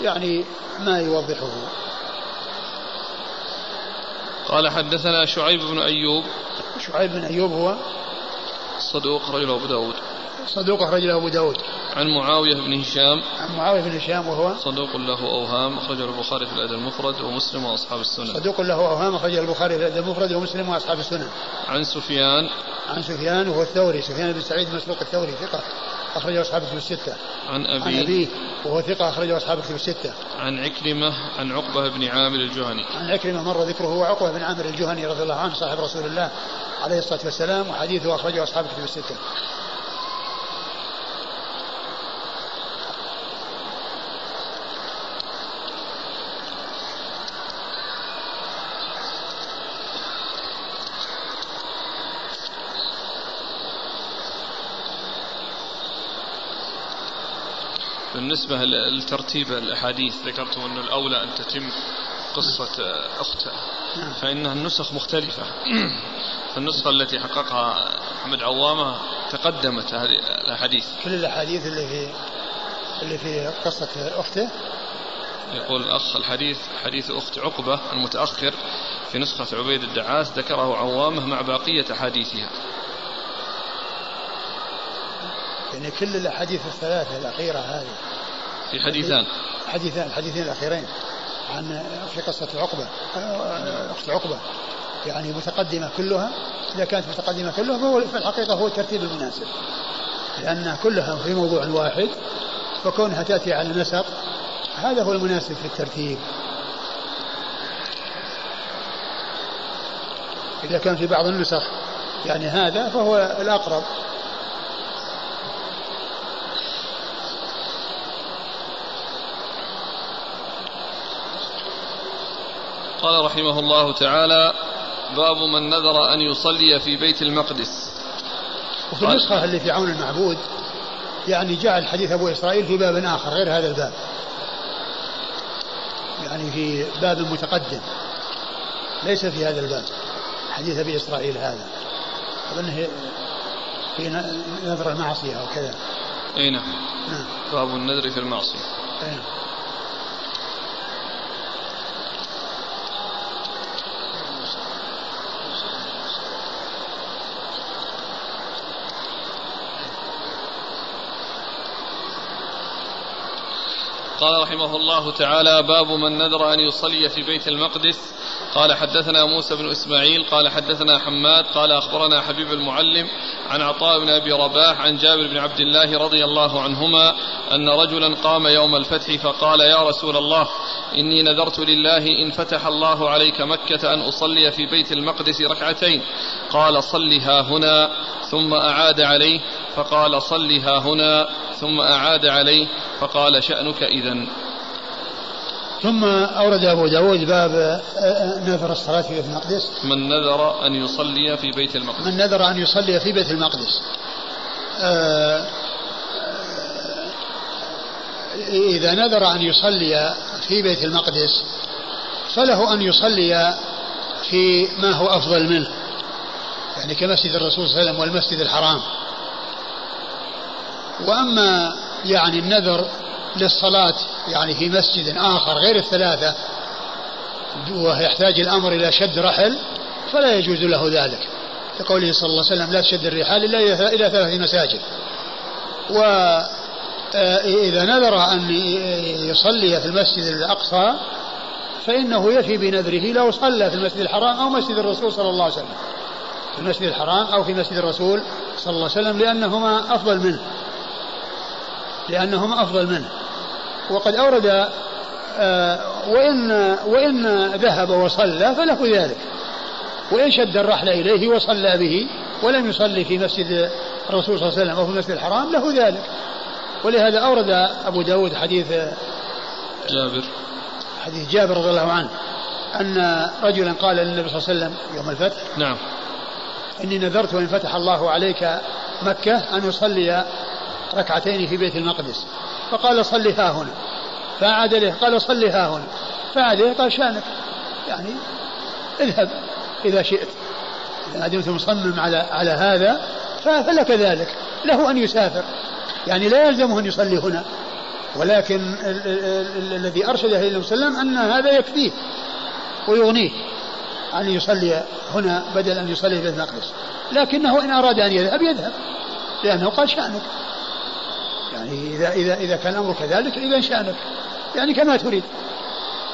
[0.00, 0.44] يعني
[0.78, 1.50] ما يوضحه.
[4.48, 6.24] قال حدثنا شعيب بن أيوب.
[6.78, 7.74] شعيب بن أيوب هو؟
[8.78, 9.94] صدوق رجل أبو داود.
[10.46, 11.56] صدوق رجل أبو داود
[11.96, 16.52] عن معاوية بن هشام عن معاوية بن هشام وهو صدوق له أوهام أخرجه البخاري في
[16.52, 20.98] الأدب المفرد ومسلم وأصحاب السنن صدوق له أوهام أخرجه البخاري في الأدب المفرد ومسلم وأصحاب
[20.98, 21.28] السنن
[21.68, 22.48] عن سفيان
[22.88, 25.60] عن سفيان وهو الثوري سفيان بن سعيد مسروق الثوري ثقة
[26.16, 27.16] أخرجه أصحاب الكتب الستة.
[27.48, 28.28] عن أبي عن أبيه
[28.64, 30.12] وهو ثقة أخرجه أصحاب الكتب الستة.
[30.38, 32.84] عن عكرمة عن عقبة بن عامر الجهني.
[32.84, 36.30] عن عكرمة مر ذكره هو عقبة بن عامر الجهني رضي الله عنه صاحب رسول الله
[36.82, 39.16] عليه الصلاة والسلام وحديثه أخرجه أصحاب الكتب الستة.
[58.26, 58.64] بالنسبة
[58.98, 61.70] لترتيب الأحاديث ذكرتم أن الأولى أن تتم
[62.34, 62.82] قصة
[63.20, 63.50] أخته.
[63.96, 64.12] نعم.
[64.12, 65.42] فإنها النسخ مختلفة.
[66.54, 67.90] فالنسخة التي حققها
[68.20, 68.96] محمد عوامة
[69.30, 70.10] تقدمت هذه
[70.44, 70.86] الأحاديث.
[71.04, 72.14] كل الأحاديث اللي في
[73.02, 74.50] اللي في قصة أخته؟
[75.52, 78.54] يقول الأخ الحديث حديث أخت عقبة المتأخر
[79.12, 82.50] في نسخة عبيد الدعاس ذكره عوامة مع بقية أحاديثها.
[85.72, 88.15] يعني كل الأحاديث الثلاثة الأخيرة هذه.
[88.70, 89.26] في حديثان.
[89.66, 90.86] حديثان الحديثين الأخيرين
[91.54, 91.82] عن
[92.14, 92.88] في قصة عقبة.
[93.90, 94.38] أخت عقبة.
[95.06, 96.30] يعني متقدمة كلها.
[96.74, 99.46] إذا كانت متقدمة كلها فهو في الحقيقة هو الترتيب المناسب.
[100.42, 102.08] لأن كلها في موضوع واحد
[102.84, 104.06] فكونها تأتي على نسق
[104.76, 106.18] هذا هو المناسب في الترتيب.
[110.64, 111.62] إذا كان في بعض النسخ
[112.26, 113.82] يعني هذا فهو الأقرب.
[123.06, 124.52] قال رحمه الله تعالى
[125.16, 127.90] باب من نذر أن يصلي في بيت المقدس.
[128.92, 130.38] وفي النسخة اللي في عون المعبود
[131.28, 133.92] يعني جعل حديث أبو إسرائيل في باب آخر غير هذا الباب.
[136.24, 137.80] يعني في باب متقدم
[139.02, 139.84] ليس في هذا الباب.
[140.52, 141.66] حديث أبي إسرائيل هذا.
[142.52, 142.88] أظنه
[143.96, 144.08] في
[144.64, 145.74] نذر المعصية أو كذا.
[146.36, 146.72] أي نعم.
[147.10, 147.26] نعم.
[147.52, 148.58] باب النذر في المعصية.
[149.02, 149.24] أي نعم.
[164.20, 168.14] قال رحمه الله تعالى باب من نذر أن يصلي في بيت المقدس.
[168.54, 173.08] قال حدثنا موسى بن إسماعيل قال حدثنا حماد قال أخبرنا حبيب المعلم
[173.48, 177.14] عن عطاء بن أبي رباح عن جابر بن عبد الله رضي الله عنهما
[177.52, 180.48] أن رجلا قام يوم الفتح فقال يا رسول الله
[180.98, 186.02] إني نذرت لله إن فتح الله عليك مكة أن أصلي في بيت المقدس ركعتين.
[186.50, 187.90] قال صلها هنا
[188.30, 189.40] ثم أعاد عليه.
[189.76, 191.28] فقال صلها هنا
[191.60, 192.66] ثم أعاد عليه
[193.00, 194.26] فقال شأنك إذا
[195.82, 199.70] ثم أورد أبو داود باب آه، آه، نذر الصلاة في بيت المقدس.
[199.84, 202.06] من نذر أن يصلي في بيت المقدس.
[202.06, 203.80] من نذر أن يصلي في بيت المقدس.
[204.80, 205.46] آه،
[208.48, 210.14] إذا نذر أن يصلي
[210.48, 211.44] في بيت المقدس
[212.34, 213.54] فله أن يصلي
[214.30, 215.70] في ما هو أفضل منه
[216.76, 218.80] يعني كمسجد الرسول صلى الله عليه وسلم والمسجد الحرام.
[221.04, 222.86] وأما يعني النذر
[223.36, 223.94] للصلاة
[224.28, 226.34] يعني في مسجد آخر غير الثلاثة
[227.74, 229.58] ويحتاج الأمر إلى شد رحل
[230.12, 231.28] فلا يجوز له ذلك.
[231.80, 233.58] لقوله صلى الله عليه وسلم لا تشد الرحال إلا
[233.88, 234.80] إلى ثلاث مساجد.
[235.90, 238.50] وإذا نذر أن
[239.30, 240.94] يصلي في المسجد الأقصى
[241.86, 245.74] فإنه يفي بنذره لو صلى في المسجد الحرام أو مسجد الرسول صلى الله عليه وسلم.
[246.54, 248.22] في المسجد الحرام أو في مسجد الرسول
[248.56, 250.40] صلى الله عليه وسلم لأنهما أفضل منه.
[252.08, 253.08] لأنهما أفضل منه.
[253.90, 254.68] وقد أورد
[255.38, 255.78] آه،
[256.08, 256.50] وإن
[256.86, 259.18] وإن ذهب وصلى فله ذلك.
[260.12, 262.06] وإن شد الرحل إليه وصلى به
[262.42, 263.70] ولم يصلي في مسجد
[264.10, 266.02] الرسول صلى الله عليه وسلم أو في المسجد الحرام له ذلك.
[266.84, 267.50] ولهذا أورد
[267.86, 268.68] أبو داود حديث
[269.88, 270.24] جابر.
[271.04, 272.08] حديث جابر رضي الله عنه
[272.80, 275.76] أن رجلا قال للنبي صلى الله عليه وسلم يوم الفتح نعم.
[276.84, 278.60] إني نذرت وإن فتح الله عليك
[279.02, 280.24] مكة أن أصلي
[280.94, 282.26] ركعتين في بيت المقدس.
[282.70, 283.70] فقال صلي ها هنا.
[284.40, 285.86] فعاد له قال صلي ها هنا.
[286.34, 287.22] فعاد له قال شانك.
[287.88, 288.10] يعني
[289.00, 289.30] اذهب
[289.84, 290.28] إذا شئت.
[291.14, 293.00] إذا دمت مصمم على على هذا
[293.44, 294.28] فلك ذلك.
[294.64, 295.44] له أن يسافر.
[296.06, 297.44] يعني لا يلزمه أن يصلي هنا.
[298.16, 298.76] ولكن
[299.56, 301.90] الذي أرشده إلى وسلم أن هذا يكفيه
[302.88, 303.30] ويغنيه
[304.14, 304.84] أن يصلي
[305.14, 306.72] هنا بدل أن يصلي في المقدس.
[307.12, 308.72] لكنه إن أراد أن يذهب يذهب.
[309.44, 310.22] لأنه قال شأنك.
[311.56, 313.94] يعني إذا إذا إذا كان الأمر كذلك إذا شأنك
[314.56, 315.22] يعني كما تريد.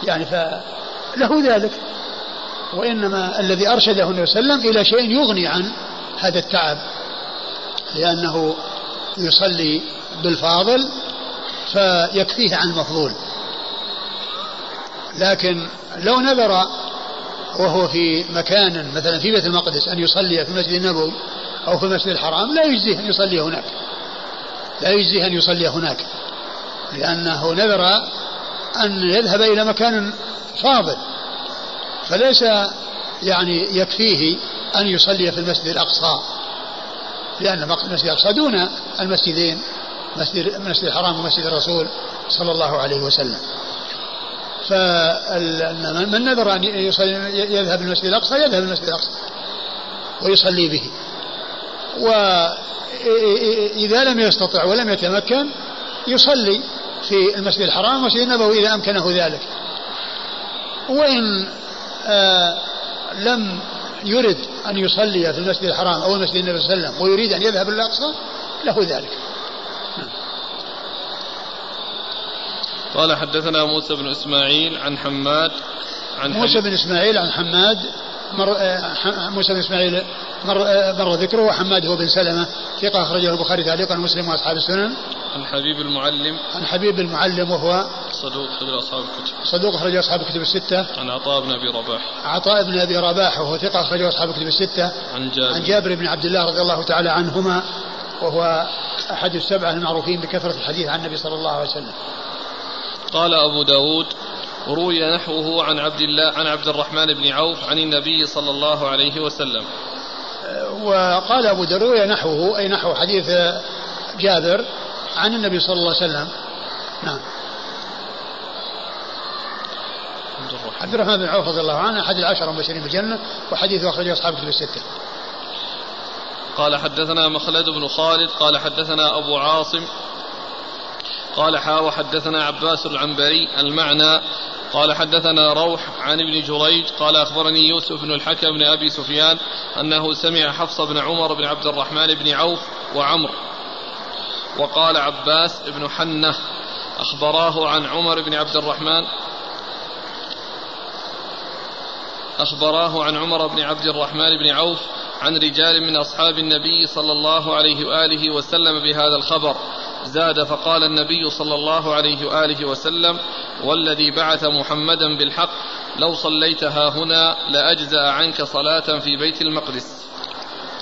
[0.05, 1.70] يعني فله ذلك.
[2.74, 5.73] وإنما الذي أرشده النبي صلى الله عليه وسلم إلى شيء يغني عن
[6.19, 6.78] هذا التعب.
[7.94, 8.56] لأنه
[9.19, 9.82] يصلي
[10.23, 10.89] بالفاضل
[11.73, 13.12] فيكفيه عن المفضول.
[15.19, 16.66] لكن لو نذر
[17.59, 21.12] وهو في مكان مثلا في بيت المقدس أن يصلي في المسجد النبوي
[21.66, 23.64] أو في المسجد الحرام لا يجزيه أن يصلي هناك.
[24.82, 26.06] لا يجزيه أن يصلي هناك؟
[26.92, 27.84] لأنه نذر
[28.84, 30.12] أن يذهب إلى مكان
[30.62, 30.96] فاضل.
[32.09, 32.44] فليس
[33.22, 34.36] يعني يكفيه
[34.76, 36.20] أن يصلي في المسجد الأقصى
[37.40, 38.68] لأن المسجد الأقصى دون
[39.00, 39.62] المسجدين
[40.16, 41.88] مسجد المسجد الحرام ومسجد الرسول
[42.28, 43.38] صلى الله عليه وسلم.
[44.68, 46.64] فمن نذر أن
[47.34, 49.10] يذهب المسجد الأقصى يذهب المسجد الأقصى
[50.22, 50.90] ويصلي به.
[51.98, 53.05] وإذا
[54.05, 55.51] لم يستطع ولم يتمكن
[56.06, 56.60] يصلي
[57.09, 59.40] في المسجد الحرام والمسجد النبوي إذا أمكنه ذلك.
[60.89, 61.48] وإن
[62.06, 62.59] آه
[63.19, 63.60] لم
[64.05, 67.43] يرد أن يصلي في المسجد الحرام أو المسجد النبي صلى الله عليه وسلم ويريد أن
[67.43, 68.12] يذهب إلى الأقصى
[68.64, 69.19] له ذلك.
[72.94, 75.51] قال حدثنا موسى بن إسماعيل عن حماد
[76.19, 77.78] عن موسى بن إسماعيل عن حماد
[78.38, 80.02] مر آه، موسى بن إسماعيل
[80.44, 82.46] مر, آه، مر ذكره وحماد هو بن سلمة
[82.80, 84.92] ثقة أخرجه البخاري تعليقا ومسلم وأصحاب السنن.
[85.34, 90.40] عن حبيب المعلم عن حبيب المعلم وهو صدوق اخرج أصحاب الكتب صدوق اخرج أصحاب الكتب
[90.40, 90.86] الستة.
[90.98, 94.92] عن عطاء بن أبي رباح عطاء بن أبي رباح وهو ثقة أخرجه أصحاب الكتب الستة.
[95.14, 97.62] عن جابر عن جابر بن عبد الله رضي الله تعالى عنهما
[98.22, 98.66] وهو
[99.10, 101.92] أحد السبعة المعروفين بكثرة الحديث عن النبي صلى الله عليه وسلم.
[103.12, 104.06] قال أبو داود
[104.68, 109.20] روي نحوه عن عبد الله عن عبد الرحمن بن عوف عن النبي صلى الله عليه
[109.20, 109.64] وسلم.
[110.82, 113.26] وقال أبو دروية نحوه أي نحو حديث
[114.18, 114.64] جابر
[115.16, 116.28] عن النبي صلى الله عليه وسلم.
[117.02, 117.18] نعم.
[120.80, 121.16] عبد الرحمن.
[121.16, 123.18] بن عوف رضي الله عنه أحد العشرة المبشرين بالجنة
[123.52, 124.80] وحديثه أخرجه أصحاب كتب الستة.
[126.56, 129.84] قال حدثنا مخلد بن خالد قال حدثنا أبو عاصم
[131.36, 134.20] قال حا وحدثنا عباس العنبري المعنى
[134.72, 139.38] قال حدثنا روح عن ابن جريج قال أخبرني يوسف بن الحكم بن أبي سفيان
[139.80, 142.60] أنه سمع حفص بن عمر بن عبد الرحمن بن عوف
[142.94, 143.30] وعمر.
[144.59, 146.34] وقال عباس بن حنة
[146.98, 149.04] أخبراه عن عمر بن عبد الرحمن
[152.38, 154.78] أخبراه عن عمر بن عبد الرحمن بن عوف
[155.20, 159.56] عن رجال من أصحاب النبي صلى الله عليه وآله وسلم بهذا الخبر.
[160.04, 163.18] زاد فقال النبي صلى الله عليه وآله وسلم
[163.64, 165.50] والذي بعث محمدا بالحق
[165.98, 169.86] لو صليتها هنا لأجزأ عنك صلاة في بيت المقدس.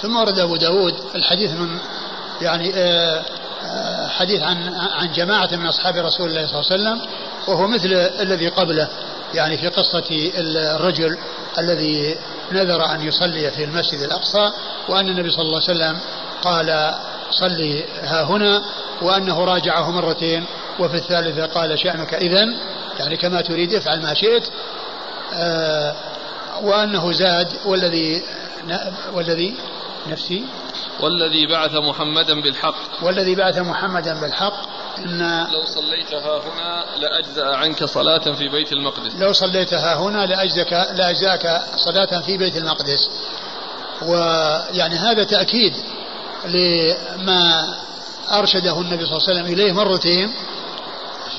[0.02, 1.78] ثم ورد أبو داود الحديث من
[2.40, 3.24] يعني آه،
[3.64, 7.01] آه، حديث عن عن جماعة من أصحاب رسول الله صلى الله عليه وسلم
[7.48, 8.88] وهو مثل الذي قبله
[9.34, 11.18] يعني في قصة الرجل
[11.59, 12.16] الذي
[12.52, 14.52] نذر أن يصلي في المسجد الأقصى
[14.88, 15.98] وأن النبي صلى الله عليه وسلم
[16.42, 16.94] قال
[17.31, 18.62] صلي ها هنا
[19.02, 20.44] وأنه راجعه مرتين
[20.78, 22.57] وفي الثالثة قال شأنك إذن
[22.98, 24.48] يعني كما تريد افعل ما شئت.
[25.35, 25.94] آه
[26.62, 28.23] وأنه زاد والذي
[29.15, 29.55] والذي
[30.07, 30.44] نفسي؟
[31.01, 33.05] والذي بعث محمدا بالحق.
[33.05, 34.81] والذي بعث محمدا بالحق.
[34.98, 39.15] إن لو صليتها هنا لأجزأ عنك صلاة في بيت المقدس.
[39.15, 43.09] لو صليتها هنا لأجزك لأجزاك صلاة في بيت المقدس.
[44.02, 45.73] ويعني هذا تأكيد
[46.45, 47.75] لما
[48.31, 50.33] أرشده النبي صلى الله عليه وسلم إليه مرتين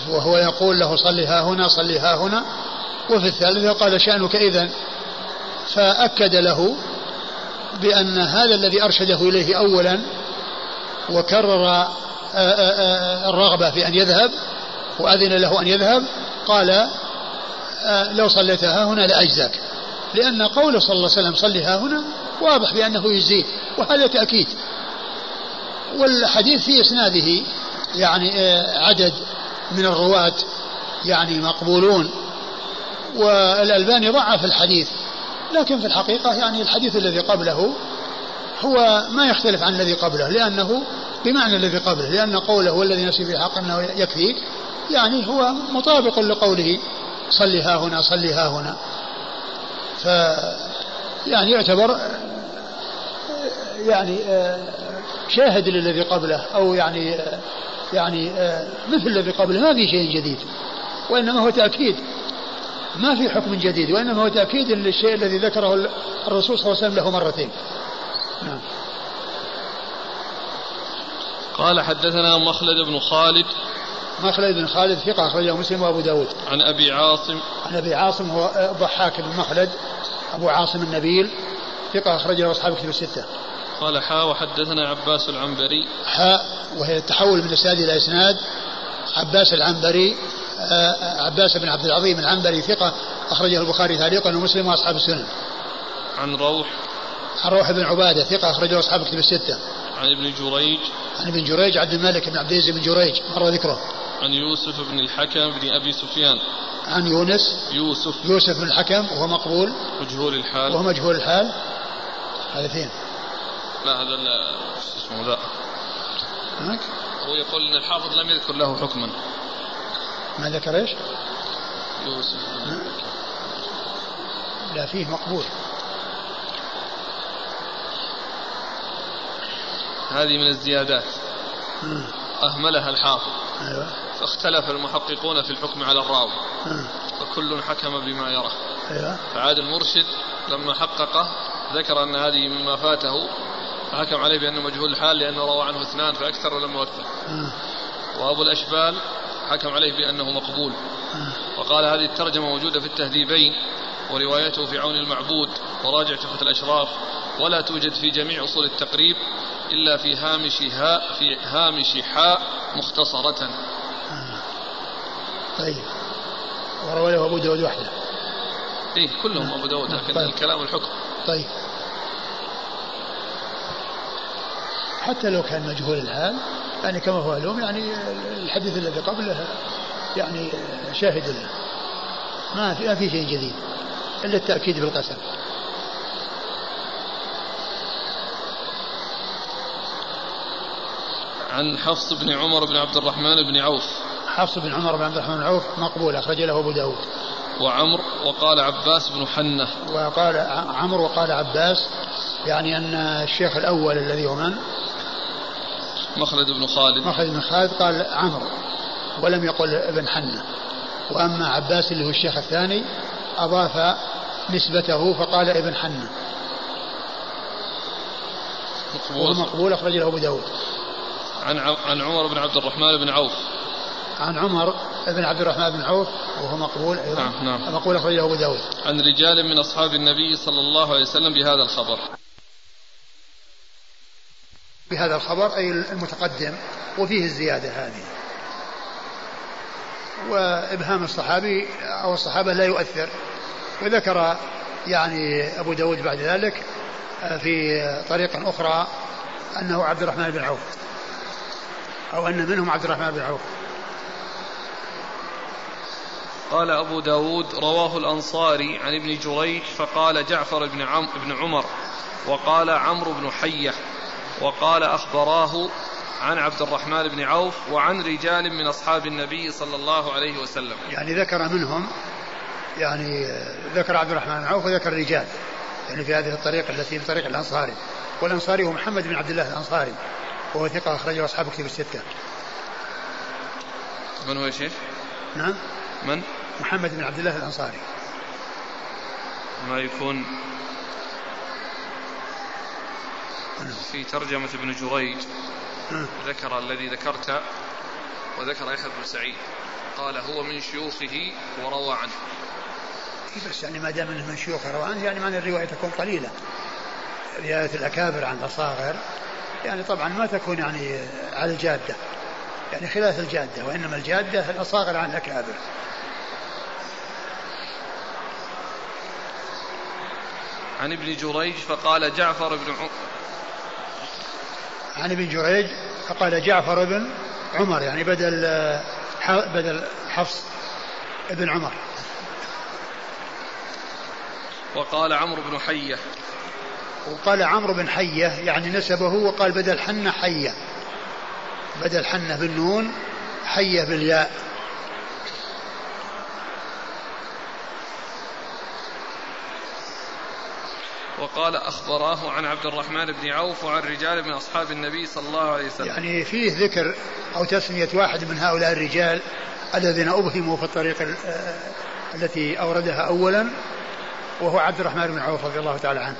[0.09, 2.43] وهو يقول له صلي ها هنا صلي ها هنا.
[3.09, 4.69] وفي الثالثة قال شأنك إذا
[5.67, 6.75] فأكد له
[7.81, 9.99] بأن هذا الذي أرشده إليه أولا
[11.09, 11.87] وكرر آه،
[12.35, 14.31] آه، آه، الرغبة في أن يذهب
[14.99, 16.03] وأذن له أن يذهب
[16.47, 16.89] قال
[18.11, 19.59] لو صليتها هنا لأجزاك.
[20.13, 22.03] لأن قوله صلى الله عليه وسلم صلي ها هنا
[22.41, 23.45] واضح بأنه يجزيك
[23.77, 24.47] وهذا تأكيد.
[25.97, 27.43] والحديث في إسناده
[27.95, 28.31] يعني
[28.75, 29.13] عدد
[29.71, 30.33] من الرواة
[31.05, 32.09] يعني مقبولون
[33.15, 34.89] والألباني ضعف الحديث
[35.53, 37.73] لكن في الحقيقة يعني الحديث الذي قبله
[38.61, 40.83] هو ما يختلف عن الذي قبله لأنه
[41.25, 44.35] بمعنى الذي قبله لأن قوله والذي نفسي في حق أنه يكفيك
[44.91, 46.79] يعني هو مطابق لقوله
[47.29, 48.77] صلي ها هنا صلي ها هنا.
[50.03, 50.05] ف
[51.27, 51.99] يعني يعتبر
[53.85, 54.17] يعني
[55.29, 57.15] شاهد للذي قبله أو يعني
[57.93, 58.31] يعني
[58.89, 59.59] مثل الذي قبله.
[59.59, 60.37] ما في شيء جديد.
[61.09, 61.95] وإنما هو تأكيد.
[62.95, 63.91] ما في حكم جديد.
[63.91, 65.89] وإنما هو تأكيد للشيء الذي ذكره
[66.27, 67.49] الرسول صلى الله عليه وسلم له مرتين.
[68.41, 68.59] نعم.
[71.57, 73.45] قال حدثنا مخلد بن خالد.
[74.23, 76.27] مخلد بن خالد ثقة أخرجه مسلم وأبو داود.
[76.51, 77.39] عن أبي عاصم.
[77.65, 79.69] عن أبي عاصم هو ضحاك بن مخلد.
[80.33, 81.29] أبو عاصم النبيل.
[81.93, 83.25] ثقة أخرجه أصحاب كتب الستة.
[83.81, 86.45] قال حاء وحدثنا عباس العنبري حاء
[86.77, 88.37] وهي التحول من إسناد إلى إسناد
[89.15, 90.15] عباس العنبري
[90.59, 92.93] آه، عباس بن عبد العظيم العنبري ثقة
[93.29, 95.25] أخرجه البخاري تعليقا ومسلم وأصحاب السنن.
[96.17, 96.67] عن روح
[97.43, 99.57] عن روح بن عبادة ثقة أخرجه أصحاب كتب الستة.
[99.97, 100.79] عن ابن جريج
[101.19, 103.79] عن ابن جريج عبد الملك بن عبد العزيز بن جريج مر ذكره.
[104.21, 106.39] عن يوسف بن الحكم بن أبي سفيان.
[106.87, 111.51] عن يونس يوسف يوسف بن الحكم وهو مقبول مجهول الحال وهو مجهول الحال
[112.53, 112.89] هذا فين؟
[113.85, 114.15] لا هذا
[114.97, 115.39] اسمه ذا
[116.59, 116.79] هناك؟
[117.27, 119.09] هو يقول إن الحافظ لم يذكر له حكما.
[120.39, 120.89] ما ذكر إيش؟
[122.05, 122.39] يوسف
[124.75, 125.43] لا فيه مقبول.
[130.09, 131.05] هذه من الزيادات.
[132.43, 133.31] أهملها الحافظ.
[133.61, 133.87] أيوة.
[134.19, 136.31] فاختلف المحققون في الحكم على الراوي.
[137.19, 138.51] فكل حكم بما يرى.
[138.91, 139.17] أيوة.
[139.33, 140.05] فعاد المرشد
[140.49, 141.31] لما حققه
[141.73, 143.29] ذكر أن هذه مما فاته
[143.91, 147.05] فحكم عليه بأنه مجهول الحال لأنه روى عنه اثنان فأكثر ولم يوثق.
[148.19, 148.97] وأبو الأشبال
[149.49, 150.73] حكم عليه بأنه مقبول.
[151.57, 153.53] وقال هذه الترجمة موجودة في التهذيبين
[154.11, 155.49] وروايته في عون المعبود
[155.83, 156.89] وراجع تحفة الأشراف
[157.39, 159.15] ولا توجد في جميع أصول التقريب
[159.71, 162.41] إلا في هامش هاء في هامش حاء
[162.75, 163.49] مختصرة.
[165.57, 165.83] طيب.
[166.87, 167.89] ورواه أبو داود وحده.
[168.97, 170.29] إيه كلهم أبو داود لكن طيب.
[170.29, 170.89] الكلام الحكم.
[171.27, 171.45] طيب.
[175.01, 176.35] حتى لو كان مجهول الحال
[176.83, 177.93] يعني كما هو معلوم يعني
[178.37, 179.47] الحديث الذي قبله
[180.17, 180.51] يعني
[180.93, 181.49] شاهد له.
[182.55, 183.53] ما في ما في شيء جديد
[184.25, 185.15] إلا التأكيد بالقسم.
[191.51, 193.83] عن حفص بن عمر بن عبد الرحمن بن عوف.
[194.27, 196.97] حفص بن عمر بن عبد الرحمن بن عوف مقبول أخرج له أبو داود.
[197.61, 199.67] وعمر وقال عباس بن حنة.
[199.93, 200.37] وقال
[200.75, 201.89] عمرو وقال عباس
[202.45, 204.57] يعني أن الشيخ الأول الذي هو من؟
[206.17, 207.05] مخلد بن خالد.
[207.05, 208.47] مخلد بن خالد قال عمرو
[209.21, 210.43] ولم يقل ابن حنة.
[211.11, 212.83] وأما عباس اللي هو الشيخ الثاني
[213.37, 213.97] أضاف
[214.49, 216.09] نسبته فقال ابن حنة.
[218.95, 219.35] مقبول.
[219.35, 220.43] مقبول أخرج له أبو داود.
[221.43, 223.33] عن عن عمر بن عبد الرحمن بن عوف.
[224.19, 224.75] عن عمر
[225.07, 226.07] بن عبد الرحمن بن عوف
[226.41, 227.21] وهو مقبول أيضا.
[227.21, 227.75] نعم نعم.
[227.75, 228.59] مقبول اخرجه أبو داود.
[228.85, 231.99] عن رجال من أصحاب النبي صلى الله عليه وسلم بهذا الخبر.
[234.91, 236.53] بهذا الخبر أي المتقدم
[236.97, 238.03] وفيه الزيادة هذه.
[240.29, 243.09] وإبهام الصحابي أو الصحابة لا يؤثر.
[243.81, 244.37] وذكر
[244.87, 246.63] يعني أبو داود بعد ذلك
[247.21, 248.87] في طريق أخرى
[249.61, 250.59] أنه عبد الرحمن بن عوف.
[252.13, 253.41] أو أن منهم عبد الرحمن بن عوف.
[256.51, 261.65] قال أبو داود رواه الأنصاري عن ابن جريج فقال جعفر بن, عم بن عمر
[262.27, 263.73] وقال عمرو بن حية.
[264.41, 265.69] وقال أخبراه
[266.21, 271.13] عن عبد الرحمن بن عوف وعن رجال من أصحاب النبي صلى الله عليه وسلم يعني
[271.13, 271.87] ذكر منهم
[272.77, 273.25] يعني
[273.75, 275.25] ذكر عبد الرحمن بن عوف وذكر رجال
[275.89, 277.73] يعني في هذه الطريقة التي من طريق الأنصاري
[278.21, 279.93] والأنصاري هو محمد بن عبد الله الأنصاري
[280.55, 282.01] وهو ثقة أخرجه أصحاب كتب الستة.
[284.27, 284.71] من هو يا شيخ؟
[285.35, 285.53] نعم
[286.03, 286.21] من؟
[286.59, 287.77] محمد بن عبد الله الأنصاري.
[289.69, 290.25] ما يكون
[293.67, 295.17] في ترجمة ابن جريج.
[296.25, 297.41] ذكر الذي ذكرت
[298.39, 299.35] وذكر يحيى بن سعيد.
[299.97, 301.31] قال هو من شيوخه
[301.63, 302.11] وروى عنه.
[303.49, 306.29] بس يعني ما دام إنه من شيوخه روى عنه يعني معنى الرواية تكون قليلة.
[307.39, 308.95] رواية الأكابر عن الأصاغر
[309.65, 310.99] يعني طبعا ما تكون يعني
[311.33, 311.95] على الجادة.
[312.73, 315.53] يعني خلاف الجادة وإنما الجادة الأصاغر عن الأكابر.
[320.79, 322.75] عن ابن جريج فقال جعفر بن
[324.97, 325.67] عن ابن جريج
[326.07, 327.09] فقال جعفر بن
[327.53, 328.41] عمر يعني بدل
[329.27, 330.43] بدل حفص
[331.31, 331.71] ابن عمر.
[334.75, 335.97] وقال عمرو بن حية.
[337.11, 340.53] وقال عمرو بن حية يعني نسبه وقال بدل حنة حية.
[341.81, 342.93] بدل حنة بالنون
[343.45, 344.31] حية بالياء.
[351.21, 355.65] وقال أخبراه عن عبد الرحمن بن عوف وعن رجال من أصحاب النبي صلى الله عليه
[355.65, 355.87] وسلم.
[355.87, 356.95] يعني فيه ذكر
[357.35, 359.21] أو تسمية واحد من هؤلاء الرجال
[359.75, 361.15] الذين أبهموا في الطريق
[362.15, 363.47] التي أوردها أولا
[364.41, 366.17] وهو عبد الرحمن بن عوف رضي الله تعالى عنه.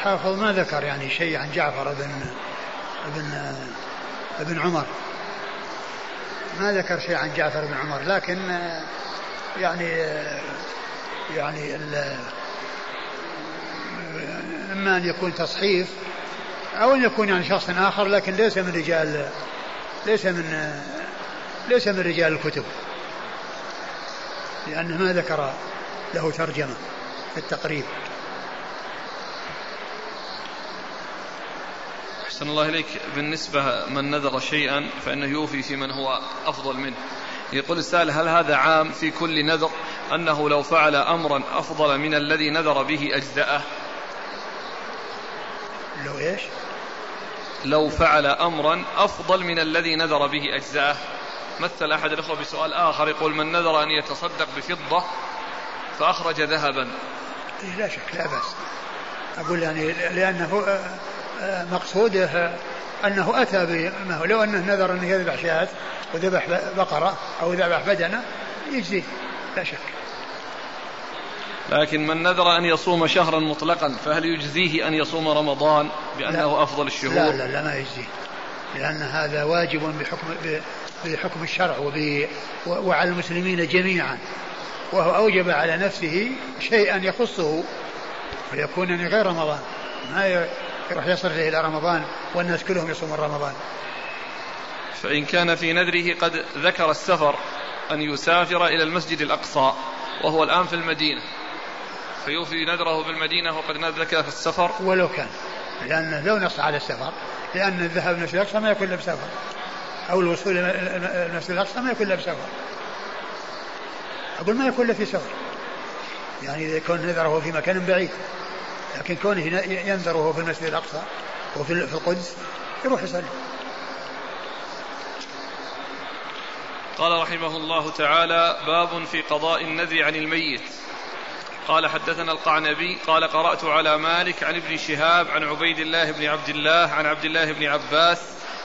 [0.00, 2.10] والحافظ ما ذكر يعني شيء عن جعفر بن
[3.14, 3.54] بن
[4.40, 4.86] بن عمر.
[6.60, 8.38] ما ذكر شيء عن جعفر بن عمر لكن
[9.58, 9.88] يعني
[11.36, 11.76] يعني
[14.72, 15.88] إما أن يكون تصحيف
[16.74, 19.28] أو أن يكون يعني شخص آخر لكن ليس من رجال
[20.06, 20.74] ليس من
[21.68, 22.64] ليس من رجال الكتب.
[24.66, 25.52] لأنه ما ذكر
[26.14, 26.74] له ترجمة
[27.34, 27.84] في التقريب.
[32.40, 32.86] أحسن الله إليك.
[33.14, 36.96] بالنسبة من نذر شيئا فإنه يوفي في من هو أفضل منه.
[37.52, 39.70] يقول السائل هل هذا عام في كل نذر؟
[40.14, 43.60] أنه لو فعل أمرا أفضل من الذي نذر به أجزأه.
[46.04, 46.40] لو إيش؟
[47.64, 50.96] لو فعل أمرا أفضل من الذي نذر به أجزأه.
[51.60, 55.04] مثل أحد الأخوة بسؤال آخر يقول من نذر أن يتصدق بفضة
[55.98, 56.88] فأخرج ذهبا.
[57.62, 58.54] إيه لا شك لا بأس.
[59.38, 60.80] أقول يعني لأنه
[61.72, 62.50] مقصوده
[63.04, 65.68] أنه أتى بما لو أنه نذر أنه يذبح شاة
[66.14, 66.46] وذبح
[66.76, 68.22] بقرة أو ذبح بدنة
[68.72, 69.02] يجزيه
[69.56, 69.78] لا شك.
[71.70, 75.88] لكن من نذر أن يصوم شهرا مطلقا فهل يجزيه أن يصوم رمضان
[76.18, 76.62] بأنه لا.
[76.62, 78.08] أفضل الشهور؟ لا لا لا ما يجزيه
[78.74, 80.26] لأن هذا واجب بحكم
[81.04, 81.76] بحكم الشرع
[82.66, 84.18] وعلى المسلمين جميعا.
[84.92, 86.30] وهو أوجب على نفسه
[86.60, 87.64] شيئا يخصه
[88.50, 89.60] فيكون غير رمضان.
[90.14, 90.46] ما
[90.90, 92.04] يروح يصرف إلى رمضان
[92.34, 93.52] والناس كلهم يصومون رمضان.
[95.02, 97.34] فإن كان في نذره قد ذكر السفر
[97.90, 99.72] أن يسافر إلى المسجد الأقصى
[100.24, 101.22] وهو الآن في المدينة.
[102.24, 104.70] فيوفي نذره بالمدينة وقد ذكر في السفر.
[104.80, 105.28] ولو كان
[105.86, 107.12] لأن لو نص على السفر
[107.54, 109.28] لأن الذهاب إلى المسجد الأقصى ما يكون له بسفر.
[110.10, 112.48] أو الوصول إلى المسجد الأقصى ما يكون له بسفر.
[114.40, 115.30] أقول ما يكون له في سفر.
[116.42, 118.10] يعني إذا كان نذره في مكان بعيد.
[118.98, 121.02] لكن كونه ينذر وهو في المسجد الأقصى
[121.56, 122.36] وفي القدس
[122.84, 123.24] يروح يصلي.
[126.98, 130.62] قال رحمه الله تعالى باب في قضاء النذر عن الميت.
[131.68, 136.48] قال حدثنا القعنبي قال قرأت على مالك عن ابن شهاب عن عبيد الله بن عبد
[136.48, 138.18] الله عن عبد الله بن عباس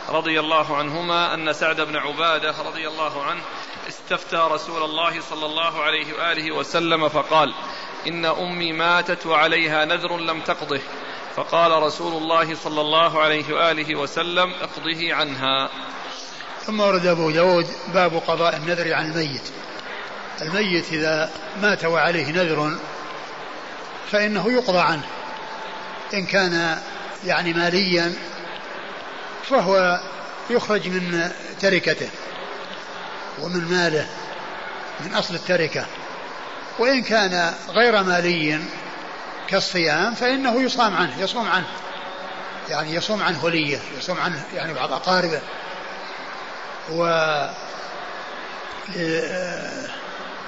[0.09, 3.41] رضي الله عنهما أن سعد بن عبادة رضي الله عنه
[3.87, 7.53] استفتى رسول الله صلى الله عليه وآله وسلم فقال
[8.07, 10.79] إن أمي ماتت وعليها نذر لم تقضه.
[11.35, 15.69] فقال رسول الله صلى الله عليه وآله وسلم اقضه عنها.
[16.65, 19.51] ثم ورد أبو داود باب قضاء النذر عن الميت.
[20.41, 22.77] الميت إذا مات وعليه نذر
[24.11, 25.05] فإنه يقضى عنه.
[26.13, 26.77] إن كان
[27.25, 28.13] يعني ماليا
[29.43, 29.99] فهو
[30.49, 32.09] يخرج من تركته
[33.41, 34.07] ومن ماله
[35.05, 35.85] من أصل التركة.
[36.79, 38.59] وإن كان غير مالي
[39.47, 41.67] كالصيام فإنه يصام عنه يصوم عنه.
[42.69, 45.41] يعني يصوم عنه وليه يصوم عنه يعني بعض أقاربه.
[46.91, 47.05] و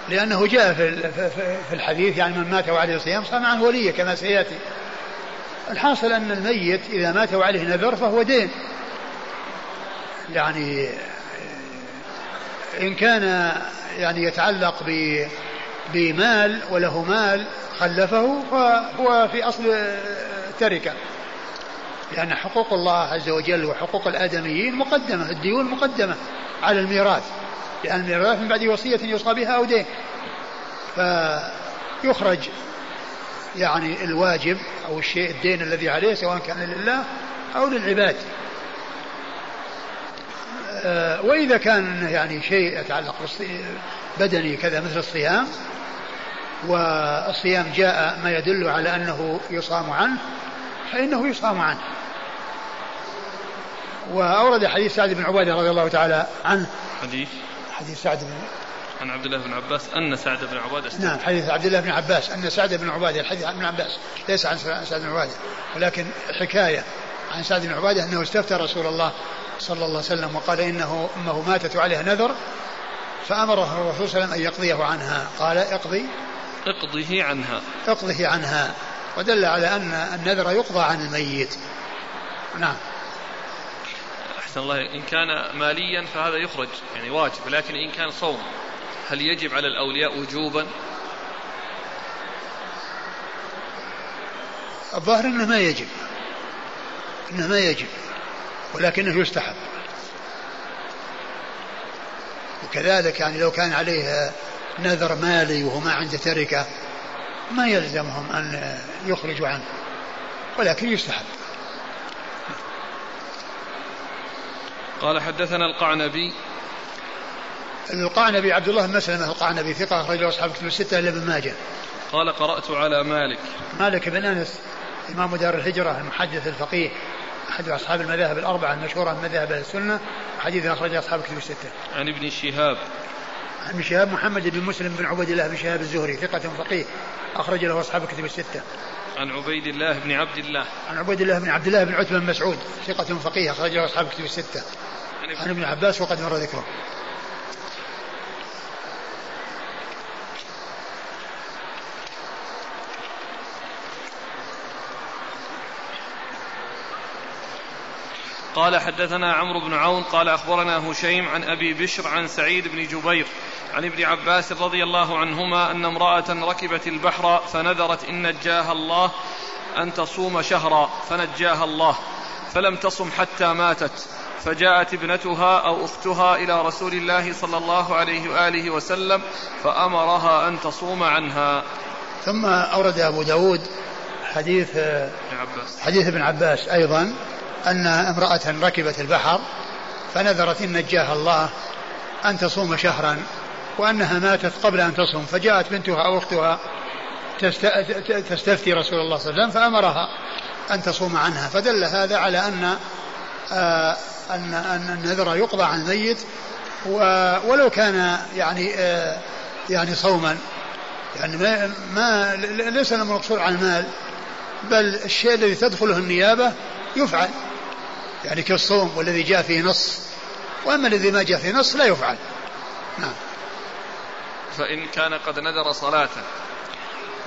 [0.09, 0.73] لأنه جاء
[1.69, 4.57] في الحديث يعني من مات وعليه صيام صام عنه وليه كما سيأتي.
[5.71, 8.49] الحاصل أن الميت إذا مات وعليه نذر فهو دين.
[10.33, 10.89] يعني
[12.81, 13.51] إن كان
[13.97, 14.83] يعني يتعلق
[15.93, 17.45] بمال وله مال
[17.79, 19.63] خلفه فهو في أصل
[20.49, 20.93] التركة
[22.15, 26.15] لأن حقوق الله عز وجل وحقوق الآدميين مقدمة الديون مقدمة
[26.63, 27.23] على الميراث
[27.83, 29.85] لأن الميراث من بعد وصية يوصى بها أو دين.
[30.95, 32.49] فيخرج
[33.55, 34.57] يعني الواجب
[34.87, 37.03] أو الشيء الدين الذي عليه سواء كان لله
[37.55, 38.15] أو للعباد.
[40.85, 43.15] آه، وإذا كان يعني شيء يتعلق
[44.19, 45.47] بدني كذا مثل الصيام
[46.67, 50.17] والصيام جاء ما يدل على أنه يصام عنه
[50.91, 51.79] فإنه يصام عنه.
[54.11, 56.69] وأورد حديث سعد بن عبادة رضي الله تعالى عنه.
[57.01, 57.29] حديث؟
[57.73, 58.33] حديث سعد بن
[59.01, 62.29] عن عبد الله بن عباس أن سعد بن عبادة نعم حديث عبد الله بن عباس
[62.29, 63.97] أن سعد بن عبادة الحديث عن ابن عباس
[64.29, 65.31] ليس عن سعد بن عبادة
[65.75, 66.05] ولكن
[66.39, 66.83] حكاية
[67.31, 69.11] عن سعد بن عبادة أنه استفتى رسول الله
[69.59, 72.35] صلى الله عليه وسلم وقال إنه أمه ماتت وعليها نذر
[73.27, 75.27] فأمره الرسول صلى الله عليه وسلم أن يقضيه عنها.
[75.39, 76.05] قال اقضي
[76.69, 77.61] اقضه عنها.
[77.87, 78.75] اقضه عنها.
[79.17, 81.55] ودل على أن النذر يقضى عن الميت.
[82.59, 82.75] نعم.
[84.39, 84.81] أحسن الله.
[84.81, 88.43] إن كان ماليا فهذا يخرج يعني واجب لكن إن كان صوم
[89.09, 90.67] هل يجب على الأولياء وجوبا؟
[94.93, 95.87] الظاهر أنه ما يجب.
[97.31, 97.87] أنه ما يجب
[98.73, 99.55] ولكنه يستحب.
[102.63, 104.31] وكذلك يعني لو كان عليه
[104.79, 106.65] نذر مالي وهو ما عنده تركة
[107.51, 109.63] ما يلزمهم أن يخرجوا عنه
[110.59, 111.25] ولكن يستحب.
[115.01, 116.33] قال حدثنا القعنبي.
[117.93, 121.53] القعنبي عبد الله بن مسلمة القعنبي ثقة أخرج له أصحاب كتب الستة إلا ابن ماجه.
[122.11, 123.39] قال قرأت على مالك.
[123.79, 124.59] مالك بن أنس
[125.09, 126.89] إمام دار الهجرة المحدث الفقيه
[127.49, 129.99] أحد أصحاب المذاهب الأربعة المشهورة من مذاهب السنة
[130.39, 131.69] حديث أخرج أصحاب كتب الستة.
[131.95, 132.77] عن ابن شهاب.
[133.67, 136.85] عن شهاب محمد بن مسلم بن عبد الله بن شهاب الزهري ثقة فقيه
[137.35, 138.61] أخرج له أصحاب كتب الستة.
[139.17, 142.25] عن عبيد الله بن عبد الله عن عبيد الله بن عبد الله بن عتبة بن
[142.25, 142.57] مسعود
[142.87, 144.61] ثقة فقيه أخرج له أصحاب كتب الستة.
[145.37, 146.65] عن ابن عباس وقد مر ذكره.
[158.57, 163.25] قال حدثنا عمرو بن عون قال أخبرنا هشيم عن أبي بشر عن سعيد بن جبير
[163.73, 169.11] عن ابن عباس رضي الله عنهما أن امرأة ركبت البحر فنذرت إن نجاها الله
[169.77, 171.95] أن تصوم شهرا فنجاها الله
[172.53, 174.07] فلم تصم حتى ماتت
[174.45, 179.21] فجاءت ابنتها أو أختها إلى رسول الله صلى الله عليه وآله وسلم
[179.63, 181.63] فأمرها أن تصوم عنها.
[182.25, 183.61] ثم أورد أبو داود
[184.33, 184.77] حديث
[185.81, 187.13] حديث ابن عباس أيضا
[187.71, 189.39] أن امرأة ركبت البحر
[190.13, 191.49] فنذرت إن نجاها الله
[192.25, 193.17] أن تصوم شهرا
[193.77, 196.59] وأنها ماتت قبل أن تصوم فجاءت بنتها أو أختها
[198.29, 200.09] تستفتي رسول الله صلى الله عليه وسلم فأمرها
[200.71, 202.77] أن تصوم عنها فدل هذا على أن
[203.51, 203.97] آه
[204.29, 206.17] أن أن النذر يقضى عن الميت
[207.45, 209.19] ولو كان يعني آه
[209.69, 210.37] يعني صوما.
[211.19, 212.35] يعني ما, ما
[212.69, 213.85] ليس المقصود عن المال
[214.71, 216.53] بل الشيء الذي تدخله النيابة
[216.95, 217.29] يفعل.
[218.27, 219.99] يعني كالصوم والذي جاء فيه نص
[220.65, 222.17] وأما الذي ما جاء فيه نص لا يفعل
[222.97, 223.13] نعم
[224.57, 226.09] فإن كان قد نذر صلاة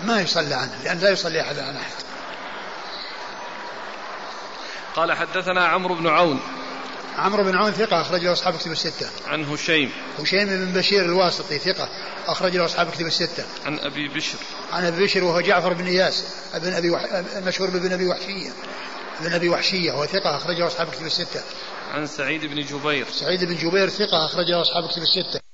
[0.05, 1.93] ما يصلى عنه لأن لا يصلي أحد عن أحد
[4.97, 6.41] قال حدثنا عمرو بن عون
[7.17, 9.07] عمرو بن عون ثقة أخرج له أصحاب كتب الستة.
[9.27, 9.93] عن هشيم.
[10.19, 11.89] هشيم بن بشير الواسطي ثقة
[12.27, 13.45] أخرج له أصحاب كتب الستة.
[13.67, 14.39] عن أبي بشر.
[14.73, 16.25] عن أبي بشر وهو جعفر بن إياس
[16.55, 17.05] ابن أبي وح...
[17.37, 18.51] المشهور بابن أبي وحشية.
[19.21, 21.43] ابن أبي وحشية وهو ثقة أخرجه أصحاب كتب الستة.
[21.91, 23.07] عن سعيد بن جبير.
[23.11, 25.50] سعيد بن جبير ثقة أخرجه أصحاب كتب الستة.